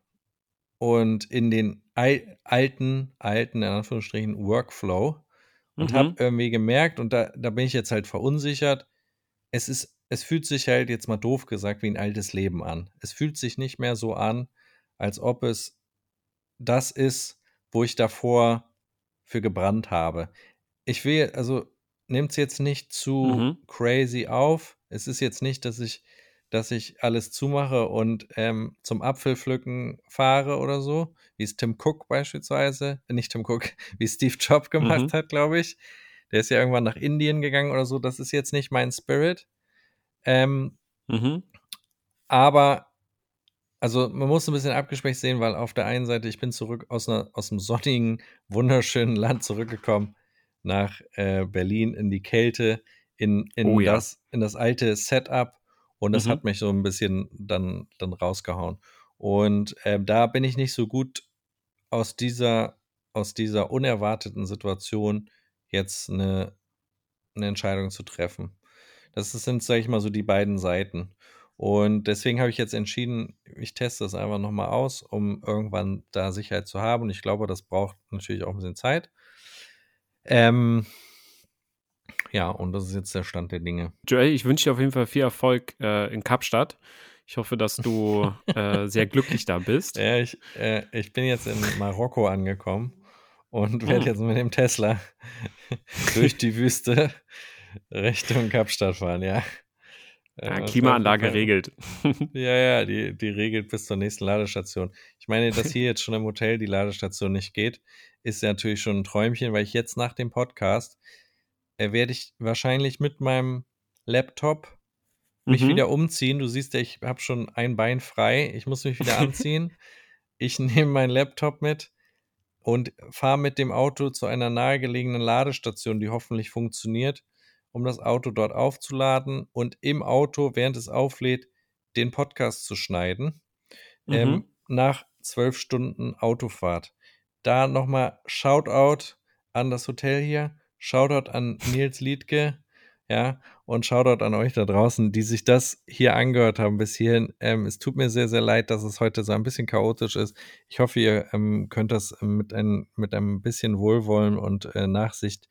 und 0.78 1.24
in 1.30 1.50
den 1.50 1.82
al 1.94 2.38
alten, 2.44 3.14
alten, 3.18 3.58
in 3.62 3.68
Anführungsstrichen, 3.68 4.36
Workflow 4.46 5.24
und 5.78 5.92
Mhm. 5.92 5.94
habe 5.94 6.16
irgendwie 6.18 6.50
gemerkt, 6.50 7.00
und 7.00 7.12
da, 7.12 7.32
da 7.36 7.50
bin 7.50 7.66
ich 7.66 7.72
jetzt 7.72 7.90
halt 7.92 8.06
verunsichert, 8.06 8.88
es 9.52 9.68
ist, 9.68 9.98
es 10.10 10.24
fühlt 10.24 10.46
sich 10.46 10.68
halt 10.68 10.90
jetzt 10.90 11.08
mal 11.08 11.16
doof 11.18 11.46
gesagt 11.46 11.82
wie 11.82 11.88
ein 11.88 11.98
altes 11.98 12.32
Leben 12.34 12.64
an. 12.64 12.90
Es 13.00 13.12
fühlt 13.12 13.38
sich 13.38 13.58
nicht 13.58 13.78
mehr 13.80 13.96
so 13.96 14.14
an, 14.14 14.48
als 14.98 15.20
ob 15.20 15.42
es 15.44 15.78
das 16.58 16.90
ist, 16.90 17.40
wo 17.72 17.84
ich 17.84 17.96
davor 17.96 18.72
für 19.24 19.40
gebrannt 19.40 19.90
habe. 19.90 20.30
Ich 20.84 21.04
will, 21.04 21.32
also 21.34 21.66
nehmt 22.08 22.30
es 22.32 22.36
jetzt 22.36 22.60
nicht 22.60 22.92
zu 22.92 23.46
Mhm. 23.46 23.56
crazy 23.66 24.26
auf. 24.28 24.78
Es 24.88 25.06
ist 25.06 25.20
jetzt 25.20 25.42
nicht, 25.42 25.64
dass 25.64 25.80
ich, 25.80 26.04
dass 26.50 26.70
ich 26.70 27.02
alles 27.02 27.30
zumache 27.32 27.88
und 27.88 28.28
ähm, 28.36 28.76
zum 28.82 29.02
Apfelpflücken 29.02 30.00
fahre 30.08 30.58
oder 30.58 30.80
so, 30.80 31.14
wie 31.36 31.44
es 31.44 31.56
Tim 31.56 31.76
Cook 31.82 32.08
beispielsweise, 32.08 33.02
äh, 33.08 33.12
nicht 33.12 33.32
Tim 33.32 33.44
Cook, 33.46 33.64
wie 33.98 34.08
Steve 34.08 34.36
Jobs 34.38 34.70
gemacht 34.70 35.12
Mhm. 35.12 35.12
hat, 35.12 35.28
glaube 35.28 35.58
ich. 35.60 35.76
Der 36.32 36.40
ist 36.40 36.50
ja 36.50 36.58
irgendwann 36.58 36.84
nach 36.84 36.96
Indien 36.96 37.40
gegangen 37.40 37.70
oder 37.70 37.86
so. 37.86 37.98
Das 37.98 38.18
ist 38.20 38.32
jetzt 38.32 38.52
nicht 38.52 38.70
mein 38.72 38.90
Spirit. 38.92 39.46
Ähm, 40.24 40.78
Mhm. 41.08 41.42
aber, 42.28 42.86
also 43.80 44.08
man 44.08 44.28
muss 44.28 44.48
ein 44.48 44.54
bisschen 44.54 44.72
abgespecht 44.72 45.20
sehen, 45.20 45.40
weil 45.40 45.54
auf 45.56 45.74
der 45.74 45.86
einen 45.86 46.06
Seite, 46.06 46.28
ich 46.28 46.40
bin 46.40 46.52
zurück 46.52 46.86
aus, 46.90 47.08
einer, 47.08 47.30
aus 47.34 47.52
einem 47.52 47.60
sonnigen, 47.60 48.22
wunderschönen 48.48 49.16
Land 49.16 49.44
zurückgekommen 49.44 50.16
nach 50.66 51.00
äh, 51.14 51.46
Berlin 51.46 51.94
in 51.94 52.10
die 52.10 52.22
Kälte, 52.22 52.82
in, 53.16 53.50
in, 53.54 53.64
Oh 53.64 53.80
ja. 53.80 53.94
das, 53.94 54.20
in 54.30 54.40
das 54.40 54.56
alte 54.56 54.94
Setup 54.96 55.54
und 55.98 56.12
das 56.12 56.28
Mhm. 56.28 56.28
hat 56.28 56.44
mich 56.44 56.58
so 56.58 56.68
ein 56.70 56.82
bisschen 56.82 57.28
dann, 57.32 57.88
dann 57.98 58.12
rausgehauen. 58.12 58.78
Und 59.18 59.76
ähm, 59.84 60.06
da 60.06 60.26
bin 60.26 60.44
ich 60.44 60.56
nicht 60.58 60.74
so 60.74 60.86
gut 60.86 61.22
aus 61.90 62.16
dieser, 62.16 62.80
aus 63.12 63.34
dieser 63.34 63.70
unerwarteten 63.70 64.46
Situation 64.46 65.30
jetzt 65.68 66.10
eine, 66.10 66.56
eine 67.34 67.46
Entscheidung 67.48 67.90
zu 67.90 68.02
treffen. 68.02 68.58
Das 69.12 69.32
sind, 69.32 69.62
sage 69.62 69.80
ich 69.80 69.88
mal, 69.88 70.00
so 70.00 70.10
die 70.10 70.22
beiden 70.22 70.58
Seiten. 70.58 71.16
Und 71.56 72.04
deswegen 72.04 72.40
habe 72.40 72.50
ich 72.50 72.58
jetzt 72.58 72.74
entschieden, 72.74 73.38
ich 73.44 73.74
teste 73.74 74.04
das 74.04 74.14
einfach 74.14 74.38
nochmal 74.38 74.68
aus, 74.68 75.02
um 75.02 75.42
irgendwann 75.46 76.04
da 76.12 76.32
Sicherheit 76.32 76.68
zu 76.68 76.80
haben. 76.80 77.04
Und 77.04 77.10
ich 77.10 77.22
glaube, 77.22 77.46
das 77.46 77.62
braucht 77.62 77.96
natürlich 78.10 78.44
auch 78.44 78.50
ein 78.50 78.56
bisschen 78.56 78.76
Zeit. 78.76 79.10
Ähm, 80.28 80.86
ja, 82.32 82.48
und 82.48 82.72
das 82.72 82.84
ist 82.88 82.94
jetzt 82.94 83.14
der 83.14 83.22
Stand 83.24 83.52
der 83.52 83.60
Dinge. 83.60 83.92
Joel, 84.08 84.28
ich 84.28 84.44
wünsche 84.44 84.64
dir 84.64 84.72
auf 84.72 84.80
jeden 84.80 84.92
Fall 84.92 85.06
viel 85.06 85.22
Erfolg 85.22 85.74
äh, 85.80 86.12
in 86.12 86.22
Kapstadt. 86.24 86.78
Ich 87.26 87.36
hoffe, 87.38 87.56
dass 87.56 87.76
du 87.76 88.32
äh, 88.46 88.86
sehr 88.86 89.06
glücklich 89.06 89.44
da 89.44 89.58
bist. 89.58 89.96
Ja, 89.98 90.18
ich, 90.18 90.38
äh, 90.56 90.82
ich 90.92 91.12
bin 91.12 91.24
jetzt 91.24 91.46
in 91.46 91.56
Marokko 91.78 92.28
angekommen 92.28 92.92
und 93.50 93.82
werde 93.88 94.00
Hm. 94.00 94.06
jetzt 94.06 94.20
mit 94.20 94.36
dem 94.36 94.50
Tesla 94.50 95.00
durch 96.14 96.36
die 96.36 96.54
Wüste 96.56 97.10
Richtung 97.90 98.48
Kapstadt 98.48 98.96
fahren, 98.96 99.22
ja. 99.22 99.42
Äh, 100.36 100.46
Ja, 100.46 100.60
das 100.60 100.72
Klimaanlage 100.72 101.32
regelt. 101.32 101.72
Ja, 102.32 102.54
ja, 102.56 102.84
die, 102.84 103.16
die 103.16 103.28
regelt 103.28 103.68
bis 103.68 103.86
zur 103.86 103.96
nächsten 103.96 104.24
Ladestation. 104.24 104.94
Ich 105.18 105.28
meine, 105.28 105.50
dass 105.50 105.72
hier 105.72 105.84
jetzt 105.84 106.02
schon 106.02 106.14
im 106.14 106.24
Hotel 106.24 106.58
die 106.58 106.66
Ladestation 106.66 107.32
nicht 107.32 107.54
geht, 107.54 107.80
ist 108.22 108.42
ja 108.42 108.50
natürlich 108.50 108.80
schon 108.82 108.98
ein 109.00 109.04
Träumchen, 109.04 109.52
weil 109.52 109.62
ich 109.62 109.72
jetzt 109.72 109.96
nach 109.96 110.12
dem 110.12 110.30
Podcast 110.30 110.98
äh, 111.78 111.92
werde 111.92 112.12
ich 112.12 112.32
wahrscheinlich 112.38 113.00
mit 113.00 113.20
meinem 113.20 113.64
Laptop 114.04 114.76
mich 115.44 115.62
Mhm. 115.62 115.68
wieder 115.68 115.88
umziehen. 115.88 116.38
Du 116.40 116.48
siehst 116.48 116.74
ja, 116.74 116.80
ich 116.80 116.98
habe 117.02 117.20
schon 117.20 117.48
ein 117.50 117.76
Bein 117.76 118.00
frei. 118.00 118.52
Ich 118.54 118.66
muss 118.66 118.84
mich 118.84 118.98
wieder 118.98 119.18
anziehen. 119.18 119.72
ich 120.38 120.58
nehme 120.58 120.90
meinen 120.90 121.10
Laptop 121.10 121.62
mit 121.62 121.92
und 122.58 122.92
fahre 123.10 123.38
mit 123.38 123.58
dem 123.58 123.70
Auto 123.70 124.10
zu 124.10 124.26
einer 124.26 124.50
nahegelegenen 124.50 125.20
Ladestation, 125.20 126.00
die 126.00 126.08
hoffentlich 126.08 126.50
funktioniert, 126.50 127.22
um 127.72 127.84
das 127.84 127.98
Auto 127.98 128.30
dort 128.30 128.52
aufzuladen 128.52 129.48
und 129.52 129.78
im 129.80 130.02
Auto, 130.02 130.52
während 130.54 130.76
es 130.76 130.88
auflädt, 130.88 131.48
den 131.96 132.10
Podcast 132.10 132.64
zu 132.64 132.76
schneiden. 132.76 133.40
Mhm. 134.06 134.14
Ähm, 134.14 134.44
nach 134.68 135.04
zwölf 135.20 135.58
Stunden 135.58 136.14
Autofahrt. 136.14 136.94
Da 137.42 137.66
nochmal 137.66 138.18
Shoutout 138.26 139.14
an 139.52 139.70
das 139.70 139.88
Hotel 139.88 140.22
hier, 140.22 140.56
Shoutout 140.78 141.30
an 141.30 141.58
Nils 141.72 142.00
Liedke, 142.00 142.58
ja, 143.08 143.40
und 143.66 143.86
Shoutout 143.86 144.24
an 144.24 144.34
euch 144.34 144.52
da 144.52 144.64
draußen, 144.64 145.12
die 145.12 145.22
sich 145.22 145.44
das 145.44 145.82
hier 145.86 146.14
angehört 146.16 146.58
haben 146.58 146.76
bis 146.76 146.96
hierhin. 146.96 147.34
Ähm, 147.40 147.66
es 147.66 147.78
tut 147.78 147.96
mir 147.96 148.10
sehr, 148.10 148.28
sehr 148.28 148.40
leid, 148.40 148.70
dass 148.70 148.82
es 148.82 149.00
heute 149.00 149.22
so 149.22 149.32
ein 149.32 149.42
bisschen 149.42 149.66
chaotisch 149.66 150.16
ist. 150.16 150.36
Ich 150.68 150.80
hoffe, 150.80 151.00
ihr 151.00 151.26
ähm, 151.32 151.68
könnt 151.68 151.92
das 151.92 152.16
ähm, 152.20 152.36
mit, 152.36 152.52
ein, 152.52 152.88
mit 152.96 153.14
einem 153.14 153.42
bisschen 153.42 153.78
Wohlwollen 153.78 154.38
und 154.38 154.74
äh, 154.74 154.86
Nachsicht 154.86 155.48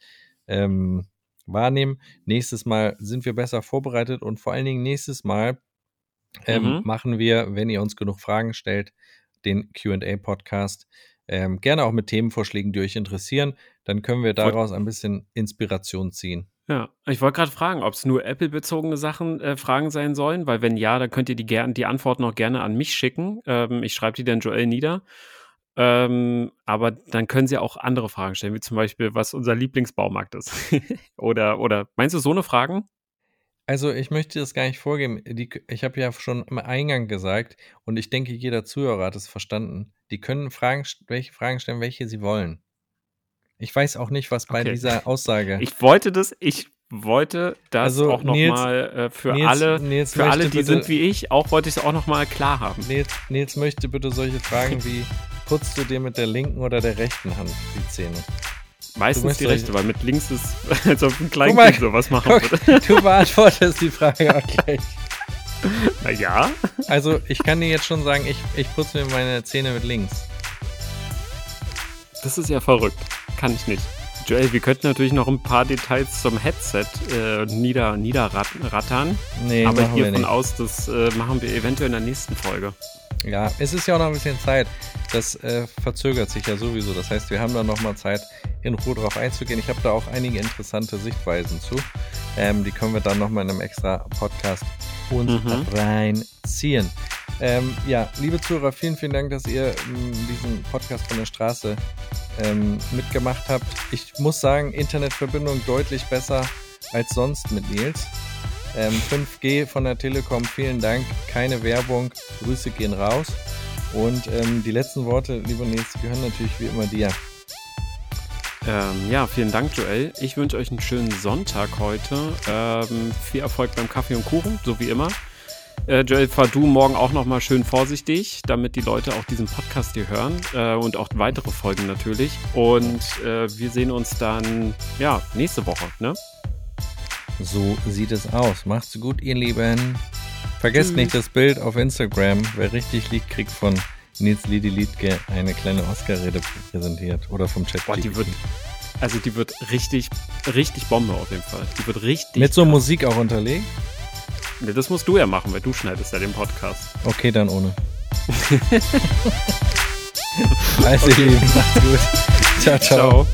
ähm, 0.47 1.07
wahrnehmen. 1.45 2.01
Nächstes 2.25 2.65
Mal 2.65 2.95
sind 2.99 3.25
wir 3.25 3.33
besser 3.33 3.61
vorbereitet 3.61 4.21
und 4.21 4.39
vor 4.39 4.53
allen 4.53 4.65
Dingen 4.65 4.83
nächstes 4.83 5.23
Mal 5.23 5.57
ähm, 6.45 6.63
Mhm. 6.63 6.81
machen 6.83 7.17
wir, 7.19 7.55
wenn 7.55 7.69
ihr 7.69 7.81
uns 7.81 7.95
genug 7.95 8.19
Fragen 8.19 8.53
stellt, 8.53 8.91
den 9.45 9.71
QA-Podcast. 9.73 10.87
Ähm, 11.27 11.59
gerne 11.59 11.83
auch 11.85 11.91
mit 11.91 12.07
Themenvorschlägen, 12.07 12.71
die 12.73 12.81
euch 12.81 12.95
interessieren. 12.95 13.53
Dann 13.83 14.01
können 14.01 14.23
wir 14.23 14.33
daraus 14.33 14.71
ein 14.71 14.85
bisschen 14.85 15.27
Inspiration 15.33 16.11
ziehen. 16.11 16.47
Ja, 16.67 16.89
ich 17.07 17.21
wollte 17.21 17.37
gerade 17.37 17.51
fragen, 17.51 17.83
ob 17.83 17.93
es 17.93 18.05
nur 18.05 18.25
Apple-bezogene 18.25 18.97
Sachen, 18.97 19.39
äh, 19.39 19.55
Fragen 19.55 19.91
sein 19.91 20.15
sollen, 20.15 20.47
weil 20.47 20.61
wenn 20.61 20.77
ja, 20.77 20.97
dann 20.99 21.09
könnt 21.11 21.29
ihr 21.29 21.35
die, 21.35 21.45
gern, 21.45 21.73
die 21.73 21.85
Antworten 21.85 22.23
auch 22.23 22.35
gerne 22.35 22.61
an 22.61 22.75
mich 22.75 22.95
schicken. 22.95 23.41
Ähm, 23.45 23.83
ich 23.83 23.93
schreibe 23.93 24.15
die 24.17 24.23
dann 24.23 24.39
Joel 24.39 24.65
nieder. 24.65 25.03
Ähm, 25.77 26.51
aber 26.65 26.91
dann 26.91 27.27
können 27.27 27.47
sie 27.47 27.57
auch 27.57 27.75
andere 27.77 28.07
Fragen 28.09 28.35
stellen, 28.35 28.53
wie 28.53 28.59
zum 28.61 28.77
Beispiel, 28.77 29.13
was 29.13 29.33
unser 29.33 29.55
Lieblingsbaumarkt 29.55 30.35
ist. 30.35 30.51
oder, 31.17 31.59
oder 31.59 31.89
meinst 31.95 32.13
du 32.15 32.19
so 32.19 32.31
eine 32.31 32.43
Fragen? 32.43 32.87
Also 33.67 33.91
ich 33.91 34.11
möchte 34.11 34.39
das 34.39 34.53
gar 34.53 34.67
nicht 34.67 34.79
vorgeben. 34.79 35.21
Die, 35.25 35.49
ich 35.67 35.83
habe 35.83 35.99
ja 35.99 36.11
schon 36.13 36.43
im 36.43 36.59
Eingang 36.59 37.07
gesagt 37.07 37.57
und 37.83 37.97
ich 37.97 38.09
denke, 38.09 38.31
jeder 38.31 38.63
Zuhörer 38.63 39.05
hat 39.05 39.15
es 39.15 39.27
verstanden. 39.27 39.91
Die 40.11 40.19
können 40.21 40.51
Fragen, 40.51 40.83
welche 41.07 41.33
Fragen 41.33 41.59
stellen, 41.59 41.81
welche 41.81 42.07
sie 42.07 42.21
wollen. 42.21 42.61
Ich 43.57 43.75
weiß 43.75 43.97
auch 43.97 44.11
nicht, 44.11 44.31
was 44.31 44.45
bei 44.45 44.61
Okay. 44.61 44.71
dieser 44.71 45.07
Aussage. 45.07 45.57
Ich 45.61 45.81
wollte 45.81 46.11
das, 46.11 46.35
ich 46.39 46.67
wollte 46.91 47.57
das 47.71 47.83
Also, 47.83 48.11
auch 48.11 48.23
nochmal 48.23 48.89
äh, 49.07 49.09
für 49.09 49.33
Nils- 49.33 49.47
alle, 49.47 49.79
Nils 49.79 50.13
für 50.13 50.25
alle, 50.29 50.43
die 50.43 50.57
bitte- 50.59 50.65
sind 50.65 50.87
wie 50.87 50.99
ich, 51.01 51.31
auch 51.31 51.49
wollte 51.51 51.67
ich 51.69 51.77
es 51.77 51.83
auch 51.83 51.91
nochmal 51.93 52.27
klar 52.27 52.59
haben. 52.59 52.85
Nils, 52.87 53.09
Nils 53.29 53.55
möchte 53.55 53.89
bitte 53.89 54.11
solche 54.11 54.39
Fragen 54.39 54.83
wie, 54.85 55.03
putzt 55.45 55.77
du 55.77 55.83
dir 55.83 55.99
mit 55.99 56.17
der 56.17 56.27
linken 56.27 56.59
oder 56.61 56.81
der 56.81 56.97
rechten 56.97 57.35
Hand 57.37 57.49
die 57.75 57.89
Zähne? 57.91 58.17
Meistens 58.97 59.37
die 59.37 59.45
rechte, 59.45 59.73
weil 59.73 59.83
mit 59.83 60.01
links 60.03 60.31
ist, 60.31 60.55
als 60.85 61.03
ob 61.03 61.19
ein 61.19 61.29
Kleinkind 61.29 61.75
sowas 61.79 62.09
machen 62.09 62.31
Guck, 62.39 62.51
würde. 62.51 62.79
du 62.87 63.01
beantwortest 63.01 63.81
die 63.81 63.89
Frage 63.89 64.35
auch 64.35 64.47
gleich. 64.65 64.79
Naja, 66.03 66.49
Also 66.87 67.19
ich 67.27 67.39
kann 67.39 67.59
dir 67.59 67.67
jetzt 67.67 67.85
schon 67.85 68.03
sagen, 68.03 68.25
ich, 68.27 68.37
ich 68.55 68.73
putze 68.75 69.03
mir 69.03 69.11
meine 69.11 69.43
Zähne 69.43 69.71
mit 69.71 69.83
links. 69.83 70.13
das 72.23 72.37
ist 72.37 72.49
ja 72.49 72.59
verrückt. 72.61 72.97
Kann 73.37 73.53
ich 73.53 73.67
nicht. 73.67 73.81
Joel, 74.27 74.51
wir 74.53 74.59
könnten 74.59 74.87
natürlich 74.87 75.13
noch 75.13 75.27
ein 75.27 75.41
paar 75.43 75.65
Details 75.65 76.21
zum 76.21 76.37
Headset 76.39 76.85
äh, 77.11 77.45
nieder, 77.45 77.95
niederrattern. 77.97 79.17
Nee, 79.45 79.65
aber 79.65 79.81
ich 79.81 79.87
machen 79.87 79.95
gehe 79.95 80.03
wir 80.05 80.11
davon 80.11 80.21
nicht. 80.21 80.29
aus, 80.29 80.55
das 80.55 80.87
äh, 80.87 81.09
machen 81.15 81.41
wir 81.41 81.49
eventuell 81.53 81.87
in 81.87 81.91
der 81.91 82.01
nächsten 82.01 82.35
Folge. 82.35 82.73
Ja, 83.25 83.51
es 83.57 83.73
ist 83.73 83.87
ja 83.87 83.95
auch 83.95 83.99
noch 83.99 84.07
ein 84.07 84.13
bisschen 84.13 84.39
Zeit. 84.39 84.67
Das 85.11 85.35
äh, 85.35 85.65
verzögert 85.81 86.29
sich 86.29 86.45
ja 86.45 86.55
sowieso. 86.57 86.93
Das 86.93 87.09
heißt, 87.09 87.29
wir 87.31 87.39
haben 87.39 87.53
da 87.53 87.63
noch 87.63 87.81
mal 87.81 87.95
Zeit, 87.95 88.21
in 88.61 88.75
Ruhe 88.75 88.95
drauf 88.95 89.17
einzugehen. 89.17 89.59
Ich 89.59 89.67
habe 89.67 89.79
da 89.81 89.91
auch 89.91 90.07
einige 90.13 90.37
interessante 90.39 90.97
Sichtweisen 90.97 91.59
zu. 91.59 91.75
Ähm, 92.37 92.63
die 92.63 92.71
können 92.71 92.93
wir 92.93 93.01
dann 93.01 93.17
noch 93.19 93.29
mal 93.29 93.41
in 93.41 93.49
einem 93.49 93.61
extra 93.61 94.05
Podcast 94.19 94.63
uns 95.09 95.31
Mhm. 95.43 95.65
reinziehen. 95.73 96.89
Ähm, 97.41 97.75
ja, 97.87 98.09
liebe 98.19 98.39
Zuhörer, 98.39 98.71
vielen, 98.71 98.95
vielen 98.95 99.11
Dank, 99.13 99.29
dass 99.29 99.45
ihr 99.45 99.67
ähm, 99.87 100.11
diesen 100.29 100.63
Podcast 100.71 101.07
von 101.07 101.17
der 101.17 101.25
Straße 101.25 101.75
ähm, 102.43 102.77
mitgemacht 102.91 103.49
habt. 103.49 103.65
Ich 103.91 104.13
muss 104.19 104.39
sagen, 104.39 104.71
Internetverbindung 104.71 105.61
deutlich 105.65 106.03
besser 106.05 106.45
als 106.93 107.09
sonst 107.09 107.51
mit 107.51 107.69
Nils. 107.71 108.05
Ähm, 108.77 108.93
5G 109.09 109.65
von 109.65 109.85
der 109.85 109.97
Telekom, 109.97 110.43
vielen 110.43 110.81
Dank. 110.81 111.05
Keine 111.27 111.63
Werbung. 111.63 112.11
Grüße 112.43 112.71
gehen 112.71 112.93
raus. 112.93 113.27
Und 113.93 114.27
ähm, 114.27 114.63
die 114.65 114.71
letzten 114.71 115.05
Worte, 115.05 115.37
lieber 115.39 115.65
Nils, 115.65 115.93
gehören 116.01 116.21
natürlich 116.21 116.59
wie 116.59 116.65
immer 116.65 116.85
dir. 116.85 117.09
Ähm, 118.67 119.11
ja, 119.11 119.27
vielen 119.27 119.51
Dank, 119.51 119.77
Joel. 119.77 120.11
Ich 120.19 120.37
wünsche 120.37 120.57
euch 120.57 120.71
einen 120.71 120.81
schönen 120.81 121.11
Sonntag 121.11 121.79
heute. 121.79 122.33
Ähm, 122.49 123.11
viel 123.23 123.41
Erfolg 123.41 123.75
beim 123.75 123.87
Kaffee 123.87 124.15
und 124.15 124.25
Kuchen, 124.25 124.59
so 124.65 124.79
wie 124.79 124.89
immer. 124.89 125.07
Äh, 125.87 126.01
Joel, 126.01 126.27
fahr 126.27 126.47
du 126.47 126.65
morgen 126.65 126.95
auch 126.95 127.11
nochmal 127.11 127.41
schön 127.41 127.63
vorsichtig, 127.63 128.41
damit 128.47 128.75
die 128.75 128.81
Leute 128.81 129.13
auch 129.13 129.23
diesen 129.25 129.45
Podcast 129.45 129.93
hier 129.93 130.07
hören 130.09 130.41
äh, 130.55 130.73
und 130.73 130.97
auch 130.97 131.09
weitere 131.13 131.51
Folgen 131.51 131.85
natürlich. 131.85 132.31
Und 132.55 133.01
äh, 133.23 133.47
wir 133.55 133.69
sehen 133.69 133.91
uns 133.91 134.17
dann, 134.17 134.73
ja, 134.97 135.21
nächste 135.35 135.65
Woche, 135.67 135.85
ne? 135.99 136.15
So 137.39 137.77
sieht 137.87 138.11
es 138.11 138.31
aus. 138.33 138.65
Macht's 138.65 138.97
gut, 138.99 139.21
ihr 139.21 139.35
Lieben. 139.35 139.97
Vergesst 140.59 140.89
Tschüss. 140.89 140.95
nicht 140.97 141.13
das 141.13 141.29
Bild 141.29 141.59
auf 141.59 141.75
Instagram. 141.75 142.41
Wer 142.55 142.71
richtig 142.73 143.11
liegt, 143.11 143.29
kriegt 143.29 143.51
von 143.51 143.75
Nils 144.19 144.45
Lidi 144.47 144.69
Liedke 144.69 145.19
eine 145.27 145.53
kleine 145.53 145.83
Oscar-Rede 145.83 146.39
präsentiert. 146.71 147.29
Oder 147.29 147.47
vom 147.47 147.65
Chat. 147.65 147.85
Boah, 147.85 147.97
die 147.97 148.15
wird, 148.15 148.27
also 149.01 149.19
die 149.19 149.35
wird 149.35 149.53
richtig, 149.71 150.09
richtig 150.53 150.85
Bombe 150.85 151.13
auf 151.13 151.29
jeden 151.31 151.43
Fall. 151.43 151.67
Die 151.77 151.85
wird 151.87 152.01
richtig. 152.01 152.37
Mit 152.37 152.53
so 152.53 152.63
krass. 152.63 152.71
Musik 152.71 153.05
auch 153.05 153.17
unterlegt? 153.17 153.65
Ne, 154.61 154.73
das 154.73 154.89
musst 154.89 155.07
du 155.07 155.17
ja 155.17 155.27
machen, 155.27 155.51
weil 155.51 155.61
du 155.61 155.73
schneidest 155.73 156.13
ja 156.13 156.19
den 156.19 156.31
Podcast. 156.31 156.91
Okay, 157.03 157.31
dann 157.31 157.49
ohne. 157.49 157.73
also, 160.83 161.09
ihr 161.09 161.17
Lieben, 161.17 161.51
macht's 161.53 161.81
gut. 161.81 161.99
ciao. 162.61 162.79
ciao. 162.79 163.25
ciao. 163.25 163.27